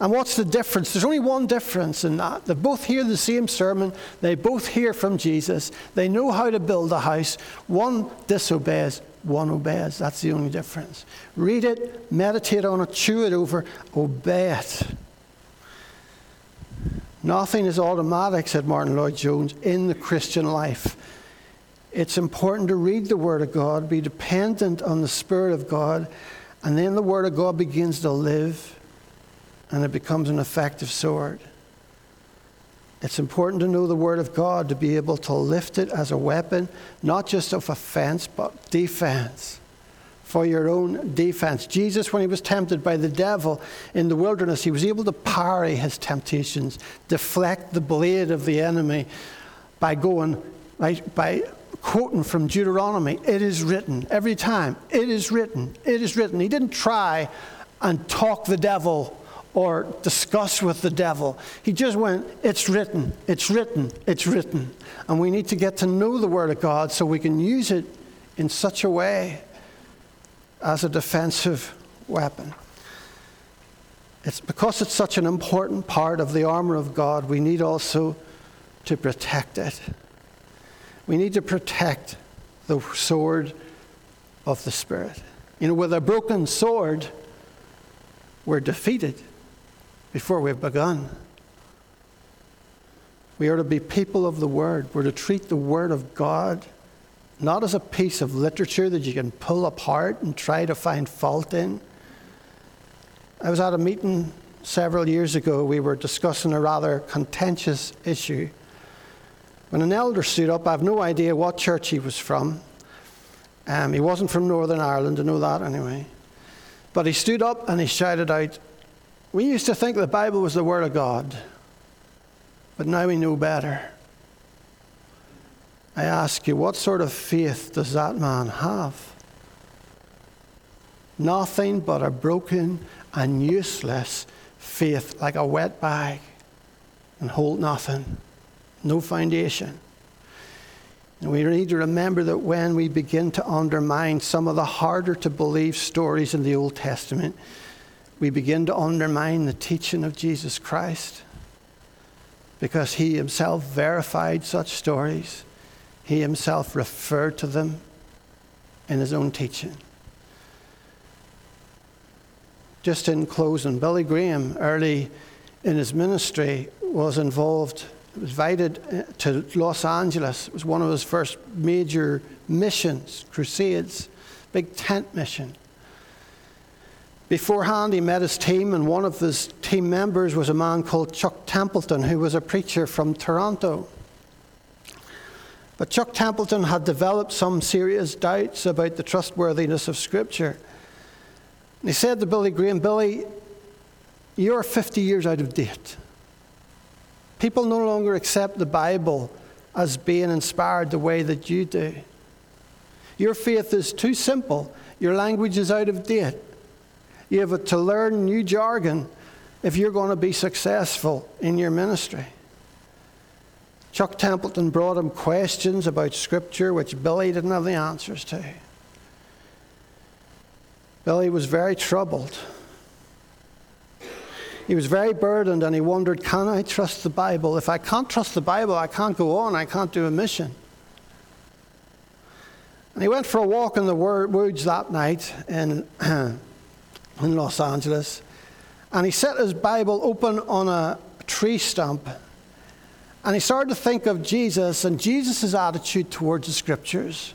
And 0.00 0.10
what's 0.10 0.34
the 0.34 0.46
difference? 0.46 0.92
There's 0.92 1.04
only 1.04 1.20
one 1.20 1.46
difference 1.46 2.04
in 2.04 2.16
that. 2.16 2.46
They 2.46 2.54
both 2.54 2.84
hear 2.84 3.04
the 3.04 3.18
same 3.18 3.46
sermon, 3.46 3.92
they 4.22 4.34
both 4.34 4.66
hear 4.66 4.94
from 4.94 5.18
Jesus, 5.18 5.70
they 5.94 6.08
know 6.08 6.30
how 6.30 6.48
to 6.48 6.58
build 6.58 6.90
a 6.92 7.00
house. 7.00 7.36
One 7.66 8.10
disobeys, 8.26 9.02
one 9.22 9.50
obeys. 9.50 9.98
That's 9.98 10.22
the 10.22 10.32
only 10.32 10.48
difference. 10.48 11.04
Read 11.36 11.64
it, 11.64 12.10
meditate 12.10 12.64
on 12.64 12.80
it, 12.80 12.92
chew 12.92 13.26
it 13.26 13.34
over, 13.34 13.66
obey 13.94 14.52
it. 14.52 14.82
Nothing 17.22 17.66
is 17.66 17.78
automatic, 17.78 18.48
said 18.48 18.66
Martyn 18.66 18.96
Lloyd-Jones, 18.96 19.52
in 19.60 19.88
the 19.88 19.94
Christian 19.94 20.46
life. 20.46 20.96
It's 21.92 22.16
important 22.16 22.68
to 22.68 22.76
read 22.76 23.06
the 23.06 23.18
Word 23.18 23.42
of 23.42 23.52
God, 23.52 23.90
be 23.90 24.00
dependent 24.00 24.80
on 24.80 25.02
the 25.02 25.08
Spirit 25.08 25.52
of 25.52 25.68
God, 25.68 26.08
and 26.62 26.78
then 26.78 26.94
the 26.94 27.02
Word 27.02 27.26
of 27.26 27.36
God 27.36 27.58
begins 27.58 28.00
to 28.00 28.10
live 28.10 28.79
and 29.70 29.84
it 29.84 29.92
becomes 29.92 30.28
an 30.28 30.38
effective 30.38 30.90
sword. 30.90 31.40
It's 33.02 33.18
important 33.18 33.60
to 33.60 33.68
know 33.68 33.86
the 33.86 33.96
Word 33.96 34.18
of 34.18 34.34
God 34.34 34.68
to 34.68 34.74
be 34.74 34.96
able 34.96 35.16
to 35.18 35.32
lift 35.32 35.78
it 35.78 35.88
as 35.88 36.10
a 36.10 36.16
weapon, 36.16 36.68
not 37.02 37.26
just 37.26 37.54
of 37.54 37.68
offense, 37.70 38.26
but 38.26 38.70
defense 38.70 39.58
for 40.24 40.46
your 40.46 40.68
own 40.68 41.14
defense. 41.14 41.66
Jesus, 41.66 42.12
when 42.12 42.20
he 42.20 42.28
was 42.28 42.40
tempted 42.40 42.84
by 42.84 42.96
the 42.96 43.08
devil 43.08 43.60
in 43.94 44.08
the 44.08 44.14
wilderness, 44.14 44.62
he 44.62 44.70
was 44.70 44.84
able 44.84 45.02
to 45.04 45.12
parry 45.12 45.74
his 45.74 45.98
temptations, 45.98 46.78
deflect 47.08 47.72
the 47.72 47.80
blade 47.80 48.30
of 48.30 48.44
the 48.44 48.60
enemy 48.60 49.06
by 49.80 49.94
going, 49.94 50.40
right, 50.78 51.14
by 51.14 51.42
quoting 51.82 52.22
from 52.22 52.46
Deuteronomy, 52.46 53.18
it 53.26 53.42
is 53.42 53.62
written, 53.64 54.06
every 54.10 54.36
time, 54.36 54.76
it 54.90 55.08
is 55.08 55.32
written, 55.32 55.74
it 55.84 56.02
is 56.02 56.16
written. 56.16 56.38
He 56.38 56.48
didn't 56.48 56.68
try 56.68 57.28
and 57.80 58.06
talk 58.08 58.44
the 58.44 58.56
devil 58.56 59.16
or 59.54 59.92
discuss 60.02 60.62
with 60.62 60.80
the 60.80 60.90
devil. 60.90 61.38
He 61.62 61.72
just 61.72 61.96
went, 61.96 62.26
It's 62.42 62.68
written, 62.68 63.12
it's 63.26 63.50
written, 63.50 63.90
it's 64.06 64.26
written. 64.26 64.74
And 65.08 65.18
we 65.18 65.30
need 65.30 65.48
to 65.48 65.56
get 65.56 65.78
to 65.78 65.86
know 65.86 66.18
the 66.18 66.28
Word 66.28 66.50
of 66.50 66.60
God 66.60 66.92
so 66.92 67.04
we 67.04 67.18
can 67.18 67.40
use 67.40 67.70
it 67.70 67.84
in 68.36 68.48
such 68.48 68.84
a 68.84 68.90
way 68.90 69.42
as 70.62 70.84
a 70.84 70.88
defensive 70.88 71.74
weapon. 72.06 72.54
It's 74.24 74.40
because 74.40 74.82
it's 74.82 74.92
such 74.92 75.18
an 75.18 75.26
important 75.26 75.86
part 75.86 76.20
of 76.20 76.32
the 76.32 76.44
armor 76.44 76.76
of 76.76 76.94
God, 76.94 77.28
we 77.28 77.40
need 77.40 77.62
also 77.62 78.16
to 78.84 78.96
protect 78.96 79.58
it. 79.58 79.80
We 81.06 81.16
need 81.16 81.32
to 81.34 81.42
protect 81.42 82.16
the 82.66 82.80
sword 82.94 83.52
of 84.46 84.62
the 84.64 84.70
Spirit. 84.70 85.22
You 85.58 85.68
know, 85.68 85.74
with 85.74 85.92
a 85.92 86.00
broken 86.00 86.46
sword, 86.46 87.08
we're 88.44 88.60
defeated 88.60 89.20
before 90.12 90.40
we've 90.40 90.60
begun. 90.60 91.08
We 93.38 93.48
are 93.48 93.56
to 93.56 93.64
be 93.64 93.80
people 93.80 94.26
of 94.26 94.40
the 94.40 94.48
Word. 94.48 94.88
We're 94.94 95.04
to 95.04 95.12
treat 95.12 95.48
the 95.48 95.56
Word 95.56 95.92
of 95.92 96.14
God 96.14 96.66
not 97.40 97.64
as 97.64 97.74
a 97.74 97.80
piece 97.80 98.20
of 98.20 98.34
literature 98.34 98.90
that 98.90 99.00
you 99.00 99.14
can 99.14 99.30
pull 99.32 99.64
apart 99.66 100.22
and 100.22 100.36
try 100.36 100.66
to 100.66 100.74
find 100.74 101.08
fault 101.08 101.54
in. 101.54 101.80
I 103.40 103.48
was 103.48 103.60
at 103.60 103.72
a 103.72 103.78
meeting 103.78 104.30
several 104.62 105.08
years 105.08 105.36
ago. 105.36 105.64
We 105.64 105.80
were 105.80 105.96
discussing 105.96 106.52
a 106.52 106.60
rather 106.60 107.00
contentious 107.00 107.94
issue. 108.04 108.50
When 109.70 109.80
an 109.80 109.92
elder 109.92 110.22
stood 110.22 110.50
up, 110.50 110.66
I 110.66 110.72
have 110.72 110.82
no 110.82 111.00
idea 111.00 111.34
what 111.34 111.56
church 111.56 111.88
he 111.88 111.98
was 111.98 112.18
from. 112.18 112.60
Um, 113.66 113.92
he 113.92 114.00
wasn't 114.00 114.30
from 114.30 114.48
Northern 114.48 114.80
Ireland, 114.80 115.18
I 115.18 115.22
know 115.22 115.38
that 115.38 115.62
anyway. 115.62 116.06
But 116.92 117.06
he 117.06 117.12
stood 117.12 117.40
up 117.40 117.68
and 117.68 117.80
he 117.80 117.86
shouted 117.86 118.30
out, 118.30 118.58
We 119.32 119.44
used 119.44 119.66
to 119.66 119.74
think 119.74 119.96
the 119.96 120.06
Bible 120.08 120.42
was 120.42 120.54
the 120.54 120.64
Word 120.64 120.82
of 120.82 120.92
God, 120.92 121.36
but 122.76 122.86
now 122.88 123.06
we 123.06 123.16
know 123.16 123.36
better. 123.36 123.90
I 125.94 126.04
ask 126.04 126.48
you, 126.48 126.56
what 126.56 126.74
sort 126.74 127.00
of 127.00 127.12
faith 127.12 127.72
does 127.72 127.92
that 127.92 128.16
man 128.16 128.48
have? 128.48 129.14
Nothing 131.16 131.80
but 131.80 132.02
a 132.02 132.10
broken 132.10 132.84
and 133.14 133.44
useless 133.44 134.26
faith, 134.58 135.20
like 135.20 135.36
a 135.36 135.46
wet 135.46 135.80
bag, 135.80 136.20
and 137.20 137.30
hold 137.30 137.60
nothing, 137.60 138.16
no 138.82 139.00
foundation. 139.00 139.78
And 141.20 141.30
we 141.30 141.44
need 141.44 141.68
to 141.68 141.76
remember 141.76 142.24
that 142.24 142.38
when 142.38 142.74
we 142.74 142.88
begin 142.88 143.30
to 143.32 143.46
undermine 143.46 144.20
some 144.20 144.48
of 144.48 144.56
the 144.56 144.64
harder 144.64 145.14
to 145.16 145.30
believe 145.30 145.76
stories 145.76 146.34
in 146.34 146.42
the 146.42 146.56
Old 146.56 146.74
Testament, 146.74 147.36
we 148.20 148.28
begin 148.28 148.66
to 148.66 148.76
undermine 148.76 149.46
the 149.46 149.52
teaching 149.54 150.04
of 150.04 150.14
Jesus 150.14 150.58
Christ 150.58 151.22
because 152.60 152.94
he 152.94 153.16
himself 153.16 153.64
verified 153.64 154.44
such 154.44 154.68
stories. 154.68 155.44
He 156.04 156.20
himself 156.20 156.76
referred 156.76 157.38
to 157.38 157.46
them 157.46 157.80
in 158.90 158.98
his 158.98 159.14
own 159.14 159.30
teaching. 159.30 159.74
Just 162.82 163.08
in 163.08 163.24
closing, 163.26 163.78
Billy 163.78 164.04
Graham, 164.04 164.56
early 164.58 165.10
in 165.64 165.76
his 165.76 165.94
ministry, 165.94 166.68
was 166.82 167.16
involved, 167.16 167.84
was 168.14 168.30
invited 168.30 168.80
uh, 168.92 169.10
to 169.18 169.44
Los 169.54 169.84
Angeles. 169.84 170.48
It 170.48 170.54
was 170.54 170.64
one 170.64 170.82
of 170.82 170.90
his 170.90 171.02
first 171.02 171.38
major 171.54 172.20
missions, 172.48 173.24
crusades, 173.30 174.08
big 174.52 174.74
tent 174.76 175.14
mission. 175.14 175.56
Beforehand, 177.30 177.92
he 177.92 178.00
met 178.00 178.22
his 178.22 178.36
team, 178.36 178.74
and 178.74 178.88
one 178.88 179.04
of 179.04 179.20
his 179.20 179.50
team 179.62 179.88
members 179.88 180.34
was 180.34 180.48
a 180.48 180.54
man 180.54 180.82
called 180.82 181.14
Chuck 181.14 181.46
Templeton, 181.46 182.02
who 182.02 182.18
was 182.18 182.34
a 182.34 182.40
preacher 182.40 182.88
from 182.88 183.14
Toronto. 183.14 183.86
But 185.78 185.90
Chuck 185.90 186.12
Templeton 186.12 186.64
had 186.64 186.82
developed 186.82 187.30
some 187.30 187.62
serious 187.62 188.16
doubts 188.16 188.66
about 188.66 188.96
the 188.96 189.04
trustworthiness 189.04 189.86
of 189.86 189.96
Scripture. 189.96 190.58
And 191.80 191.88
he 191.88 191.92
said 191.92 192.18
to 192.18 192.26
Billy 192.26 192.50
Graham, 192.50 192.80
Billy, 192.80 193.24
you're 194.34 194.64
50 194.64 195.00
years 195.00 195.24
out 195.24 195.40
of 195.40 195.54
date. 195.54 195.96
People 197.38 197.64
no 197.64 197.86
longer 197.86 198.16
accept 198.16 198.58
the 198.58 198.66
Bible 198.66 199.30
as 199.76 199.96
being 199.96 200.30
inspired 200.30 200.90
the 200.90 200.98
way 200.98 201.22
that 201.22 201.48
you 201.48 201.64
do. 201.64 201.94
Your 203.18 203.34
faith 203.34 203.72
is 203.72 203.92
too 203.92 204.14
simple. 204.14 204.74
Your 204.98 205.14
language 205.14 205.56
is 205.56 205.70
out 205.70 205.88
of 205.88 206.04
date. 206.04 206.34
You 207.30 207.40
have 207.40 207.64
to 207.66 207.78
learn 207.78 208.24
new 208.24 208.42
jargon 208.42 209.08
if 209.62 209.76
you're 209.76 209.92
going 209.92 210.10
to 210.10 210.16
be 210.16 210.32
successful 210.32 211.28
in 211.40 211.56
your 211.56 211.70
ministry. 211.70 212.26
Chuck 213.92 214.18
Templeton 214.18 214.70
brought 214.70 214.96
him 214.96 215.10
questions 215.10 215.86
about 215.86 216.14
Scripture 216.14 216.74
which 216.74 217.00
Billy 217.02 217.32
didn't 217.32 217.50
have 217.50 217.64
the 217.64 217.74
answers 217.74 218.24
to. 218.24 218.44
Billy 221.04 221.30
was 221.30 221.46
very 221.46 221.74
troubled. 221.74 222.36
He 224.66 224.74
was 224.74 224.86
very 224.86 225.12
burdened 225.12 225.62
and 225.62 225.74
he 225.74 225.80
wondered 225.80 226.22
can 226.22 226.48
I 226.48 226.62
trust 226.62 227.02
the 227.02 227.10
Bible? 227.10 227.56
If 227.56 227.68
I 227.68 227.78
can't 227.78 228.08
trust 228.08 228.34
the 228.34 228.40
Bible, 228.40 228.76
I 228.76 228.86
can't 228.86 229.16
go 229.16 229.36
on, 229.36 229.54
I 229.54 229.64
can't 229.64 229.92
do 229.92 230.06
a 230.06 230.10
mission. 230.10 230.54
And 232.94 233.02
he 233.02 233.08
went 233.08 233.26
for 233.26 233.38
a 233.38 233.46
walk 233.46 233.76
in 233.76 233.86
the 233.86 233.94
woods 233.94 234.64
that 234.64 234.92
night 234.92 235.32
in, 235.48 235.88
in 237.22 237.36
Los 237.36 237.60
Angeles. 237.60 238.22
And 238.92 239.04
he 239.04 239.12
set 239.12 239.36
his 239.36 239.54
Bible 239.54 240.00
open 240.02 240.38
on 240.40 240.68
a 240.68 240.98
tree 241.26 241.58
stump. 241.58 242.08
And 243.24 243.34
he 243.34 243.40
started 243.40 243.68
to 243.68 243.74
think 243.74 244.06
of 244.06 244.22
Jesus 244.22 244.84
and 244.84 244.98
Jesus' 244.98 245.54
attitude 245.54 246.10
towards 246.10 246.46
the 246.46 246.52
scriptures. 246.52 247.34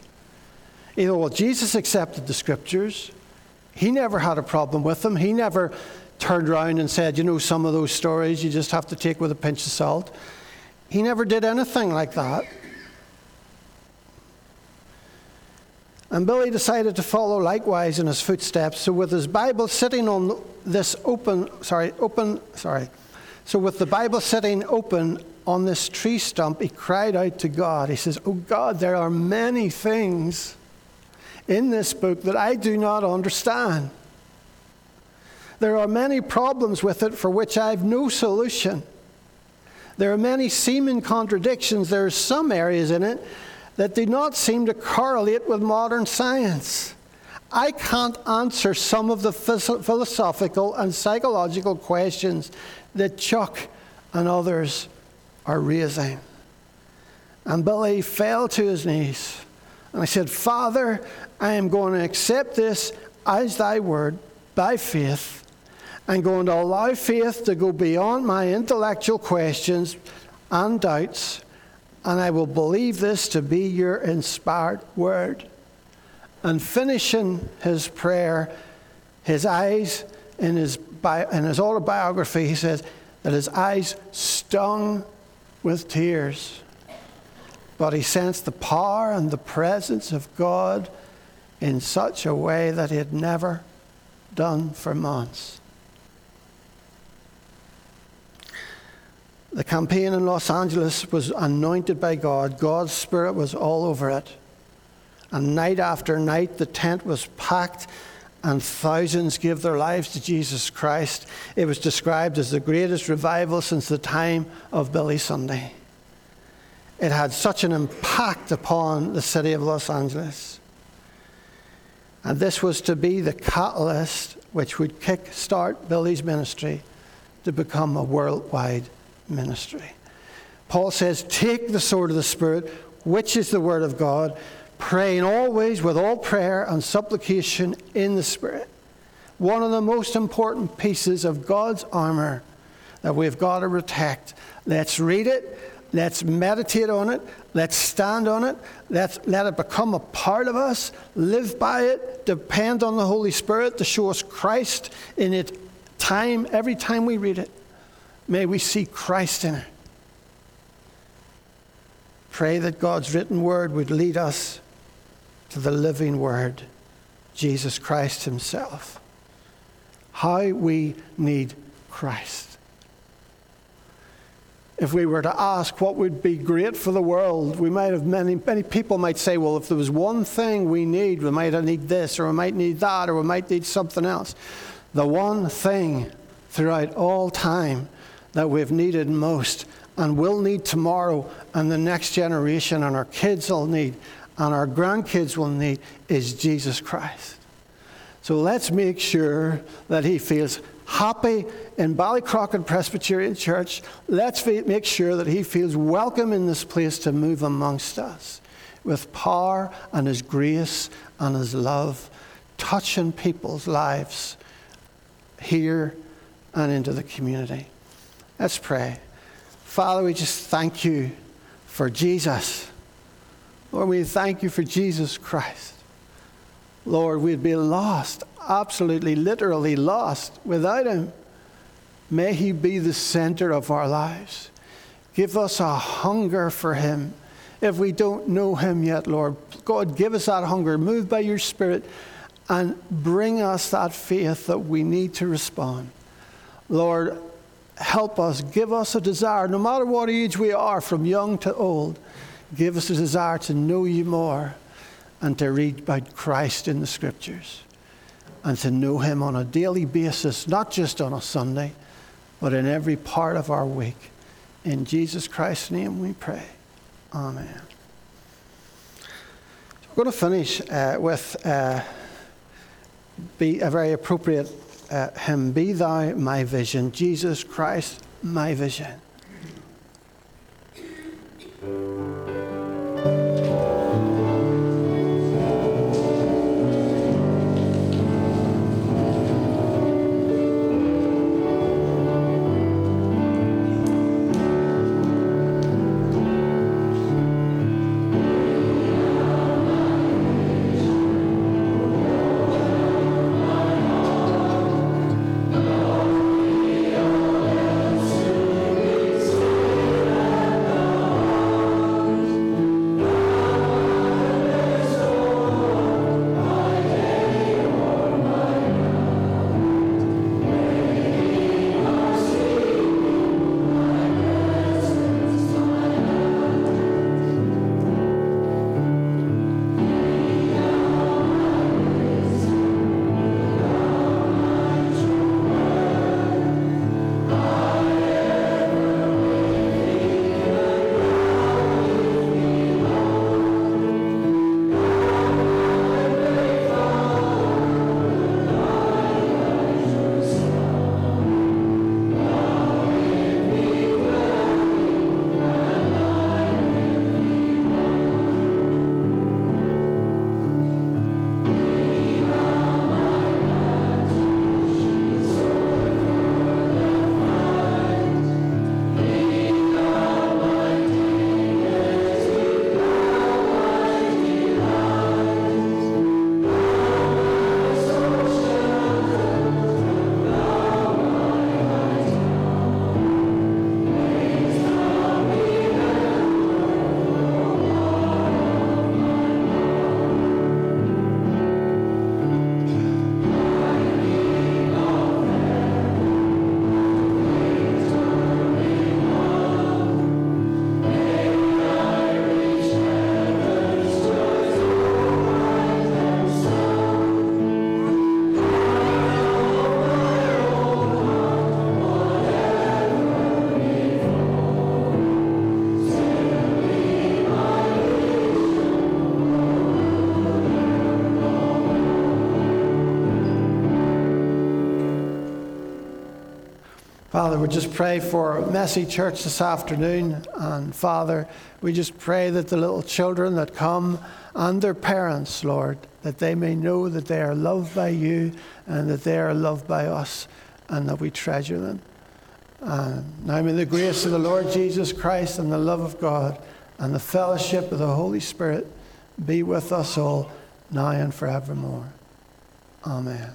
You 0.96 1.08
know, 1.08 1.18
well, 1.18 1.30
Jesus 1.30 1.76
accepted 1.76 2.28
the 2.28 2.34
scriptures. 2.34 3.12
He 3.74 3.92
never 3.92 4.20
had 4.20 4.38
a 4.38 4.44
problem 4.44 4.84
with 4.84 5.02
them. 5.02 5.16
He 5.16 5.34
never 5.34 5.72
turned 6.18 6.50
around 6.50 6.80
and 6.80 6.90
said, 6.90 7.18
you 7.18 7.24
know, 7.24 7.38
some 7.38 7.66
of 7.66 7.74
those 7.74 7.92
stories 7.92 8.44
you 8.44 8.50
just 8.50 8.72
have 8.72 8.88
to 8.88 8.96
take 8.96 9.20
with 9.20 9.32
a 9.32 9.36
pinch 9.36 9.66
of 9.66 9.72
salt. 9.72 10.16
He 10.90 11.02
never 11.02 11.26
did 11.26 11.44
anything 11.44 11.94
like 11.94 12.14
that. 12.14 12.46
And 16.12 16.28
Billy 16.28 16.50
decided 16.50 16.96
to 16.98 17.04
follow 17.04 17.38
likewise 17.40 18.00
in 18.00 18.08
his 18.08 18.22
footsteps. 18.22 18.80
So 18.80 18.94
with 18.94 19.12
his 19.12 19.28
Bible 19.28 19.68
sitting 19.68 20.08
on 20.08 20.42
this 20.66 20.96
open, 21.04 21.50
sorry, 21.64 21.94
open, 22.00 22.40
sorry. 22.56 22.90
So 23.46 23.60
with 23.60 23.80
the 23.80 23.86
Bible 23.86 24.22
sitting 24.22 24.64
open 24.66 25.20
on 25.48 25.66
this 25.66 25.90
tree 25.90 26.18
stump, 26.18 26.62
he 26.62 26.70
cried 26.70 27.16
out 27.16 27.40
to 27.40 27.50
God. 27.50 27.90
He 27.90 27.96
says, 27.96 28.20
Oh 28.26 28.34
God, 28.34 28.80
there 28.80 28.96
are 28.96 29.10
many 29.10 29.70
things 29.70 30.56
in 31.48 31.70
this 31.70 31.94
book 31.94 32.24
that 32.24 32.36
I 32.36 32.56
do 32.56 32.78
not 32.78 33.04
understand. 33.04 33.90
There 35.60 35.78
are 35.78 35.88
many 35.88 36.22
problems 36.22 36.84
with 36.84 37.04
it 37.04 37.14
for 37.14 37.30
which 37.30 37.58
I 37.58 37.70
have 37.70 37.84
no 37.84 38.10
solution. 38.10 38.84
There 39.98 40.12
are 40.12 40.18
many 40.18 40.50
seeming 40.50 41.02
contradictions. 41.02 41.90
There 41.90 42.06
are 42.06 42.12
some 42.12 42.52
areas 42.52 42.92
in 42.92 43.04
it 43.04 43.24
that 43.76 43.96
do 43.96 44.06
not 44.06 44.36
seem 44.36 44.66
to 44.66 44.74
correlate 44.74 45.48
with 45.48 45.62
modern 45.62 46.06
science. 46.06 46.94
I 47.52 47.72
can't 47.72 48.18
answer 48.28 48.74
some 48.74 49.10
of 49.10 49.22
the 49.22 49.32
philosophical 49.32 50.76
and 50.76 50.94
psychological 50.94 51.76
questions 51.76 52.52
that 52.96 53.18
Chuck 53.18 53.60
and 54.14 54.28
others 54.28 54.90
are 55.46 55.60
raising. 55.60 56.20
And 57.46 57.64
Billy 57.64 58.02
fell 58.02 58.48
to 58.50 58.66
his 58.66 58.86
knees. 58.86 59.40
And 59.94 60.02
I 60.02 60.06
said, 60.06 60.30
Father, 60.30 61.06
I 61.40 61.54
am 61.54 61.70
going 61.70 61.94
to 61.94 62.04
accept 62.04 62.56
this 62.56 62.92
as 63.26 63.58
thy 63.58 63.80
word 63.80 64.18
by 64.56 64.78
faith. 64.78 65.46
I'm 66.08 66.22
going 66.22 66.48
to 66.48 66.54
allow 66.54 66.94
faith 66.94 67.46
to 67.46 67.56
go 67.56 67.72
beyond 67.72 68.26
my 68.26 68.52
intellectual 68.54 69.18
questions 69.18 69.96
and 70.52 70.82
doubts, 70.82 71.45
and 72.06 72.22
I 72.22 72.30
will 72.30 72.46
believe 72.46 73.00
this 73.00 73.28
to 73.30 73.42
be 73.42 73.68
your 73.68 73.98
inspired 73.98 74.80
word. 74.96 75.44
And 76.44 76.62
finishing 76.62 77.50
his 77.64 77.88
prayer, 77.88 78.52
his 79.24 79.46
eyes 79.46 80.06
in 80.38 80.56
his, 80.56 80.78
in 81.32 81.44
his 81.44 81.60
autobiography, 81.60 82.48
he 82.48 82.54
says 82.54 82.84
that 83.24 83.34
his 83.34 83.50
eyes 83.50 83.96
stung 84.12 85.04
with 85.64 85.88
tears. 85.88 86.62
But 87.80 87.94
he 87.94 88.04
sensed 88.04 88.46
the 88.46 88.52
power 88.52 89.12
and 89.12 89.32
the 89.32 89.38
presence 89.38 90.12
of 90.12 90.34
God 90.38 90.90
in 91.60 91.82
such 91.82 92.28
a 92.28 92.36
way 92.36 92.70
that 92.70 92.92
he 92.92 92.98
had 92.98 93.14
never 93.14 93.64
done 94.36 94.70
for 94.70 94.94
months. 94.94 95.60
The 99.56 99.64
campaign 99.64 100.12
in 100.12 100.26
Los 100.26 100.50
Angeles 100.50 101.10
was 101.14 101.32
anointed 101.32 101.98
by 101.98 102.16
God. 102.16 102.60
God's 102.60 102.92
Spirit 102.92 103.36
was 103.36 103.56
all 103.56 103.86
over 103.86 104.10
it. 104.10 104.30
And 105.32 105.56
night 105.56 105.80
after 105.80 106.20
night, 106.20 106.58
the 106.58 106.66
tent 106.66 107.06
was 107.06 107.28
packed 107.38 107.88
and 108.44 108.62
thousands 108.62 109.38
gave 109.38 109.62
their 109.62 109.78
lives 109.78 110.12
to 110.12 110.22
Jesus 110.22 110.70
Christ. 110.70 111.26
It 111.56 111.68
was 111.68 111.80
described 111.80 112.38
as 112.38 112.52
the 112.52 112.60
greatest 112.60 113.08
revival 113.08 113.62
since 113.62 113.88
the 113.88 113.98
time 113.98 114.46
of 114.74 114.92
Billy 114.92 115.18
Sunday. 115.18 115.72
It 117.00 117.14
had 117.14 117.32
such 117.32 117.64
an 117.64 117.72
impact 117.72 118.52
upon 118.52 119.14
the 119.14 119.22
city 119.22 119.54
of 119.54 119.64
Los 119.64 119.90
Angeles. 119.90 120.60
And 122.26 122.42
this 122.42 122.62
was 122.62 122.82
to 122.82 122.96
be 122.98 123.22
the 123.22 123.34
catalyst 123.34 124.36
which 124.52 124.80
would 124.80 125.00
kick-start 125.00 125.88
Billy's 125.88 126.24
ministry 126.24 126.82
to 127.46 127.54
become 127.54 127.96
a 127.96 128.04
worldwide 128.04 128.90
ministry. 129.30 129.94
Paul 130.68 130.92
says, 130.92 131.24
Take 131.24 131.70
the 131.70 131.80
sword 131.80 132.10
of 132.10 132.16
the 132.16 132.24
Spirit, 132.24 132.70
which 133.04 133.38
is 133.38 133.52
the 133.52 133.60
Word 133.60 133.84
of 133.84 133.98
God, 133.98 134.38
praying 134.78 135.24
always 135.24 135.82
with 135.82 135.98
all 135.98 136.18
prayer 136.18 136.64
and 136.64 136.84
supplication 136.84 137.76
in 137.94 138.16
the 138.16 138.24
Spirit. 138.24 138.70
One 139.38 139.64
of 139.64 139.72
the 139.72 139.82
most 139.82 140.16
important 140.16 140.78
pieces 140.78 141.26
of 141.26 141.46
God's 141.46 141.84
armor 141.92 142.42
that 143.02 143.16
we've 143.16 143.38
got 143.38 143.60
to 143.60 143.70
protect. 143.70 144.34
Let's 144.66 145.00
read 145.00 145.28
it. 145.28 145.60
Let's 145.94 146.24
meditate 146.24 146.90
on 146.90 147.10
it. 147.10 147.22
Let's 147.54 147.76
stand 147.76 148.28
on 148.28 148.44
it. 148.44 148.58
Let's 148.90 149.20
let 149.28 149.46
it 149.46 149.56
become 149.56 149.94
a 149.94 150.00
part 150.00 150.48
of 150.48 150.56
us. 150.56 150.92
Live 151.16 151.60
by 151.60 151.84
it. 151.84 152.26
Depend 152.26 152.84
on 152.84 152.98
the 152.98 153.06
Holy 153.06 153.32
Spirit 153.32 153.78
to 153.78 153.84
show 153.84 154.10
us 154.10 154.24
Christ 154.24 154.92
in 155.16 155.34
it 155.34 155.58
time, 155.98 156.48
every 156.52 156.76
time 156.76 157.06
we 157.06 157.18
read 157.18 157.38
it. 157.38 157.50
May 158.28 158.46
we 158.46 158.58
see 158.58 158.86
Christ 158.86 159.46
in 159.46 159.56
it. 159.56 159.66
Pray 162.32 162.58
that 162.60 162.80
God's 162.80 163.14
written 163.16 163.44
word 163.44 163.72
would 163.72 163.92
lead 163.92 164.18
us 164.18 164.60
to 165.50 165.60
the 165.60 165.72
living 165.72 166.20
word, 166.20 166.64
Jesus 167.34 167.80
Christ 167.80 168.26
Himself. 168.26 169.00
How 170.12 170.50
we 170.50 170.96
need 171.18 171.54
Christ. 171.90 172.58
If 174.78 174.94
we 174.94 175.06
were 175.06 175.22
to 175.22 175.40
ask 175.40 175.80
what 175.80 175.96
would 175.96 176.22
be 176.22 176.36
great 176.36 176.76
for 176.76 176.92
the 176.92 177.02
world, 177.02 177.58
we 177.58 177.70
might 177.70 177.94
have 177.94 178.06
many, 178.06 178.36
many 178.36 178.64
people 178.64 178.98
might 178.98 179.18
say, 179.18 179.38
well, 179.38 179.56
if 179.56 179.70
there 179.70 179.78
was 179.78 179.90
one 179.90 180.26
thing 180.26 180.70
we 180.70 180.86
need, 180.86 181.24
we 181.24 181.32
might 181.32 181.54
need 181.64 181.88
this, 181.88 182.20
or 182.20 182.28
we 182.28 182.34
might 182.34 182.56
need 182.56 182.82
that, 182.82 183.10
or 183.10 183.16
we 183.16 183.24
might 183.24 183.50
need 183.50 183.66
something 183.66 184.06
else. 184.06 184.36
The 184.94 185.08
one 185.08 185.48
thing 185.48 186.12
throughout 186.50 186.94
all 186.96 187.30
time 187.30 187.88
that 188.36 188.50
we've 188.50 188.72
needed 188.72 189.10
most 189.10 189.66
and 189.98 190.18
will 190.18 190.40
need 190.42 190.64
tomorrow, 190.66 191.28
and 191.54 191.72
the 191.72 191.78
next 191.78 192.12
generation 192.12 192.84
and 192.84 192.96
our 192.96 193.06
kids 193.06 193.50
will 193.50 193.66
need, 193.66 193.96
and 194.38 194.54
our 194.54 194.68
grandkids 194.68 195.38
will 195.38 195.48
need 195.48 195.80
is 196.10 196.34
Jesus 196.34 196.82
Christ. 196.82 197.38
So 198.22 198.36
let's 198.36 198.72
make 198.72 199.00
sure 199.00 199.62
that 199.88 200.04
He 200.04 200.18
feels 200.18 200.60
happy 200.86 201.46
in 201.78 201.96
Ballycrochan 201.96 202.66
Presbyterian 202.66 203.36
Church. 203.36 203.82
Let's 204.10 204.46
make 204.46 204.84
sure 204.84 205.16
that 205.16 205.28
He 205.28 205.42
feels 205.42 205.78
welcome 205.78 206.34
in 206.34 206.46
this 206.46 206.66
place 206.66 207.00
to 207.00 207.14
move 207.14 207.42
amongst 207.42 207.98
us 207.98 208.42
with 208.84 209.12
power 209.14 209.72
and 209.94 210.08
His 210.08 210.22
grace 210.22 210.90
and 211.20 211.38
His 211.38 211.56
love, 211.56 212.10
touching 212.58 213.14
people's 213.14 213.66
lives 213.66 214.36
here 215.42 215.96
and 216.54 216.72
into 216.72 216.92
the 216.92 217.04
community. 217.04 217.68
Let's 218.38 218.58
pray. 218.58 219.00
Father, 219.64 220.04
we 220.04 220.14
just 220.14 220.48
thank 220.48 220.84
you 220.84 221.12
for 221.68 221.90
Jesus. 221.90 222.70
Lord, 223.72 223.90
we 223.90 224.04
thank 224.04 224.44
you 224.44 224.50
for 224.50 224.64
Jesus 224.64 225.18
Christ. 225.18 225.74
Lord, 226.86 227.22
we'd 227.22 227.42
be 227.42 227.56
lost, 227.56 228.24
absolutely, 228.48 229.16
literally 229.16 229.76
lost 229.76 230.40
without 230.46 230.86
him. 230.86 231.12
May 232.12 232.34
he 232.34 232.52
be 232.52 232.80
the 232.80 232.94
center 232.94 233.52
of 233.52 233.72
our 233.72 233.88
lives. 233.88 234.52
Give 235.14 235.36
us 235.38 235.60
a 235.60 235.76
hunger 235.76 236.50
for 236.50 236.74
him. 236.74 237.14
If 237.62 237.78
we 237.78 237.92
don't 237.92 238.28
know 238.30 238.56
him 238.56 238.84
yet, 238.84 239.08
Lord, 239.08 239.36
God, 239.64 239.98
give 239.98 240.14
us 240.14 240.26
that 240.26 240.44
hunger. 240.44 240.78
Move 240.78 241.10
by 241.10 241.20
your 241.20 241.40
Spirit 241.40 241.86
and 242.50 242.78
bring 242.92 243.42
us 243.42 243.72
that 243.72 243.94
faith 243.94 244.48
that 244.48 244.60
we 244.60 244.84
need 244.84 245.16
to 245.16 245.28
respond. 245.28 245.90
Lord, 246.70 247.18
help 247.78 248.20
us, 248.20 248.42
give 248.42 248.72
us 248.72 248.96
a 248.96 249.02
desire, 249.02 249.48
no 249.48 249.60
matter 249.60 249.86
what 249.86 250.10
age 250.10 250.38
we 250.38 250.52
are, 250.52 250.82
from 250.82 251.06
young 251.06 251.38
to 251.40 251.54
old, 251.54 252.00
give 252.56 252.78
us 252.78 252.90
a 252.90 252.96
desire 252.96 253.38
to 253.40 253.54
know 253.54 253.86
you 253.86 254.06
more 254.06 254.56
and 255.22 255.38
to 255.40 255.52
read 255.52 255.80
about 255.80 256.16
Christ 256.16 256.68
in 256.68 256.80
the 256.80 256.88
scriptures 256.88 257.64
and 258.44 258.58
to 258.60 258.72
know 258.72 259.00
him 259.00 259.24
on 259.24 259.36
a 259.36 259.44
daily 259.44 259.86
basis, 259.86 260.48
not 260.48 260.72
just 260.72 261.02
on 261.02 261.14
a 261.14 261.22
Sunday, 261.22 261.74
but 262.40 262.54
in 262.54 262.68
every 262.68 262.96
part 262.96 263.38
of 263.38 263.50
our 263.50 263.66
week. 263.66 264.12
In 264.64 264.86
Jesus 264.86 265.28
Christ's 265.28 265.72
name 265.72 266.00
we 266.00 266.14
pray. 266.14 266.44
Amen. 267.14 267.62
we're 269.90 270.04
going 270.04 270.12
to 270.12 270.18
finish 270.18 270.62
uh, 270.70 270.98
with 271.00 271.36
uh, 271.46 271.82
be 273.38 273.62
a 273.62 273.70
very 273.70 273.94
appropriate 273.94 274.48
uh, 274.92 275.10
hymn, 275.18 275.52
Be 275.52 275.74
thou 275.74 276.14
my 276.16 276.44
vision. 276.44 276.92
Jesus 276.92 277.44
Christ, 277.44 278.04
my 278.22 278.54
vision. 278.54 279.02
Father, 427.26 427.40
we 427.40 427.48
just 427.48 427.74
pray 427.74 428.00
for 428.00 428.46
Messy 428.52 428.86
Church 428.86 429.24
this 429.24 429.42
afternoon. 429.42 430.24
And 430.36 430.76
Father, 430.76 431.28
we 431.60 431.74
just 431.74 431.98
pray 431.98 432.30
that 432.30 432.50
the 432.50 432.56
little 432.56 432.84
children 432.84 433.34
that 433.38 433.56
come 433.56 433.98
and 434.36 434.62
their 434.62 434.76
parents, 434.76 435.44
Lord, 435.44 435.80
that 436.04 436.20
they 436.20 436.36
may 436.36 436.54
know 436.54 436.88
that 436.88 437.08
they 437.08 437.24
are 437.24 437.34
loved 437.34 437.74
by 437.74 437.88
you 437.88 438.32
and 438.68 438.88
that 438.92 439.04
they 439.04 439.18
are 439.18 439.34
loved 439.34 439.68
by 439.68 439.88
us 439.88 440.28
and 440.70 440.88
that 440.88 441.00
we 441.00 441.10
treasure 441.10 441.58
them. 441.58 441.82
And 442.62 443.26
now 443.26 443.42
may 443.42 443.54
the 443.54 443.66
grace 443.66 444.06
of 444.06 444.12
the 444.12 444.20
Lord 444.20 444.52
Jesus 444.52 444.94
Christ 444.94 445.40
and 445.40 445.52
the 445.52 445.58
love 445.58 445.80
of 445.80 446.00
God 446.00 446.40
and 446.78 446.94
the 446.94 447.00
fellowship 447.00 447.72
of 447.72 447.80
the 447.80 447.88
Holy 447.88 448.20
Spirit 448.20 448.72
be 449.26 449.42
with 449.42 449.72
us 449.72 449.98
all 449.98 450.30
now 450.70 450.92
and 450.92 451.12
forevermore. 451.12 451.92
Amen. 452.86 453.32